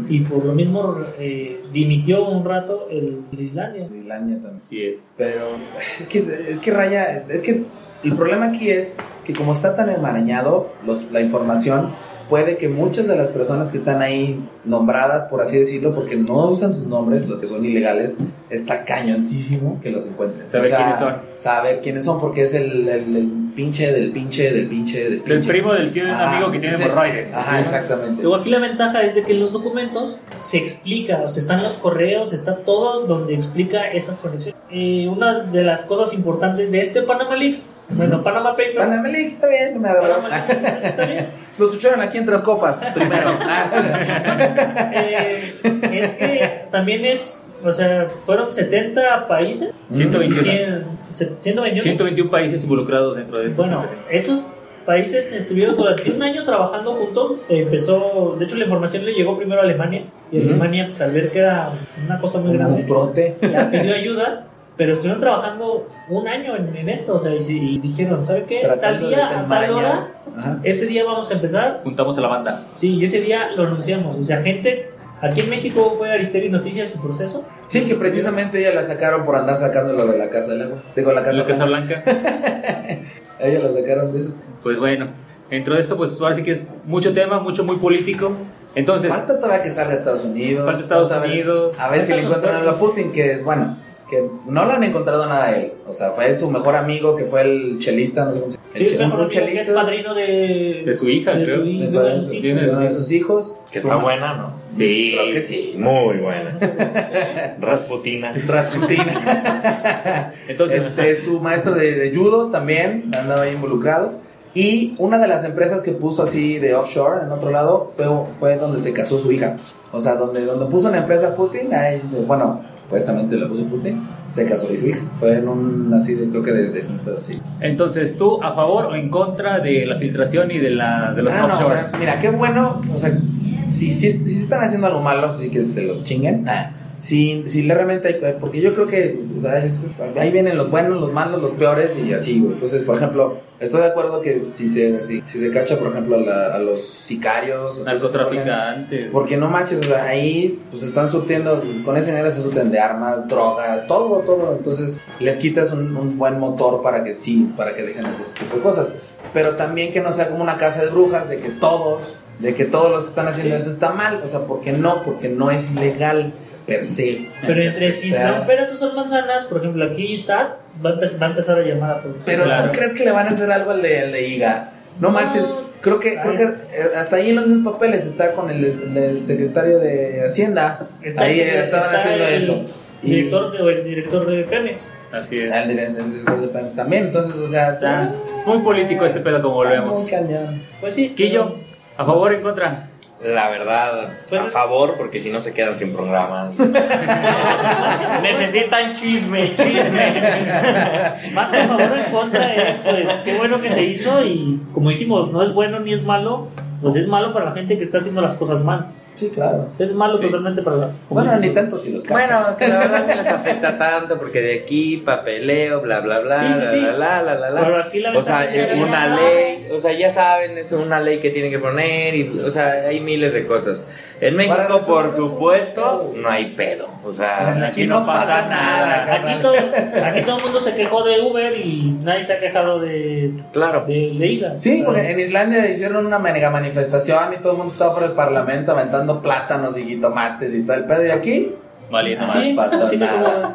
Y 0.09 0.21
por 0.21 0.45
lo 0.45 0.53
mismo 0.55 0.97
eh, 1.19 1.61
dimitió 1.73 2.29
un 2.29 2.45
rato 2.45 2.89
el 2.91 3.23
de 3.33 3.43
Islandia. 3.43 3.89
De 3.89 3.99
Islandia 3.99 4.37
también. 4.37 4.57
Así 4.65 4.83
es. 4.83 5.01
Pero 5.17 5.47
es 6.01 6.07
que, 6.09 6.19
es 6.51 6.61
que 6.61 6.71
Raya, 6.71 7.25
es 7.29 7.43
que 7.43 7.65
el 8.05 8.17
problema 8.17 8.47
aquí 8.49 8.71
es 8.71 8.97
que 9.25 9.33
como 9.35 9.53
está 9.53 9.77
tan 9.77 9.91
enmarañado 9.91 10.69
los, 10.87 11.11
la 11.13 11.21
información, 11.21 11.89
puede 12.31 12.57
que 12.57 12.69
muchas 12.69 13.09
de 13.09 13.17
las 13.17 13.29
personas 13.29 13.71
que 13.71 13.77
están 13.79 14.01
ahí 14.03 14.41
nombradas, 14.65 15.25
por 15.25 15.43
así 15.43 15.59
decirlo, 15.59 15.95
porque 15.95 16.15
no 16.17 16.49
usan 16.49 16.73
sus 16.73 16.87
nombres, 16.87 17.29
los 17.29 17.41
que 17.41 17.49
son 17.49 17.65
ilegales, 17.65 18.13
está 18.49 18.85
cañoncísimo 18.85 19.81
que 19.83 19.91
los 19.91 20.07
encuentren. 20.07 20.51
Saber 20.51 20.71
quiénes 20.75 20.99
son. 20.99 21.15
Saber 21.37 21.81
quiénes 21.83 22.05
son, 22.05 22.21
porque 22.21 22.45
es 22.45 22.55
el, 22.55 22.89
el- 22.89 23.17
el 23.17 23.50
pinche 23.51 23.93
del 23.93 24.11
pinche 24.13 24.53
del 24.53 24.67
pinche 24.69 24.99
del 25.05 25.13
Es 25.15 25.27
el 25.27 25.33
pinche. 25.39 25.49
primo 25.51 25.73
del 25.73 25.91
tío 25.93 26.05
de 26.05 26.11
un 26.13 26.17
Ah, 26.17 26.31
amigo 26.33 26.51
que 26.51 26.59
tiene 26.59 26.77
sí. 26.77 26.83
hemorroides. 26.85 27.33
Ajá, 27.33 27.61
exactamente. 27.61 28.23
Luego 28.23 28.37
aquí 28.37 28.51
la 28.51 28.59
ventaja 28.59 29.03
es 29.03 29.15
de 29.15 29.25
que 29.25 29.33
en 29.33 29.41
los 29.41 29.53
documentos 29.53 30.17
se 30.41 30.59
explica, 30.59 31.23
o 31.25 31.29
sea, 31.29 31.41
están 31.43 31.63
los 31.63 31.75
correos, 31.75 32.33
está 32.33 32.57
todo 32.57 33.07
donde 33.07 33.35
explica 33.35 33.91
esas 33.91 34.21
conexiones. 34.21 34.61
Eh, 34.71 35.09
una 35.09 35.41
de 35.41 35.63
las 35.65 35.85
cosas 35.85 36.15
importantes 36.15 36.71
de 36.73 36.81
este 36.81 37.03
Panama 37.03 37.37
Leaks, 37.37 37.77
bueno, 37.91 38.23
Panama 38.23 38.51
Papers, 38.53 38.77
Panama 38.79 39.09
Leaks, 39.09 39.33
está 39.33 39.49
bien, 39.49 39.75
no 39.75 39.81
me. 39.81 39.89
Leaks, 39.89 40.85
está 40.85 41.07
bien. 41.07 41.27
Lo 41.59 41.67
escucharon 41.67 42.01
aquí 42.01 42.19
en 42.19 42.25
Tras 42.27 42.43
Copas, 42.43 42.81
primero. 42.95 43.31
Ah. 43.43 44.91
Eh, 44.95 45.55
es 45.93 46.11
que 46.13 46.63
también 46.71 47.05
es, 47.05 47.45
o 47.65 47.73
sea, 47.73 48.09
fueron 48.25 48.53
70 48.53 49.27
países, 49.29 49.75
121. 49.93 50.43
100, 51.11 51.37
121. 51.39 51.83
121 51.83 52.31
países 52.31 52.63
involucrados 52.65 53.17
dentro 53.17 53.39
de 53.41 53.49
eso. 53.49 53.63
Bueno, 53.63 53.85
esos 54.11 54.41
países 54.87 55.33
estuvieron 55.33 55.77
durante 55.77 56.11
un 56.11 56.23
año 56.23 56.45
trabajando 56.45 56.95
juntos. 56.95 57.33
Empezó, 57.49 58.37
de 58.39 58.45
hecho, 58.45 58.57
la 58.57 58.65
información 58.65 59.05
le 59.05 59.13
llegó 59.13 59.37
primero 59.37 59.61
a 59.61 59.65
Alemania. 59.65 60.05
Y. 60.31 60.41
Alemania, 60.41 60.87
pues, 60.89 61.01
al 61.01 61.13
ver 61.13 61.31
que 61.31 61.39
era 61.39 61.73
una 62.05 62.21
cosa 62.21 62.39
muy 62.39 62.51
Un 62.51 62.59
grande, 62.59 63.37
ya 63.41 63.71
pidió 63.71 63.95
ayuda. 63.95 64.47
Pero 64.77 64.95
estuvieron 64.95 65.21
trabajando 65.21 65.89
un 66.09 66.27
año 66.27 66.57
en, 66.57 66.75
en 66.75 66.89
esto. 66.89 67.17
O 67.17 67.23
sea, 67.23 67.35
y, 67.35 67.79
dijeron, 67.79 68.27
¿sabe 68.27 68.45
qué? 68.45 68.61
Tal 68.63 68.79
Tratando 68.79 69.09
día, 69.09 69.41
a 69.41 69.47
tal 69.47 69.71
hora, 69.75 70.09
Ajá. 70.37 70.61
ese 70.63 70.87
día 70.87 71.05
vamos 71.05 71.31
a 71.31 71.35
empezar. 71.35 71.81
Juntamos 71.85 72.17
a 72.17 72.21
la 72.23 72.29
banda. 72.29 72.65
Sí, 72.77 72.97
y 72.97 73.05
ese 73.05 73.21
día 73.21 73.51
lo 73.57 73.67
anunciamos. 73.67 74.17
O 74.19 74.25
sea, 74.25 74.39
gente. 74.43 74.91
Aquí 75.23 75.41
en 75.41 75.51
México 75.51 75.97
fue 75.99 76.11
Aristegui 76.11 76.49
Noticias 76.49 76.91
su 76.91 76.99
proceso. 76.99 77.45
Sí, 77.69 77.83
que 77.83 77.95
precisamente 77.95 78.59
ella 78.59 78.73
la 78.73 78.85
sacaron 78.87 79.27
por 79.27 79.37
andar 79.37 79.59
sacando 79.59 79.93
lo 79.93 80.07
de 80.07 80.17
la 80.17 80.31
casa 80.31 80.53
del 80.53 80.63
agua. 80.63 80.83
Digo, 80.97 81.13
la 81.13 81.23
casa, 81.23 81.37
La 81.37 81.45
Casa 81.45 81.65
Blanca. 81.67 82.03
Ella 83.41 83.61
la 83.61 83.73
sacaron 83.73 84.13
de 84.13 84.19
eso. 84.21 84.35
Pues 84.63 84.79
bueno, 84.79 85.09
dentro 85.51 85.75
de 85.75 85.81
esto, 85.81 85.97
pues 85.97 86.21
ahora 86.21 86.37
sí 86.37 86.43
que 86.43 86.53
es 86.53 86.61
mucho 86.85 87.13
tema, 87.13 87.41
mucho 87.41 87.65
muy 87.65 87.77
político. 87.77 88.33
Entonces, 88.75 89.11
Falta 89.11 89.39
todavía 89.41 89.63
que 89.63 89.71
salga 89.71 89.93
a 89.93 89.97
Estados 89.97 90.25
Unidos. 90.25 90.65
Falta 90.65 90.81
Estados 90.81 91.13
a 91.13 91.19
ver- 91.21 91.31
Unidos. 91.31 91.81
A 91.81 91.89
ver 91.91 92.05
si 92.05 92.13
le 92.15 92.23
encuentran 92.23 92.69
a 92.69 92.73
Putin, 92.75 93.11
que 93.13 93.39
bueno, 93.39 93.77
que 94.11 94.29
no 94.47 94.65
lo 94.65 94.73
han 94.73 94.83
encontrado 94.83 95.27
nada 95.27 95.47
a 95.47 95.57
él. 95.57 95.73
O 95.89 95.93
sea, 95.93 96.11
fue 96.11 96.37
su 96.37 96.51
mejor 96.51 96.75
amigo 96.77 97.15
que 97.17 97.25
fue 97.25 97.43
el 97.43 97.79
chelista, 97.79 98.25
no 98.27 98.35
sé 98.35 98.41
cómo 98.41 98.53
se 98.53 98.59
llama. 98.59 98.69
Sí, 98.75 98.85
El 98.85 98.91
che- 98.91 98.99
mejor 98.99 99.21
un 99.21 99.25
amigo 99.27 99.47
que 99.47 99.61
es 99.61 99.69
padrino 99.71 100.15
de, 100.15 100.83
De 100.87 100.95
su 100.95 101.09
hija, 101.09 101.33
de 101.35 101.45
creo. 101.45 101.57
su 101.57 101.63
de, 101.65 101.71
de- 101.71 102.15
sus 102.15 102.33
hijos. 102.33 102.41
Tiene- 102.43 102.63
de 102.63 102.71
uno 102.71 102.81
de 102.81 102.93
sus 102.93 103.13
hijos. 103.13 103.59
Que 103.73 103.79
está 103.79 103.97
buena, 103.97 104.35
¿no? 104.37 104.53
Sí. 104.71 105.13
Creo 105.17 105.33
que 105.33 105.41
sí. 105.41 105.75
Muy 105.77 106.19
buena. 106.19 106.59
Rasputina. 107.61 108.33
Rasputina. 108.47 110.33
Entonces, 110.49 110.83
este, 110.85 111.17
su 111.21 111.41
maestro 111.41 111.75
de, 111.75 111.95
de 111.95 112.15
judo 112.17 112.51
también 112.51 113.11
andaba 113.17 113.43
ahí 113.43 113.53
involucrado. 113.55 114.20
Y 114.55 114.95
una 114.99 115.19
de 115.19 115.29
las 115.29 115.45
empresas 115.45 115.83
que 115.83 115.93
puso 115.93 116.23
así 116.25 116.59
de 116.59 116.75
offshore 116.75 117.25
en 117.25 117.31
otro 117.33 117.51
lado 117.51 117.93
fue, 117.97 118.07
fue 118.39 118.57
donde 118.57 118.81
se 118.81 118.93
casó 118.93 119.19
su 119.19 119.31
hija. 119.31 119.57
O 119.93 120.01
sea, 120.01 120.17
donde, 120.17 120.45
donde 120.45 120.67
puso 120.67 120.89
una 120.89 120.99
empresa 120.99 121.35
Putin, 121.37 121.73
ahí, 121.75 122.03
bueno, 122.27 122.63
supuestamente 122.81 123.37
la 123.37 123.49
puso 123.49 123.65
Putin, 123.67 124.09
se 124.29 124.47
casó 124.47 124.73
y 124.73 124.77
su 124.77 124.89
hija. 124.89 125.01
Fue 125.21 125.37
en 125.39 125.49
un 125.49 125.93
así 125.95 126.15
de, 126.15 126.29
creo 126.31 126.43
que 126.43 126.53
de, 126.53 126.71
de 126.71 126.83
así. 127.17 127.41
entonces, 127.61 128.17
¿tú 128.19 128.43
a 128.43 128.55
favor 128.55 128.87
o 128.87 128.95
en 128.97 129.09
contra 129.11 129.59
de 129.61 129.87
la 129.87 129.99
filtración 129.99 130.51
y 130.51 130.59
de, 130.59 130.71
la, 130.71 131.13
de 131.15 131.23
los 131.23 131.33
Ah, 131.33 131.47
no, 131.47 131.55
o 131.55 131.57
offshores? 131.57 131.87
sea, 131.87 131.99
mira, 131.99 132.21
qué 132.21 132.31
bueno, 132.31 132.83
o 132.95 132.99
sea, 132.99 133.17
si, 133.69 133.93
si, 133.93 134.11
si 134.11 134.39
están 134.43 134.63
haciendo 134.65 134.89
algo 134.89 135.01
malo, 135.01 135.37
sí 135.37 135.49
que 135.51 135.65
se 135.65 135.83
los 135.83 136.03
chinguen. 136.05 136.49
Ah, 136.49 136.71
si, 137.01 137.43
si 137.49 137.63
le 137.63 137.75
realmente 137.75 138.09
hay, 138.09 138.37
porque 138.41 138.61
yo 138.61 138.75
creo 138.75 138.87
que 138.87 139.19
o 139.39 139.43
sea, 139.43 139.65
es- 139.65 139.95
ahí 140.17 140.31
vienen 140.31 140.57
los 140.57 140.71
buenos, 140.71 141.01
los 141.01 141.13
malos, 141.13 141.41
los 141.43 141.53
peores 141.53 141.91
y 141.99 142.13
así, 142.13 142.41
güey. 142.41 142.53
Entonces, 142.53 142.85
por 142.85 142.97
ejemplo, 142.97 143.39
estoy 143.59 143.81
de 143.81 143.87
acuerdo 143.89 144.21
que 144.21 144.39
si 144.41 144.69
se, 144.69 145.03
si, 145.05 145.23
si 145.25 145.39
se 145.41 145.51
cacha, 145.51 145.79
por 145.79 145.89
ejemplo, 145.93 146.17
a, 146.17 146.21
la- 146.21 146.55
a 146.55 146.59
los 146.59 146.85
sicarios, 146.87 147.79
Narcotraficantes. 147.85 149.11
porque 149.11 149.37
no 149.37 149.49
manches, 149.49 149.81
o 149.81 149.85
sea, 149.85 150.05
ahí 150.05 150.59
pues 150.71 150.83
están 150.83 151.11
surtiendo, 151.11 151.63
con 151.85 151.97
ese 151.97 152.11
dinero 152.11 152.31
se 152.31 152.43
surten 152.43 152.71
de 152.71 152.79
armas, 152.79 153.27
drogas, 153.29 153.87
todo, 153.87 154.21
todo. 154.21 154.55
Entonces 154.57 155.01
les 155.19 155.37
quitas 155.39 155.73
un, 155.73 155.97
un 155.97 156.19
buen 156.19 156.39
motor 156.39 156.83
para 156.83 157.03
que 157.05 157.15
sí, 157.15 157.51
para 157.57 157.75
que 157.75 157.83
dejen 157.83 158.05
de 158.05 158.11
hacer 158.11 158.27
este 158.29 158.41
tipo 158.41 158.57
de 158.57 158.63
cosas. 158.63 158.89
Pero 159.33 159.57
también 159.57 159.93
que 159.93 160.01
no 160.01 160.13
sea 160.13 160.29
como 160.29 160.43
una 160.43 160.59
casa 160.59 160.83
de 160.85 160.91
brujas, 160.91 161.29
de 161.29 161.39
que 161.39 161.51
todos, 161.51 162.19
de 162.41 162.55
que 162.55 162.65
todos 162.65 162.91
los 162.91 163.03
que 163.05 163.09
están 163.11 163.29
haciendo 163.29 163.57
eso 163.57 163.71
está 163.71 163.91
mal. 163.93 164.23
O 164.25 164.29
sea, 164.29 164.41
¿por 164.41 164.61
qué 164.61 164.73
no? 164.73 165.03
Porque 165.03 165.29
no 165.29 165.51
es 165.51 165.71
ilegal 165.73 166.33
per 166.71 166.85
se. 166.87 167.27
Pero 167.47 167.61
entre 167.63 167.93
si 167.93 168.11
son 168.13 168.47
peras 168.47 168.73
o 168.73 168.77
son 168.79 168.95
manzanas, 168.95 169.45
por 169.47 169.59
ejemplo, 169.59 169.85
aquí 169.85 170.17
SAT 170.17 170.49
va 170.85 170.91
va 171.21 171.27
a 171.27 171.31
empezar 171.31 171.59
a 171.59 171.63
llamar 171.63 171.91
a 171.91 172.03
todos. 172.03 172.17
Pero 172.25 172.45
Claro. 172.45 172.71
¿tú 172.71 172.79
crees 172.79 172.95
que 172.95 173.05
le 173.05 173.11
van 173.11 173.27
a 173.27 173.31
hacer 173.31 173.51
algo 173.51 173.73
al 173.73 173.83
de, 173.83 173.99
al 174.01 174.13
de 174.13 174.29
IGA? 174.29 174.71
No 175.01 175.11
manches, 175.11 175.45
creo 175.81 175.99
que, 175.99 176.19
creo 176.21 176.37
que 176.37 176.43
eh, 176.45 176.91
hasta 176.97 177.17
ahí 177.17 177.31
en 177.31 177.37
los 177.37 177.47
mismos 177.47 177.73
papeles 177.73 178.07
está 178.07 178.33
con 178.35 178.51
el, 178.51 178.65
el- 178.65 178.97
el 178.97 179.21
secretario 179.21 179.79
de 179.81 180.23
Hacienda. 180.27 180.89
Está- 181.03 181.23
ahí 181.23 181.41
estaban 181.41 181.87
está 181.95 182.01
haciendo 182.01 182.25
el 182.27 182.43
eso. 182.43 182.65
Y- 183.03 183.11
Director 183.11 183.51
de, 183.53 183.63
o 183.63 183.71
exdirector 183.71 184.27
de 184.31 184.45
Pemex. 184.45 184.93
Así 185.11 185.39
es. 185.41 185.69
director 185.69 186.05
el 186.05 186.11
director 186.13 186.41
de 186.43 186.49
Pemex 186.49 186.77
también. 186.77 187.05
Entonces, 187.07 187.35
o 187.37 187.49
sea, 187.49 187.71
Está 187.71 188.13
muy 188.47 188.59
político 188.59 189.07
este 189.07 189.21
pedo 189.21 189.41
como 189.41 189.55
volvemos. 189.55 190.01
muy 190.03 190.11
cañón. 190.11 190.63
Pues 190.83 190.95
sí. 190.95 191.15
Quillo, 191.17 191.57
¿a 191.97 192.05
favor 192.05 192.33
o 192.33 192.35
en 192.35 192.43
contra? 192.43 192.90
La 193.23 193.51
verdad, 193.51 194.15
Pues 194.31 194.41
a 194.41 194.47
es- 194.47 194.53
favor, 194.53 194.95
porque 194.97 195.19
si 195.19 195.31
no 195.31 195.41
se 195.43 195.53
quedan 195.53 195.77
sin 195.77 195.93
programas. 195.93 196.55
Necesitan 198.23 198.93
chisme, 198.95 199.55
chisme. 199.57 200.23
Más 201.35 201.51
que 201.51 201.59
a 201.59 201.69
favor 201.69 201.93
o 201.93 201.97
en 201.97 202.11
contra 202.11 202.55
es, 202.55 202.79
pues, 202.79 203.09
qué 203.25 203.37
bueno 203.37 203.61
que 203.61 203.71
se 203.73 203.85
hizo 203.85 204.25
y, 204.25 204.61
como 204.73 204.91
dijimos, 204.91 205.31
no 205.33 205.43
es 205.43 205.53
bueno 205.53 205.81
ni 205.81 205.93
es 205.93 206.03
malo, 206.03 206.49
pues 206.81 206.97
es 206.97 207.07
malo 207.09 207.33
para 207.35 207.47
la 207.47 207.53
gente 207.53 207.77
que 207.77 207.85
está 207.85 207.99
haciendo 207.99 208.23
las 208.23 208.37
cosas 208.37 208.65
mal. 208.65 208.87
Sí, 209.21 209.29
claro. 209.29 209.69
Es 209.79 209.93
malo 209.93 210.17
Sí. 210.17 210.23
totalmente 210.27 210.63
para 210.63 210.77
la 210.79 210.89
Bueno, 211.11 211.37
ni 211.37 211.51
tanto 211.51 211.77
si 211.77 211.93
los 211.93 212.05
cachan. 212.05 212.29
Bueno, 212.43 212.57
que 212.57 212.69
la 212.69 212.79
verdad 212.85 213.07
no 213.07 213.15
les 213.15 213.27
afecta 213.27 213.77
tanto 213.77 214.19
porque 214.19 214.41
de 214.41 214.55
aquí 214.61 214.97
papeleo, 215.05 215.83
bla, 215.83 216.01
bla, 216.01 216.21
bla, 216.21 216.41
Sí, 216.41 216.47
sí, 216.55 216.61
la, 216.61 216.71
sí. 216.71 216.81
la, 216.81 216.93
la, 216.93 217.23
la, 217.23 217.35
la, 217.35 217.51
la. 217.51 217.61
Pero 217.61 217.83
aquí 217.83 217.99
la 218.01 218.19
O 218.19 218.23
sea, 218.23 218.45
eh, 218.55 218.83
una 218.83 219.15
ley, 219.15 219.69
o 219.71 219.79
sea, 219.81 219.93
ya 219.93 220.11
saben, 220.11 220.57
es 220.57 220.73
una 220.73 221.01
ley 221.01 221.21
que 221.21 221.29
tienen 221.31 221.51
que 221.51 221.59
poner 221.59 222.15
y, 222.15 222.29
o 222.39 222.51
sea, 222.51 222.73
hay 222.89 223.01
miles 223.01 223.35
de 223.35 223.47
cosas. 223.47 223.87
En 224.23 224.37
México, 224.37 224.81
por 224.87 225.15
supuesto, 225.15 226.13
no 226.17 226.29
hay 226.31 226.55
pedo. 226.55 226.89
O 227.05 227.13
sea, 227.13 227.67
Aquí 227.67 227.87
no 227.87 228.05
pasa 228.05 228.47
nada, 228.49 229.15
Aquí 229.15 229.41
todo, 229.43 229.55
aquí 230.05 230.23
todo 230.23 230.37
el 230.39 230.43
mundo 230.45 230.61
se 230.61 230.75
quejó 230.75 231.03
de 231.03 231.21
Uber 231.21 231.57
y 231.59 231.97
nadie 232.03 232.25
se 232.25 232.35
ha 232.35 232.39
quejado 232.41 232.79
de, 232.81 233.33
claro. 233.53 233.85
de, 233.87 234.13
de 234.19 234.27
IGA. 234.27 234.59
Sí, 234.59 234.83
porque 234.85 235.11
en 235.11 235.21
Islandia 235.21 235.67
hicieron 235.69 236.05
una 236.07 236.19
mega 236.19 236.51
manifestación 236.51 237.33
y 237.35 237.37
todo 237.39 237.53
el 237.53 237.59
mundo 237.59 237.73
estaba 237.73 237.93
fuera 237.93 238.09
del 238.09 238.17
parlamento 238.17 238.73
aventando 238.73 239.10
plátanos 239.19 239.77
y 239.77 239.97
tomates 240.01 240.55
y 240.55 240.63
todo 240.63 240.77
el 240.77 240.85
pedo. 240.85 241.07
Y 241.07 241.11
aquí, 241.11 241.55
Vale, 241.91 242.17
Ah, 242.21 242.31
sí, 242.33 242.53
pasó 242.55 242.93
nada. 242.97 243.49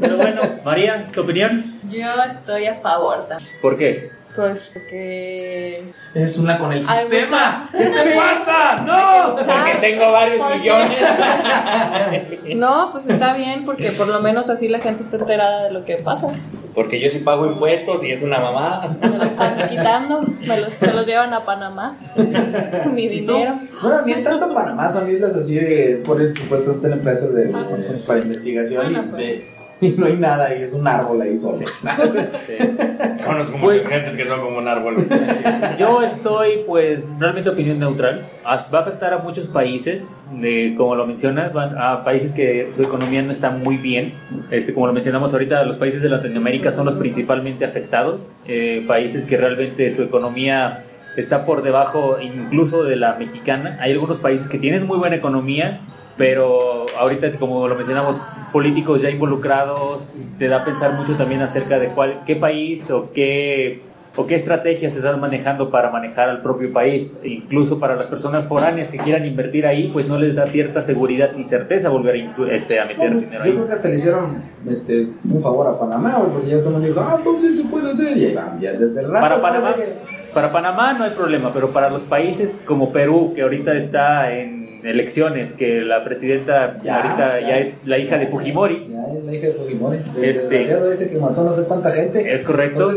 Pero 0.00 0.16
bueno, 0.16 0.42
María, 0.64 1.08
¿tu 1.12 1.22
opinión? 1.22 1.80
Yo 1.90 2.06
estoy 2.30 2.66
a 2.66 2.76
favor 2.80 3.26
también. 3.28 3.50
¿Por 3.60 3.76
qué? 3.76 4.10
Pues 4.34 4.70
porque 4.72 5.92
es 6.14 6.38
una 6.38 6.58
con 6.58 6.72
el 6.72 6.78
sistema. 6.82 7.68
mucha- 7.70 7.78
¿Qué 7.78 7.84
te 7.90 8.16
pasa? 8.16 8.74
hay 8.78 8.84
¡No! 8.86 9.36
que 9.36 9.42
luchar. 9.42 9.80
tengo 9.80 10.10
varios 10.12 10.38
¿Por 10.46 10.58
millones. 10.58 10.98
No, 12.56 12.88
pues 12.92 13.08
está 13.08 13.34
bien 13.34 13.64
porque 13.66 13.92
por 13.92 14.08
lo 14.08 14.20
menos 14.20 14.48
así 14.48 14.68
la 14.68 14.78
gente 14.78 15.02
está 15.02 15.16
enterada 15.16 15.64
de 15.64 15.72
lo 15.72 15.84
que 15.84 15.96
pasa. 15.96 16.28
Porque 16.74 16.98
yo 16.98 17.10
sí 17.10 17.18
pago 17.18 17.46
impuestos 17.46 18.02
y 18.04 18.12
es 18.12 18.22
una 18.22 18.40
mamada. 18.40 18.88
Me 19.02 19.18
lo 19.18 19.24
están 19.24 19.68
quitando, 19.68 20.22
me 20.40 20.60
lo- 20.60 20.70
se 20.70 20.92
los 20.92 21.06
llevan 21.06 21.34
a 21.34 21.44
Panamá. 21.44 21.98
Mi 22.94 23.08
dinero. 23.08 23.58
Bueno, 23.82 24.02
ni 24.06 24.12
es 24.12 24.24
tanto 24.24 24.52
Panamá, 24.54 24.90
son 24.90 25.10
islas 25.10 25.34
así 25.36 25.56
de 25.56 26.02
por 26.04 26.20
el 26.20 26.34
supuesto 26.34 26.72
de 26.74 26.88
la 26.88 26.96
empresa 26.96 27.28
de, 27.28 27.52
Ah, 27.54 27.66
para 28.06 28.20
investigación 28.20 28.84
Bueno, 28.84 29.02
y, 29.02 29.10
pues. 29.10 29.22
de- 29.26 29.51
y 29.86 29.90
no 29.98 30.06
hay 30.06 30.16
nada 30.16 30.56
y 30.56 30.62
es 30.62 30.72
un 30.72 30.86
árbol 30.86 31.20
ahí 31.20 31.36
solo. 31.36 31.58
Conozco 33.26 33.58
Pues- 33.60 33.84
muchas 33.84 33.88
gentes 33.88 34.16
que 34.16 34.24
son 34.26 34.40
como 34.40 34.58
un 34.58 34.68
árbol. 34.68 34.96
Yo 35.78 36.02
estoy, 36.02 36.60
pues, 36.66 37.02
realmente 37.18 37.50
opinión 37.50 37.78
neutral. 37.78 38.26
Va 38.46 38.78
a 38.78 38.82
afectar 38.82 39.12
a 39.12 39.18
muchos 39.18 39.48
países, 39.48 40.12
de, 40.32 40.74
como 40.76 40.94
lo 40.94 41.06
mencionas, 41.06 41.52
van 41.52 41.76
a 41.78 42.04
países 42.04 42.32
que 42.32 42.70
su 42.72 42.82
economía 42.82 43.22
no 43.22 43.32
está 43.32 43.50
muy 43.50 43.76
bien. 43.76 44.14
Este, 44.50 44.72
como 44.72 44.86
lo 44.86 44.92
mencionamos 44.92 45.32
ahorita, 45.32 45.64
los 45.64 45.76
países 45.76 46.00
de 46.02 46.08
Latinoamérica 46.08 46.70
son 46.70 46.86
los 46.86 46.94
principalmente 46.94 47.64
afectados. 47.64 48.28
Eh, 48.46 48.84
países 48.86 49.24
que 49.24 49.36
realmente 49.36 49.90
su 49.90 50.02
economía 50.02 50.84
está 51.16 51.44
por 51.44 51.62
debajo 51.62 52.16
incluso 52.20 52.84
de 52.84 52.96
la 52.96 53.16
mexicana. 53.16 53.78
Hay 53.80 53.92
algunos 53.92 54.18
países 54.18 54.48
que 54.48 54.58
tienen 54.58 54.86
muy 54.86 54.98
buena 54.98 55.16
economía, 55.16 55.80
pero 56.16 56.86
ahorita, 56.98 57.32
como 57.38 57.66
lo 57.68 57.74
mencionamos, 57.74 58.18
políticos 58.52 59.02
ya 59.02 59.10
involucrados, 59.10 60.12
te 60.38 60.48
da 60.48 60.62
a 60.62 60.64
pensar 60.64 60.92
mucho 60.94 61.14
también 61.14 61.42
acerca 61.42 61.78
de 61.78 61.88
cuál, 61.88 62.22
qué 62.26 62.36
país 62.36 62.90
o 62.90 63.10
qué, 63.12 63.80
o 64.14 64.26
qué 64.26 64.34
estrategias 64.34 64.92
se 64.92 64.98
están 64.98 65.18
manejando 65.20 65.70
para 65.70 65.90
manejar 65.90 66.28
al 66.28 66.42
propio 66.42 66.70
país. 66.72 67.18
Incluso 67.24 67.80
para 67.80 67.96
las 67.96 68.06
personas 68.06 68.46
foráneas 68.46 68.90
que 68.90 68.98
quieran 68.98 69.24
invertir 69.24 69.66
ahí, 69.66 69.88
pues 69.90 70.06
no 70.06 70.18
les 70.18 70.34
da 70.34 70.46
cierta 70.46 70.82
seguridad 70.82 71.32
ni 71.34 71.44
certeza 71.44 71.88
volver 71.88 72.16
a, 72.16 72.54
este, 72.54 72.78
a 72.78 72.84
meter 72.84 73.14
dinero 73.20 73.38
Yo 73.38 73.42
ahí. 73.44 73.52
creo 73.52 73.66
que 73.66 73.72
hasta 73.72 73.88
le 73.88 73.94
hicieron 73.96 74.36
este, 74.68 75.08
un 75.30 75.42
favor 75.42 75.66
a 75.74 75.78
Panamá, 75.78 76.18
porque 76.30 76.48
ya 76.50 76.58
todo 76.58 76.68
el 76.68 76.72
mundo 76.74 76.88
dijo, 76.88 77.00
ah, 77.00 77.14
entonces 77.16 77.56
se 77.56 77.64
puede 77.64 77.90
hacer. 77.90 78.16
Y 78.18 78.26
ahí 78.26 78.34
van, 78.34 78.60
ya 78.60 78.72
desde 78.72 79.00
el 79.00 79.10
rato. 79.10 79.20
Para 79.20 79.40
Panamá, 79.40 79.74
que- 79.74 80.12
para 80.34 80.50
Panamá 80.52 80.92
no 80.94 81.04
hay 81.04 81.10
problema, 81.12 81.52
pero 81.52 81.72
para 81.72 81.88
los 81.90 82.02
países 82.02 82.54
como 82.66 82.90
Perú, 82.92 83.32
que 83.34 83.42
ahorita 83.42 83.72
está 83.74 84.32
en 84.34 84.61
elecciones, 84.82 85.52
que 85.52 85.80
la 85.82 86.04
presidenta 86.04 86.78
Ya, 86.82 86.96
ahorita 86.96 87.40
ya, 87.40 87.48
ya. 87.48 87.58
es 87.58 87.80
la 87.86 87.98
hija 87.98 88.18
de 88.18 88.26
Fujimori, 88.26 88.88
Ya 88.90 89.04
es 89.18 89.24
la 89.24 89.34
hija 89.34 89.46
de 89.48 89.52
Fujimori. 89.54 89.98
El 90.18 90.24
Este- 90.24 90.62
ese 90.92 91.10
que 91.10 91.18
mató 91.18 91.44
no 91.44 91.52
sé 91.52 91.64
cuánta 91.64 91.90
gente. 91.92 92.32
Es 92.32 92.42
correcto. 92.44 92.90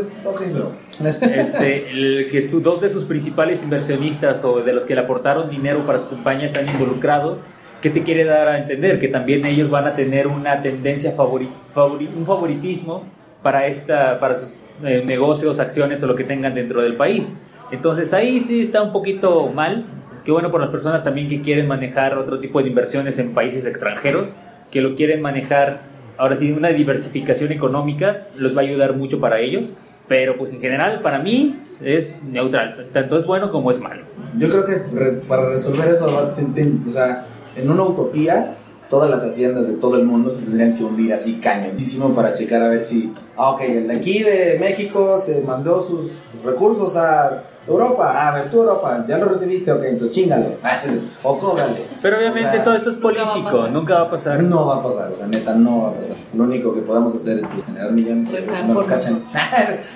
Entonces, 1.00 1.22
este, 1.22 1.90
el 1.92 2.28
que 2.32 2.42
dos 2.60 2.82
de 2.82 2.90
sus 2.90 3.06
principales 3.06 3.64
inversionistas 3.64 4.44
o 4.46 4.62
de 4.62 4.74
los 4.74 4.86
que 4.86 4.96
le 4.96 5.02
aportaron 5.02 5.50
dinero 5.50 5.86
para 5.86 6.00
su 6.00 6.10
campaña 6.10 6.46
están 6.46 6.68
involucrados, 6.68 7.42
¿qué 7.82 7.90
te 7.90 8.04
quiere 8.04 8.24
dar 8.26 8.48
a 8.48 8.58
entender? 8.58 9.00
Que 9.00 9.08
también 9.08 9.46
ellos 9.46 9.70
van 9.70 9.86
a 9.86 9.96
tener 9.96 10.28
una 10.28 10.62
tendencia, 10.62 11.16
favori- 11.16 11.50
favori- 11.74 12.10
un 12.16 12.26
favoritismo 12.26 13.04
para, 13.44 13.68
esta, 13.68 14.20
para 14.20 14.36
sus 14.36 14.54
eh, 14.84 15.04
negocios, 15.06 15.60
acciones 15.60 16.02
o 16.04 16.08
lo 16.08 16.16
que 16.16 16.24
tengan 16.24 16.54
dentro 16.56 16.82
del 16.82 16.96
país. 16.96 17.32
Entonces 17.72 18.14
ahí 18.14 18.40
sí 18.40 18.62
está 18.62 18.82
un 18.82 18.92
poquito 18.92 19.48
mal. 19.50 19.86
Qué 20.26 20.32
bueno 20.32 20.52
por 20.52 20.60
las 20.60 20.72
personas 20.72 21.04
también 21.04 21.28
que 21.28 21.42
quieren 21.42 21.68
manejar 21.68 22.18
otro 22.18 22.40
tipo 22.40 22.62
de 22.62 22.68
inversiones 22.68 23.20
en 23.20 23.34
países 23.34 23.66
extranjeros, 23.66 24.36
que 24.72 24.82
lo 24.82 24.96
quieren 24.96 25.22
manejar, 25.22 25.84
ahora 26.18 26.36
sí, 26.36 26.52
una 26.52 26.70
diversificación 26.70 27.52
económica, 27.52 28.28
los 28.36 28.56
va 28.58 28.62
a 28.62 28.64
ayudar 28.64 28.96
mucho 28.96 29.20
para 29.20 29.40
ellos. 29.40 29.72
Pero 30.08 30.38
pues 30.38 30.52
en 30.54 30.62
general 30.62 31.02
para 31.02 31.18
mí 31.20 31.60
es 31.84 32.22
neutral, 32.24 32.90
tanto 32.94 33.18
es 33.20 33.26
bueno 33.26 33.50
como 33.52 33.72
es 33.72 33.80
malo. 33.80 34.04
Yo 34.38 34.50
creo 34.50 34.66
que 34.66 34.76
re- 34.94 35.12
para 35.28 35.50
resolver 35.50 35.88
eso, 35.90 36.06
o 36.06 36.92
sea, 36.92 37.26
en 37.56 37.72
una 37.72 37.84
utopía, 37.84 38.56
todas 38.88 39.10
las 39.10 39.24
haciendas 39.24 39.68
de 39.68 39.74
todo 39.78 39.98
el 39.98 40.06
mundo 40.06 40.30
se 40.30 40.44
tendrían 40.44 40.78
que 40.78 40.84
hundir 40.84 41.12
así 41.12 41.40
cañoncísimo 41.40 42.14
para 42.14 42.34
checar 42.34 42.62
a 42.62 42.70
ver 42.70 42.84
si, 42.84 43.12
ah, 43.36 43.50
ok, 43.52 43.62
el 43.62 43.88
de 43.88 43.96
aquí 43.96 44.22
de 44.22 44.58
México 44.60 45.18
se 45.20 45.42
mandó 45.42 45.82
sus 45.82 46.12
recursos 46.44 46.96
a 46.96 47.44
Europa, 47.68 48.14
ah, 48.16 48.30
a 48.30 48.34
ver, 48.34 48.50
tú 48.50 48.62
Europa, 48.62 49.04
ya 49.08 49.18
lo 49.18 49.26
recibiste, 49.26 49.72
ok, 49.72 49.84
entonces 49.84 50.16
chingalo, 50.16 50.46
o 51.24 51.40
cóbrale. 51.40 51.86
Pero 52.02 52.18
obviamente 52.18 52.50
O 52.50 52.54
sea, 52.54 52.64
todo 52.64 52.76
esto 52.76 52.90
es 52.92 52.96
nunca 52.98 53.24
va 53.24 53.30
a 53.30 53.34
político, 53.34 53.68
nunca 53.70 53.96
va 53.96 54.02
a 54.02 54.12
pasar. 54.12 54.44
No 54.44 54.68
va 54.68 54.76
a 54.76 54.84
pasar, 54.84 55.12
o 55.12 55.16
sea, 55.16 55.28
neta, 55.28 55.56
no 55.56 55.84
va 55.84 55.90
a 55.90 55.94
pasar. 55.94 56.16
Lo 56.36 56.44
único 56.44 56.74
que 56.74 56.82
podamos 56.82 57.16
hacer 57.16 57.40
es 57.40 57.48
pues, 57.48 57.66
generar 57.66 57.92
millones 57.92 58.30
y 58.30 58.36
si 58.56 58.68
no 58.68 58.74
nos 58.76 58.86
Rezar 58.86 59.00
cachan. 59.00 59.24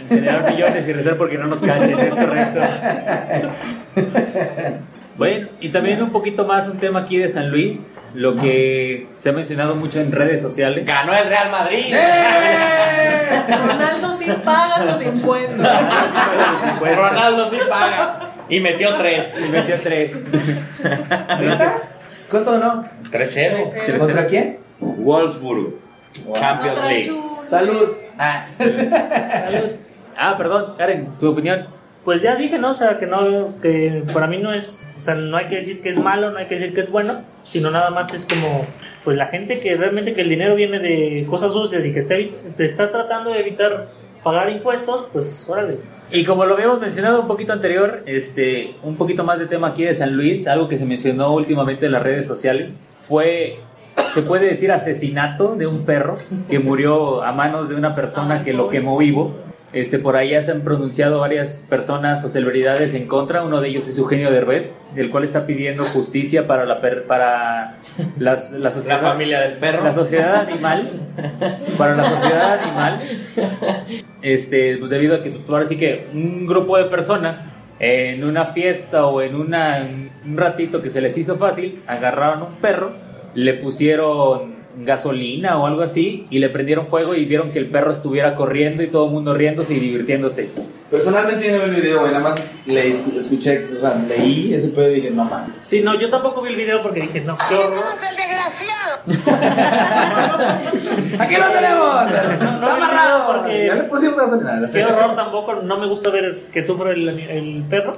Generar 0.09 0.51
millones 0.51 0.87
y 0.87 0.93
rezar 0.93 1.17
porque 1.17 1.37
no 1.37 1.47
nos 1.47 1.59
cachen, 1.59 1.99
es 1.99 2.15
correcto. 2.15 2.59
Bueno, 5.19 5.47
y 5.59 5.69
también 5.69 6.01
un 6.01 6.11
poquito 6.11 6.45
más 6.45 6.67
un 6.69 6.77
tema 6.79 7.01
aquí 7.01 7.17
de 7.17 7.27
San 7.29 7.49
Luis, 7.51 7.97
lo 8.13 8.35
que 8.35 9.05
se 9.19 9.29
ha 9.29 9.33
mencionado 9.33 9.75
mucho 9.75 9.99
en 9.99 10.11
redes 10.11 10.41
sociales. 10.41 10.85
Ganó 10.87 11.13
el 11.13 11.27
Real 11.27 11.51
Madrid. 11.51 11.85
¡Eh! 11.89 13.43
Ronaldo 13.49 14.17
sí 14.17 14.25
paga 14.45 14.93
sus 14.93 15.05
impuestos. 15.05 15.67
Pues, 16.79 16.97
Ronaldo 16.97 17.49
sí 17.51 17.57
paga. 17.69 18.19
Y 18.47 18.59
metió 18.61 18.95
tres. 18.95 19.25
y 19.45 19.49
metió 19.51 19.75
tres. 19.81 20.15
¿Cuánto 22.31 22.57
no? 22.57 22.85
3-0. 23.11 23.97
¿Contra 23.99 24.25
quién? 24.27 24.59
Wolfsburg. 24.79 25.73
Champions 26.35 26.81
League. 26.87 27.07
chu- 27.09 27.41
Salud. 27.45 27.93
Ah. 28.17 28.47
Ah, 30.17 30.35
perdón, 30.37 30.75
Karen, 30.77 31.09
tu 31.19 31.29
opinión. 31.31 31.67
Pues 32.05 32.21
ya 32.21 32.35
dije, 32.35 32.57
¿no? 32.57 32.71
O 32.71 32.73
sea, 32.73 32.97
que 32.97 33.05
no, 33.05 33.59
que 33.61 34.03
para 34.13 34.27
mí 34.27 34.37
no 34.37 34.53
es, 34.53 34.87
o 34.97 35.01
sea, 35.01 35.15
no 35.15 35.35
hay 35.37 35.47
que 35.47 35.57
decir 35.57 35.81
que 35.81 35.89
es 35.89 35.99
malo, 35.99 36.31
no 36.31 36.39
hay 36.39 36.47
que 36.47 36.55
decir 36.55 36.73
que 36.73 36.81
es 36.81 36.89
bueno, 36.89 37.13
sino 37.43 37.71
nada 37.71 37.89
más 37.89 38.13
es 38.13 38.25
como, 38.25 38.65
pues 39.03 39.17
la 39.17 39.27
gente 39.27 39.59
que 39.59 39.75
realmente 39.75 40.13
que 40.13 40.21
el 40.21 40.29
dinero 40.29 40.55
viene 40.55 40.79
de 40.79 41.25
cosas 41.29 41.51
sucias 41.51 41.85
y 41.85 41.91
que 41.91 41.99
está, 41.99 42.15
te 42.55 42.65
está 42.65 42.91
tratando 42.91 43.31
de 43.31 43.41
evitar 43.41 43.89
pagar 44.23 44.49
impuestos, 44.49 45.07
pues 45.11 45.45
órale. 45.47 45.79
Y 46.11 46.23
como 46.23 46.45
lo 46.45 46.55
habíamos 46.55 46.79
mencionado 46.79 47.21
un 47.21 47.27
poquito 47.27 47.53
anterior, 47.53 48.01
este, 48.05 48.75
un 48.83 48.95
poquito 48.95 49.23
más 49.23 49.39
de 49.39 49.45
tema 49.45 49.67
aquí 49.69 49.83
de 49.83 49.93
San 49.93 50.15
Luis, 50.15 50.47
algo 50.47 50.67
que 50.67 50.77
se 50.77 50.85
mencionó 50.85 51.33
últimamente 51.33 51.85
en 51.85 51.91
las 51.91 52.03
redes 52.03 52.27
sociales, 52.27 52.79
fue, 52.99 53.59
se 54.13 54.21
puede 54.21 54.47
decir, 54.47 54.71
asesinato 54.71 55.55
de 55.55 55.67
un 55.67 55.85
perro 55.85 56.17
que 56.49 56.59
murió 56.59 57.23
a 57.23 57.31
manos 57.31 57.69
de 57.69 57.75
una 57.75 57.95
persona 57.95 58.43
que 58.43 58.53
lo 58.53 58.69
quemó 58.69 58.97
vivo. 58.97 59.35
Este, 59.71 59.99
por 59.99 60.15
ahí 60.15 60.31
ya 60.31 60.41
se 60.41 60.49
han 60.51 60.61
pronunciado 60.61 61.19
varias 61.19 61.63
personas 61.69 62.23
o 62.23 62.29
celebridades 62.29 62.95
en 62.95 63.07
contra. 63.07 63.43
Uno 63.43 63.61
de 63.61 63.69
ellos 63.69 63.87
es 63.87 63.99
Eugenio 63.99 64.31
Derbez, 64.31 64.73
el 64.95 65.11
cual 65.11 65.23
está 65.23 65.45
pidiendo 65.45 65.83
justicia 65.85 66.47
para 66.47 66.65
la, 66.65 66.81
per- 66.81 67.05
para 67.05 67.77
la 68.17 68.37
La 68.57 68.71
sociedad. 68.71 68.99
familia 69.01 69.41
del 69.41 69.57
perro. 69.59 69.83
La 69.83 69.93
sociedad 69.93 70.35
animal, 70.37 70.89
para 71.77 71.95
la 71.95 72.03
sociedad 72.09 72.59
animal, 72.63 72.99
este, 74.21 74.77
pues 74.77 74.89
debido 74.89 75.15
a 75.15 75.21
que 75.21 75.29
pues, 75.31 75.49
ahora 75.49 75.65
sí 75.65 75.77
que 75.77 76.07
un 76.13 76.47
grupo 76.47 76.77
de 76.77 76.85
personas 76.85 77.53
en 77.79 78.23
una 78.25 78.45
fiesta 78.47 79.05
o 79.05 79.21
en 79.21 79.35
una, 79.35 79.87
un 80.25 80.37
ratito 80.37 80.81
que 80.81 80.89
se 80.89 80.99
les 80.99 81.17
hizo 81.17 81.37
fácil, 81.37 81.81
agarraron 81.87 82.41
un 82.43 82.55
perro, 82.55 82.91
le 83.35 83.53
pusieron 83.53 84.58
gasolina 84.77 85.57
o 85.57 85.65
algo 85.65 85.81
así 85.81 86.25
y 86.29 86.39
le 86.39 86.49
prendieron 86.49 86.87
fuego 86.87 87.15
y 87.15 87.25
vieron 87.25 87.51
que 87.51 87.59
el 87.59 87.65
perro 87.67 87.91
estuviera 87.91 88.35
corriendo 88.35 88.83
y 88.83 88.87
todo 88.87 89.05
el 89.07 89.11
mundo 89.11 89.33
riéndose 89.33 89.73
y 89.73 89.79
divirtiéndose. 89.79 90.49
Personalmente 90.89 91.47
yo 91.47 91.57
no 91.57 91.63
vi 91.65 91.75
el 91.75 91.81
video, 91.81 91.99
güey, 92.01 92.11
nada 92.13 92.23
más 92.23 92.41
le 92.65 92.89
escuché, 92.89 93.67
o 93.75 93.79
sea, 93.79 93.95
leí 94.07 94.53
ese 94.53 94.69
pedo 94.69 94.89
y 94.91 94.95
dije, 94.95 95.11
no 95.11 95.25
mames. 95.25 95.55
Sí, 95.65 95.81
no, 95.83 95.99
yo 95.99 96.09
tampoco 96.09 96.41
vi 96.41 96.51
el 96.51 96.55
video 96.55 96.81
porque 96.81 97.01
dije, 97.01 97.21
no, 97.21 97.35
qué 97.49 97.55
horror. 97.55 97.83
¡Aquí 101.19 101.35
lo 101.35 101.51
tenemos! 101.51 102.11
no, 102.39 102.67
¡Está 102.67 102.75
amarrado! 102.75 103.27
porque- 103.33 103.67
Ya 103.67 103.75
le 103.75 103.83
pusimos 103.83 104.17
gasolina. 104.17 104.69
Qué 104.71 104.83
horror 104.85 105.15
tampoco, 105.15 105.55
no 105.55 105.77
me 105.77 105.87
gusta 105.87 106.09
ver 106.09 106.43
que 106.51 106.61
sufre 106.61 106.93
el, 106.93 107.09
el 107.09 107.63
perro. 107.65 107.93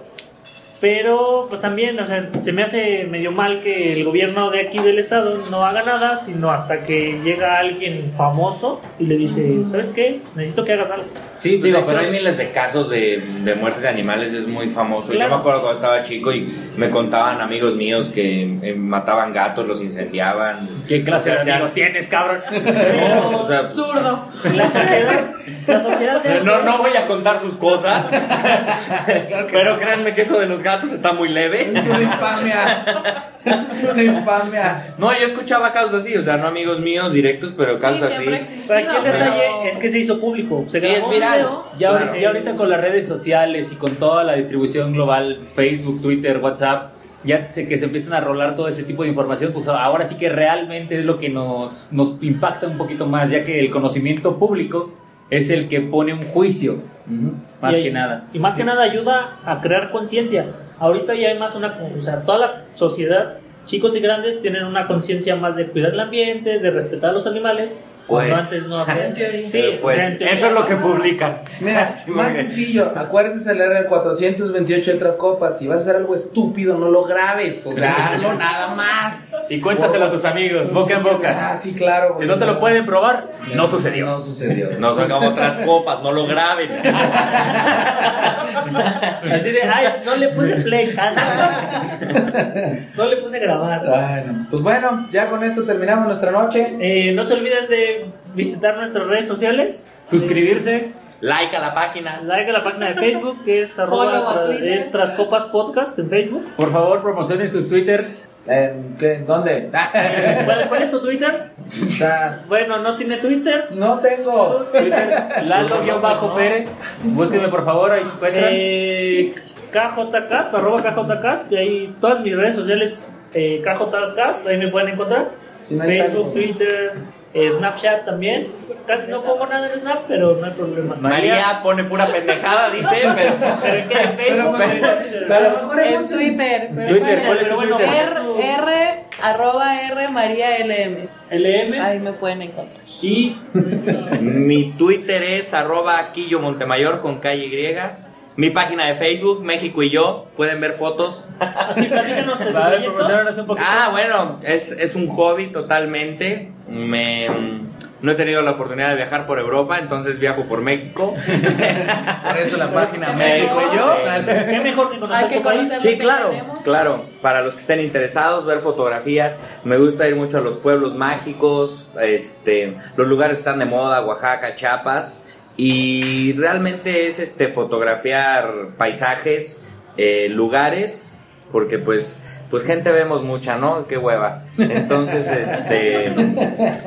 Pero, 0.81 1.45
pues 1.47 1.61
también, 1.61 1.99
o 1.99 2.05
sea, 2.07 2.27
se 2.41 2.51
me 2.51 2.63
hace 2.63 3.05
medio 3.09 3.31
mal 3.31 3.61
que 3.61 3.93
el 3.93 4.03
gobierno 4.03 4.49
de 4.49 4.61
aquí 4.61 4.79
del 4.79 4.97
estado 4.97 5.35
no 5.51 5.63
haga 5.63 5.83
nada, 5.83 6.17
sino 6.17 6.49
hasta 6.49 6.81
que 6.81 7.19
llega 7.23 7.59
alguien 7.59 8.11
famoso 8.17 8.81
y 8.97 9.05
le 9.05 9.15
dice, 9.15 9.59
¿sabes 9.67 9.89
qué? 9.89 10.21
Necesito 10.35 10.65
que 10.65 10.73
hagas 10.73 10.89
algo. 10.89 11.05
Sí, 11.39 11.51
pues, 11.57 11.63
Digo, 11.63 11.77
hecho- 11.79 11.87
pero 11.87 11.99
hay 11.99 12.09
miles 12.09 12.37
de 12.37 12.49
casos 12.51 12.89
de, 12.89 13.23
de 13.43 13.55
muertes 13.55 13.83
de 13.83 13.89
animales, 13.89 14.33
es 14.33 14.47
muy 14.47 14.69
famoso. 14.71 15.09
Yo 15.11 15.17
Claro. 15.19 15.35
me 15.35 15.39
acuerdo 15.41 15.61
cuando 15.61 15.79
estaba 15.79 16.01
chico 16.03 16.31
y 16.31 16.51
me 16.77 16.89
contaban 16.89 17.41
amigos 17.41 17.75
míos 17.75 18.09
que 18.13 18.57
eh, 18.63 18.73
mataban 18.75 19.33
gatos, 19.33 19.67
los 19.67 19.81
incendiaban. 19.83 20.67
¿Qué 20.87 21.03
clase 21.03 21.29
O 21.31 21.33
de 21.35 21.43
sea, 21.43 21.53
amigos 21.55 21.73
tienes, 21.73 22.07
cabrón? 22.07 22.41
No, 22.51 23.41
o 23.41 23.47
sea, 23.47 23.69
Zurdo. 23.69 24.27
La 24.55 24.65
sociedad, 24.67 25.31
la 25.67 25.79
sociedad 25.79 26.23
de- 26.23 26.41
no, 26.43 26.61
no 26.63 26.77
voy 26.79 26.95
a 26.97 27.05
contar 27.05 27.39
sus 27.39 27.53
cosas, 27.57 28.05
pero 29.51 29.77
créanme 29.79 30.13
que 30.15 30.21
eso 30.23 30.39
de 30.39 30.45
los 30.47 30.61
gatos 30.61 30.70
está 30.79 31.13
muy 31.13 31.29
leve. 31.29 31.71
Es 31.73 31.85
una 31.87 32.01
infamia. 32.01 33.27
Es 33.45 33.83
una 33.91 34.03
infamia. 34.03 34.93
No, 34.97 35.11
yo 35.11 35.25
escuchaba 35.25 35.71
casos 35.71 35.93
así, 35.95 36.15
o 36.15 36.23
sea, 36.23 36.37
no 36.37 36.47
amigos 36.47 36.79
míos 36.79 37.11
directos, 37.13 37.53
pero 37.57 37.75
Sí, 37.75 37.81
casos 37.81 38.03
así. 38.03 38.29
existió, 38.29 38.75
aquí 38.77 38.87
el 38.97 39.01
pero- 39.03 39.17
detalle 39.17 39.67
es 39.69 39.77
que 39.79 39.89
se 39.89 39.99
hizo 39.99 40.19
público. 40.19 40.65
Se 40.67 40.79
Sí, 40.79 40.87
grabó 40.87 41.05
es 41.07 41.13
viral. 41.13 41.49
Ya, 41.77 41.89
Claro. 41.89 42.15
ya 42.19 42.27
ahorita 42.27 42.55
con 42.55 42.69
las 42.69 42.79
redes 42.81 43.07
sociales 43.07 43.71
y 43.71 43.75
con 43.75 43.95
toda 43.97 44.23
la 44.23 44.33
distribución 44.35 44.93
global, 44.93 45.47
Facebook, 45.55 46.01
Twitter, 46.01 46.37
WhatsApp, 46.37 46.93
ya 47.23 47.51
sé 47.51 47.67
que 47.67 47.77
se 47.77 47.85
empiezan 47.85 48.13
a 48.13 48.19
rolar 48.21 48.55
todo 48.55 48.67
ese 48.67 48.83
tipo 48.83 49.03
de 49.03 49.09
información, 49.09 49.53
pues 49.53 49.67
ahora 49.67 50.05
sí 50.05 50.15
que 50.17 50.29
realmente 50.29 50.97
es 50.99 51.05
lo 51.05 51.17
que 51.19 51.29
nos, 51.29 51.87
nos 51.91 52.17
impacta 52.21 52.67
un 52.67 52.77
poquito 52.77 53.05
más, 53.05 53.29
ya 53.29 53.43
que 53.43 53.59
el 53.59 53.69
conocimiento 53.71 54.37
público 54.39 54.93
es 55.31 55.49
el 55.49 55.67
que 55.67 55.81
pone 55.81 56.13
un 56.13 56.25
juicio, 56.25 56.83
más 57.61 57.75
Y- 57.77 57.83
que 57.83 57.91
nada. 57.91 58.25
Y 58.33 58.37
más 58.39 58.55
que 58.55 58.63
nada 58.63 58.83
ayuda 58.83 59.39
a 59.43 59.59
crear 59.61 59.91
conciencia. 59.91 60.45
Ahorita 60.77 61.15
ya 61.15 61.29
hay 61.29 61.39
más 61.39 61.55
una, 61.55 61.79
o 61.97 62.01
sea, 62.01 62.21
toda 62.21 62.37
la 62.37 62.61
sociedad, 62.73 63.37
chicos 63.65 63.95
y 63.95 63.99
grandes, 64.01 64.41
tienen 64.41 64.65
una 64.65 64.87
conciencia 64.87 65.35
más 65.35 65.55
de 65.55 65.67
cuidar 65.67 65.93
el 65.93 65.99
ambiente, 65.99 66.59
de 66.59 66.69
respetar 66.71 67.11
a 67.11 67.13
los 67.13 67.25
animales. 67.27 67.79
Cuando 68.07 68.33
Pues, 68.35 68.43
antes 68.45 68.67
no 68.67 68.77
había. 68.79 69.07
en 69.07 69.13
teoría. 69.13 69.49
Sí, 69.49 69.63
pues 69.81 69.95
o 69.95 69.99
sea, 69.99 70.07
en 70.09 70.17
teoría. 70.17 70.35
eso 70.37 70.47
es 70.47 70.53
lo 70.53 70.65
que 70.65 70.75
publican. 70.75 71.41
Mira, 71.59 71.95
Sí, 72.05 72.11
más 72.11 72.33
sencillo, 72.33 72.91
acuérdense 72.95 73.49
de 73.49 73.55
leer 73.55 73.71
el 73.77 73.85
428 73.85 74.91
otras 74.95 75.15
copas. 75.17 75.59
Si 75.59 75.67
vas 75.67 75.79
a 75.79 75.81
hacer 75.81 75.95
algo 75.97 76.15
estúpido, 76.15 76.77
no 76.77 76.89
lo 76.89 77.03
grabes. 77.03 77.65
O 77.67 77.73
sea, 77.73 78.13
hazlo 78.13 78.33
nada 78.33 78.75
más. 78.75 79.15
Y 79.49 79.59
cuéntaselo 79.59 80.05
a 80.05 80.11
tus 80.11 80.23
amigos, 80.25 80.71
boca 80.71 80.95
en 80.95 81.03
boca. 81.03 81.51
Ah, 81.51 81.57
sí, 81.57 81.73
claro. 81.73 82.15
Si 82.19 82.25
no 82.25 82.37
te 82.37 82.45
lo 82.45 82.59
pueden 82.59 82.85
probar, 82.85 83.27
no 83.55 83.67
sucedió. 83.67 84.05
No 84.05 84.19
sucedió. 84.19 84.69
No 84.81 84.95
sacamos 84.95 85.31
otras 85.33 85.57
copas, 85.65 86.01
no 86.01 86.11
lo 86.11 86.25
graben. 86.25 86.69
Así 89.31 89.51
de, 89.51 89.61
ay, 89.63 90.01
no 90.05 90.15
le 90.15 90.29
puse 90.29 90.55
play. 90.57 90.95
no 92.95 93.05
le 93.05 93.17
puse 93.17 93.39
grabar. 93.39 93.81
Ay, 93.87 94.23
no. 94.27 94.47
Pues 94.49 94.61
bueno, 94.61 95.07
ya 95.11 95.27
con 95.29 95.43
esto 95.43 95.63
terminamos 95.63 96.07
nuestra 96.07 96.31
noche. 96.31 96.75
Eh, 96.79 97.11
no 97.13 97.23
se 97.23 97.33
olviden 97.33 97.67
de 97.69 98.00
visitar 98.33 98.77
nuestras 98.77 99.07
redes 99.07 99.27
sociales. 99.27 99.91
Suscribirse. 100.07 100.93
Like 101.21 101.55
a 101.55 101.59
la 101.59 101.73
página. 101.75 102.21
Like 102.23 102.49
a 102.49 102.53
la 102.53 102.63
página 102.63 102.87
de 102.89 102.95
Facebook, 102.95 103.43
que 103.45 103.61
es, 103.61 103.77
arroba, 103.77 104.47
es 104.59 104.89
Trascopas 104.91 105.45
Podcast 105.49 105.99
en 105.99 106.09
Facebook. 106.09 106.45
Por 106.57 106.71
favor, 106.71 107.01
promocionen 107.01 107.49
sus 107.51 107.69
twitters. 107.69 108.27
¿En 108.47 108.95
qué? 108.97 109.19
¿Dónde? 109.19 109.69
¿Cuál, 110.45 110.67
cuál 110.67 110.81
es 110.81 110.89
tu 110.89 110.99
Twitter? 110.99 111.51
Está- 111.69 112.43
Bueno, 112.47 112.79
no 112.79 112.97
tiene 112.97 113.17
Twitter. 113.17 113.67
No 113.69 113.99
tengo. 113.99 114.65
Twitter, 114.71 115.27
Lalo-Pérez. 115.45 116.67
Búsquenme, 117.03 117.49
por 117.49 117.65
favor, 117.65 117.91
ahí 117.91 118.01
encuentran. 118.01 118.49
Eh, 118.51 119.35
KJCast, 119.71 120.53
arroba 120.55 120.81
KJCast, 120.81 121.51
y 121.51 121.55
ahí 121.57 121.95
todas 122.01 122.19
mis 122.21 122.35
redes 122.35 122.55
sociales, 122.55 123.07
eh, 123.35 123.61
KJCast, 123.63 124.47
ahí 124.47 124.57
me 124.57 124.69
pueden 124.69 124.89
encontrar. 124.89 125.29
Si 125.59 125.75
no 125.75 125.83
está- 125.83 126.05
Facebook, 126.05 126.33
Twitter, 126.33 126.93
Snapchat 127.33 128.05
también. 128.05 128.47
Casi 128.85 129.09
no 129.09 129.21
pongo 129.23 129.45
nada 129.47 129.71
en 129.73 129.79
Snap, 129.79 129.99
pero 130.07 130.35
no 130.35 130.45
hay 130.45 130.51
problema. 130.53 130.95
María 130.95 131.59
pone 131.63 131.83
pura 131.85 132.07
pendejada, 132.07 132.69
dice, 132.71 132.89
pero. 133.15 133.33
Pero 133.61 133.87
que 133.89 134.01
en 134.01 134.15
Pero, 134.17 134.53
Facebook, 134.53 134.57
pero, 134.57 134.73
en 134.75 134.99
Twitter. 134.99 135.27
pero 135.27 135.81
hay 135.81 135.93
En 135.93 136.07
Twitter. 136.07 136.69
pero 136.75 136.87
Twitter, 136.89 137.21
¿cuál 137.25 137.37
es 137.37 137.43
tu 137.43 137.43
pero 137.43 137.55
bueno, 137.55 137.75
Twitter? 137.77 137.93
R, 137.95 138.53
R, 138.55 139.03
arroba 139.21 139.81
R, 139.81 140.07
María 140.09 140.57
LM. 140.65 141.07
LM. 141.31 141.81
Ahí 141.81 141.99
me 141.99 142.13
pueden 142.13 142.41
encontrar. 142.41 142.81
Y 143.01 143.37
Mi 144.21 144.71
Twitter 144.73 145.23
es 145.23 145.53
arroba 145.53 146.11
Quillo 146.11 146.39
Montemayor 146.39 146.99
con 147.01 147.19
calle 147.19 147.45
Y. 147.45 147.77
Mi 148.41 148.49
página 148.49 148.87
de 148.87 148.95
Facebook, 148.95 149.43
México 149.43 149.83
y 149.83 149.91
yo, 149.91 150.25
pueden 150.35 150.59
ver 150.59 150.73
fotos. 150.73 151.23
así 151.39 151.83
platícanos 151.83 152.39
proyecto. 152.39 153.55
Ah, 153.59 153.89
bueno, 153.91 154.39
es, 154.41 154.71
es 154.71 154.95
un 154.95 155.07
hobby 155.09 155.51
totalmente. 155.51 156.51
Me, 156.67 157.27
No 158.01 158.11
he 158.11 158.15
tenido 158.15 158.41
la 158.41 158.51
oportunidad 158.51 158.89
de 158.89 158.95
viajar 158.95 159.27
por 159.27 159.37
Europa, 159.37 159.77
entonces 159.77 160.17
viajo 160.17 160.45
por 160.47 160.61
México. 160.61 161.13
Por 162.23 162.37
eso 162.37 162.57
la 162.57 162.71
página 162.73 163.09
¿Qué 163.09 163.13
México 163.13 163.61
y 163.61 163.77
yo. 163.77 163.95
¿Qué 164.49 164.59
mejor 164.61 164.89
que 164.89 164.99
conocer 164.99 165.29
que 165.69 165.77
Sí, 165.79 165.97
claro, 165.99 166.29
tenemos. 166.31 166.57
claro. 166.63 167.05
Para 167.21 167.43
los 167.43 167.53
que 167.53 167.59
estén 167.61 167.79
interesados, 167.79 168.47
ver 168.47 168.61
fotografías, 168.61 169.37
me 169.63 169.77
gusta 169.77 170.07
ir 170.07 170.15
mucho 170.15 170.39
a 170.39 170.41
los 170.41 170.55
pueblos 170.55 170.95
mágicos, 170.95 171.87
este, 172.01 172.75
los 172.97 173.07
lugares 173.07 173.35
que 173.35 173.39
están 173.41 173.59
de 173.59 173.65
moda, 173.65 174.03
Oaxaca, 174.03 174.55
Chiapas, 174.55 175.23
y 175.63 176.33
realmente 176.33 177.07
es 177.07 177.19
este 177.19 177.47
fotografiar 177.47 178.69
paisajes, 178.79 179.63
eh, 179.95 180.27
lugares, 180.27 181.19
porque 181.51 181.77
pues, 181.77 182.19
pues 182.49 182.65
gente 182.65 182.91
vemos 182.91 183.21
mucha, 183.21 183.57
¿no? 183.57 183.85
Qué 183.85 183.95
hueva. 183.95 184.41
Entonces, 184.57 185.27
este, 185.29 186.15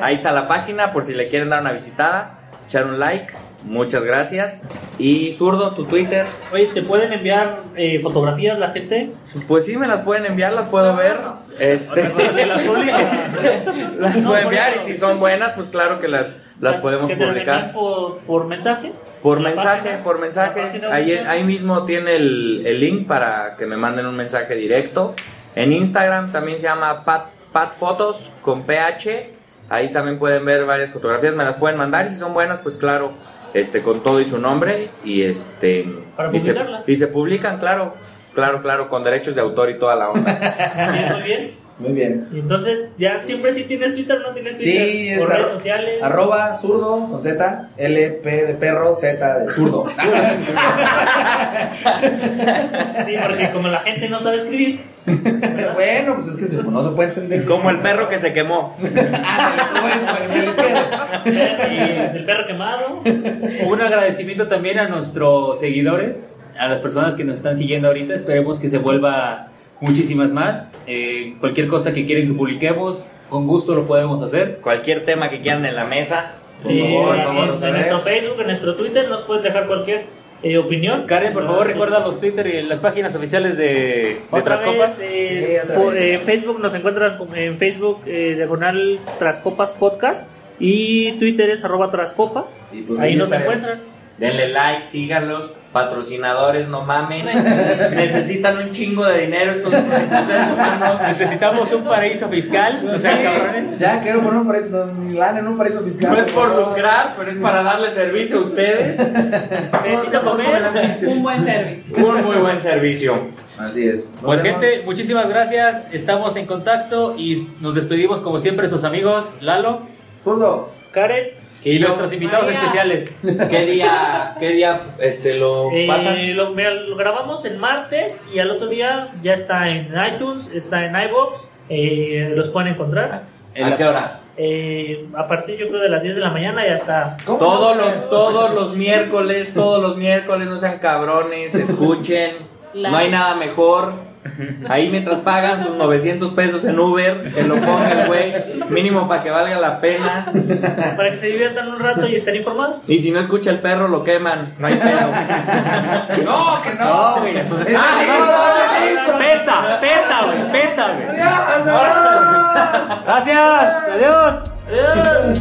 ahí 0.02 0.14
está 0.14 0.32
la 0.32 0.48
página 0.48 0.92
por 0.92 1.04
si 1.04 1.14
le 1.14 1.28
quieren 1.28 1.50
dar 1.50 1.60
una 1.60 1.70
visitada, 1.70 2.40
echar 2.66 2.86
un 2.86 2.98
like. 2.98 3.32
Muchas 3.64 4.04
gracias. 4.04 4.62
Y 4.98 5.32
zurdo, 5.32 5.74
tu 5.74 5.86
Twitter. 5.86 6.26
Oye, 6.52 6.66
¿te 6.74 6.82
pueden 6.82 7.12
enviar 7.12 7.62
eh, 7.76 7.98
fotografías 8.00 8.58
la 8.58 8.70
gente? 8.70 9.12
Pues 9.48 9.64
sí, 9.64 9.76
me 9.76 9.86
las 9.88 10.00
pueden 10.00 10.26
enviar, 10.26 10.52
las 10.52 10.66
puedo 10.66 10.94
ver. 10.94 11.16
Este, 11.58 12.02
las 12.46 14.16
No, 14.16 14.22
puedo 14.28 14.38
enviar 14.38 14.74
y 14.76 14.80
si 14.80 14.96
son 14.98 15.18
buenas, 15.18 15.52
pues 15.52 15.68
claro 15.68 15.98
que 15.98 16.08
las, 16.08 16.34
las 16.60 16.76
podemos 16.76 17.08
¿Que 17.08 17.16
te 17.16 17.24
las 17.24 17.34
publicar. 17.34 17.72
por, 17.72 18.18
por 18.18 18.46
mensaje? 18.46 18.92
Por 19.22 19.40
¿La 19.40 19.48
mensaje, 19.50 19.82
página? 19.82 20.02
por 20.02 20.16
¿La 20.16 20.20
mensaje. 20.20 20.80
Ahí, 20.90 21.12
ahí 21.12 21.42
mismo 21.44 21.84
tiene 21.86 22.16
el, 22.16 22.62
el 22.66 22.80
link 22.80 23.06
para 23.06 23.56
que 23.56 23.64
me 23.64 23.76
manden 23.78 24.04
un 24.06 24.16
mensaje 24.16 24.54
directo. 24.54 25.14
En 25.54 25.72
Instagram 25.72 26.32
también 26.32 26.58
se 26.58 26.64
llama 26.64 27.04
Pat, 27.06 27.28
Pat 27.52 27.72
Fotos 27.72 28.30
con 28.42 28.64
PH. 28.64 29.30
Ahí 29.70 29.90
también 29.92 30.18
pueden 30.18 30.44
ver 30.44 30.66
varias 30.66 30.90
fotografías, 30.90 31.34
me 31.34 31.44
las 31.44 31.56
pueden 31.56 31.78
mandar 31.78 32.04
y 32.06 32.10
si 32.10 32.16
son 32.16 32.34
buenas, 32.34 32.58
pues 32.60 32.76
claro, 32.76 33.14
este 33.54 33.82
con 33.82 34.02
todo 34.02 34.20
y 34.20 34.26
su 34.26 34.38
nombre 34.38 34.90
y 35.04 35.22
este 35.22 35.86
Para 36.16 36.34
y 36.36 36.40
se, 36.40 36.54
y 36.86 36.96
se 36.96 37.06
publican, 37.06 37.58
claro. 37.58 37.94
Claro, 38.34 38.62
claro, 38.62 38.88
con 38.88 39.04
derechos 39.04 39.36
de 39.36 39.40
autor 39.40 39.70
y 39.70 39.78
toda 39.78 39.94
la 39.94 40.10
onda. 40.10 41.20
Bien. 41.24 41.63
Muy 41.78 41.92
bien. 41.92 42.28
Y 42.32 42.38
entonces, 42.38 42.92
ya 42.96 43.18
siempre 43.18 43.52
sí 43.52 43.64
tienes 43.64 43.94
Twitter, 43.94 44.20
¿no 44.20 44.32
tienes 44.32 44.56
Twitter? 44.58 44.86
Sí, 44.90 45.08
es 45.08 45.18
por 45.18 45.28
redes 45.28 45.48
sociales. 45.48 46.02
arroba 46.02 46.54
zurdo 46.56 47.08
con 47.10 47.20
Z, 47.22 47.70
L, 47.76 48.10
P 48.22 48.30
de 48.46 48.54
perro, 48.54 48.94
Z 48.94 49.38
de 49.40 49.50
zurdo. 49.50 49.86
Sí, 53.06 53.14
porque 53.20 53.50
como 53.52 53.68
la 53.68 53.80
gente 53.80 54.08
no 54.08 54.18
sabe 54.18 54.36
escribir, 54.36 54.80
bueno, 55.74 56.14
pues 56.16 56.28
es 56.28 56.36
que 56.36 56.44
se- 56.46 56.62
no 56.62 56.82
se 56.88 56.94
puede 56.94 57.10
entender. 57.10 57.44
Como 57.44 57.70
el 57.70 57.80
perro 57.80 58.08
que 58.08 58.18
se 58.18 58.32
quemó. 58.32 58.76
Ah, 59.26 61.22
el 62.14 62.24
perro 62.24 62.46
quemado. 62.46 63.00
Un 63.66 63.80
agradecimiento 63.80 64.46
también 64.48 64.78
a 64.78 64.88
nuestros 64.88 65.58
seguidores, 65.60 66.34
a 66.58 66.68
las 66.68 66.80
personas 66.80 67.14
que 67.14 67.24
nos 67.24 67.36
están 67.36 67.56
siguiendo 67.56 67.88
ahorita. 67.88 68.14
Esperemos 68.14 68.60
que 68.60 68.68
se 68.68 68.78
vuelva 68.78 69.48
muchísimas 69.80 70.32
más. 70.32 70.72
Eh, 70.86 71.34
cualquier 71.40 71.68
cosa 71.68 71.92
que 71.94 72.04
quieren 72.06 72.28
que 72.28 72.34
publiquemos, 72.34 73.04
con 73.30 73.46
gusto 73.46 73.74
lo 73.74 73.86
podemos 73.86 74.22
hacer. 74.22 74.58
Cualquier 74.60 75.04
tema 75.04 75.30
que 75.30 75.40
quieran 75.40 75.64
en 75.66 75.74
la 75.76 75.84
mesa. 75.84 76.36
Por 76.62 76.72
favor, 76.72 77.16
vámonos 77.16 77.62
a 77.62 77.68
en 77.68 77.74
nuestro 77.74 78.00
Facebook, 78.00 78.40
en 78.40 78.46
nuestro 78.46 78.74
Twitter, 78.76 79.08
nos 79.08 79.22
pueden 79.22 79.42
dejar 79.42 79.66
cualquier 79.66 80.06
eh, 80.42 80.56
opinión. 80.58 81.04
Karen, 81.06 81.32
por 81.32 81.44
favor, 81.46 81.62
Ah, 81.66 81.70
recuerda 81.72 82.00
los 82.00 82.20
Twitter 82.20 82.46
y 82.46 82.62
las 82.62 82.80
páginas 82.80 83.14
oficiales 83.14 83.56
de, 83.58 84.18
de 84.32 84.42
Trascopas. 84.42 84.98
eh, 85.02 85.60
Sí, 85.62 85.64
otra 85.70 85.74
por- 85.82 85.92
vez. 85.94 86.02
eh, 86.02 86.20
Facebook 86.24 86.60
nos 86.60 86.74
encuentran 86.74 87.16
en 87.34 87.56
Facebook 87.56 88.00
eh, 88.06 88.34
diagonal 88.36 88.98
Trascopas 89.18 89.72
Podcast 89.72 90.28
y 90.60 91.12
Twitter 91.12 91.50
es 91.50 91.64
arroba 91.64 91.90
Trascopas. 91.90 92.68
Y 92.72 92.82
pues 92.82 93.00
ahí 93.00 93.10
ahí 93.12 93.16
nos 93.16 93.26
estaremos. 93.32 93.54
encuentran. 93.54 93.93
Denle 94.18 94.48
like, 94.48 94.84
síganlos. 94.84 95.52
Patrocinadores, 95.72 96.68
no 96.68 96.82
mamen. 96.84 97.26
Necesitan 97.96 98.56
un 98.58 98.70
chingo 98.70 99.04
de 99.04 99.22
dinero 99.22 99.50
estos 99.50 99.74
estos 99.74 100.26
seres 100.28 100.52
humanos. 100.52 101.00
Necesitamos 101.02 101.72
un 101.72 101.82
paraíso 101.82 102.28
fiscal. 102.28 102.88
O 102.94 102.96
sea, 102.98 103.16
Sí. 103.16 103.22
cabrones. 103.24 103.78
Ya 103.80 104.00
quiero 104.00 104.20
poner 104.22 104.40
un 104.40 104.46
paraíso, 104.46 104.86
Milán 104.86 105.38
en 105.38 105.48
un 105.48 105.58
paraíso 105.58 105.82
fiscal. 105.82 106.12
No 106.12 106.18
es 106.24 106.30
por 106.30 106.54
lucrar, 106.54 107.14
pero 107.18 107.28
es 107.28 107.36
para 107.38 107.64
darle 107.64 107.90
servicio 107.90 108.38
a 108.38 108.40
ustedes. 108.42 108.98
Necesito 109.84 110.22
comer. 110.22 110.62
Un 111.08 111.22
buen 111.24 111.44
servicio. 111.44 112.06
Un 112.06 112.22
muy 112.24 112.36
buen 112.36 112.60
servicio. 112.60 113.28
Así 113.58 113.88
es. 113.88 114.08
Nos 114.14 114.22
Pues 114.22 114.42
vemos. 114.44 114.60
gente, 114.60 114.82
muchísimas 114.84 115.28
gracias. 115.28 115.88
Estamos 115.90 116.36
en 116.36 116.46
contacto 116.46 117.16
y 117.18 117.48
nos 117.60 117.74
despedimos 117.74 118.20
como 118.20 118.38
siempre 118.38 118.68
sus 118.68 118.84
amigos 118.84 119.38
Lalo 119.40 119.80
Zurdo. 120.22 120.70
Karen, 120.92 121.30
y 121.64 121.78
nuestros 121.78 122.12
invitados 122.12 122.44
María. 122.44 122.60
especiales. 122.60 123.20
¿Qué 123.50 123.66
día, 123.66 124.34
qué 124.38 124.48
día 124.50 124.80
este, 124.98 125.34
lo 125.38 125.70
eh, 125.72 125.86
pasan? 125.86 126.36
lo, 126.36 126.50
mira, 126.50 126.70
lo 126.72 126.96
grabamos 126.96 127.44
el 127.44 127.58
martes 127.58 128.20
y 128.34 128.38
al 128.38 128.50
otro 128.50 128.66
día 128.68 129.12
ya 129.22 129.34
está 129.34 129.68
en 129.70 129.92
iTunes, 130.12 130.50
está 130.54 130.84
en 130.84 130.94
iBox, 131.08 131.48
eh, 131.68 132.32
los 132.36 132.50
pueden 132.50 132.74
encontrar. 132.74 133.22
En 133.54 133.64
¿A 133.64 133.70
la- 133.70 133.76
qué 133.76 133.84
hora? 133.84 134.20
Eh, 134.36 135.06
a 135.16 135.28
partir 135.28 135.56
yo 135.56 135.68
creo 135.68 135.80
de 135.80 135.88
las 135.88 136.02
10 136.02 136.16
de 136.16 136.20
la 136.20 136.30
mañana 136.30 136.66
ya 136.66 136.74
está. 136.74 137.16
¿Cómo 137.24 137.38
Todos 137.38 137.76
los, 137.76 138.10
todos 138.10 138.52
los 138.52 138.74
miércoles, 138.76 139.54
todos 139.54 139.80
los 139.80 139.96
miércoles, 139.96 140.48
no 140.48 140.58
sean 140.58 140.78
cabrones, 140.80 141.54
escuchen. 141.54 142.52
No 142.74 142.96
hay 142.96 143.08
nada 143.08 143.36
mejor. 143.36 143.92
Ahí 144.68 144.88
mientras 144.90 145.18
pagan 145.20 145.64
sus 145.64 145.76
900 145.76 146.32
pesos 146.34 146.64
en 146.64 146.78
Uber, 146.78 147.32
que 147.32 147.42
lo 147.42 147.56
ponga 147.56 147.90
el 148.02 148.06
güey, 148.06 148.34
mínimo 148.70 149.06
para 149.08 149.22
que 149.22 149.30
valga 149.30 149.58
la 149.60 149.80
pena. 149.80 150.32
Para 150.96 151.10
que 151.10 151.16
se 151.16 151.26
diviertan 151.26 151.68
un 151.68 151.78
rato 151.78 152.06
y 152.06 152.16
estén 152.16 152.36
informados. 152.36 152.76
Y 152.88 152.98
si 152.98 153.10
no 153.10 153.20
escucha 153.20 153.50
el 153.50 153.60
perro, 153.60 153.88
lo 153.88 154.02
queman, 154.04 154.54
no 154.58 154.66
hay 154.66 154.74
pedo. 154.76 155.10
No, 156.24 156.62
que 156.62 156.74
no. 156.74 156.84
No, 156.84 157.20
güey, 157.20 157.36
entonces- 157.38 157.76
¡Ah, 157.78 158.02
no! 159.06 159.18
Peta, 159.18 159.80
peta, 159.80 160.22
güey, 160.24 160.52
peta, 160.52 160.92
güey. 160.92 161.08
Adiós, 161.08 161.66
no. 161.66 163.04
Gracias, 163.04 163.74
adiós. 163.92 164.50
Adiós. 164.68 165.40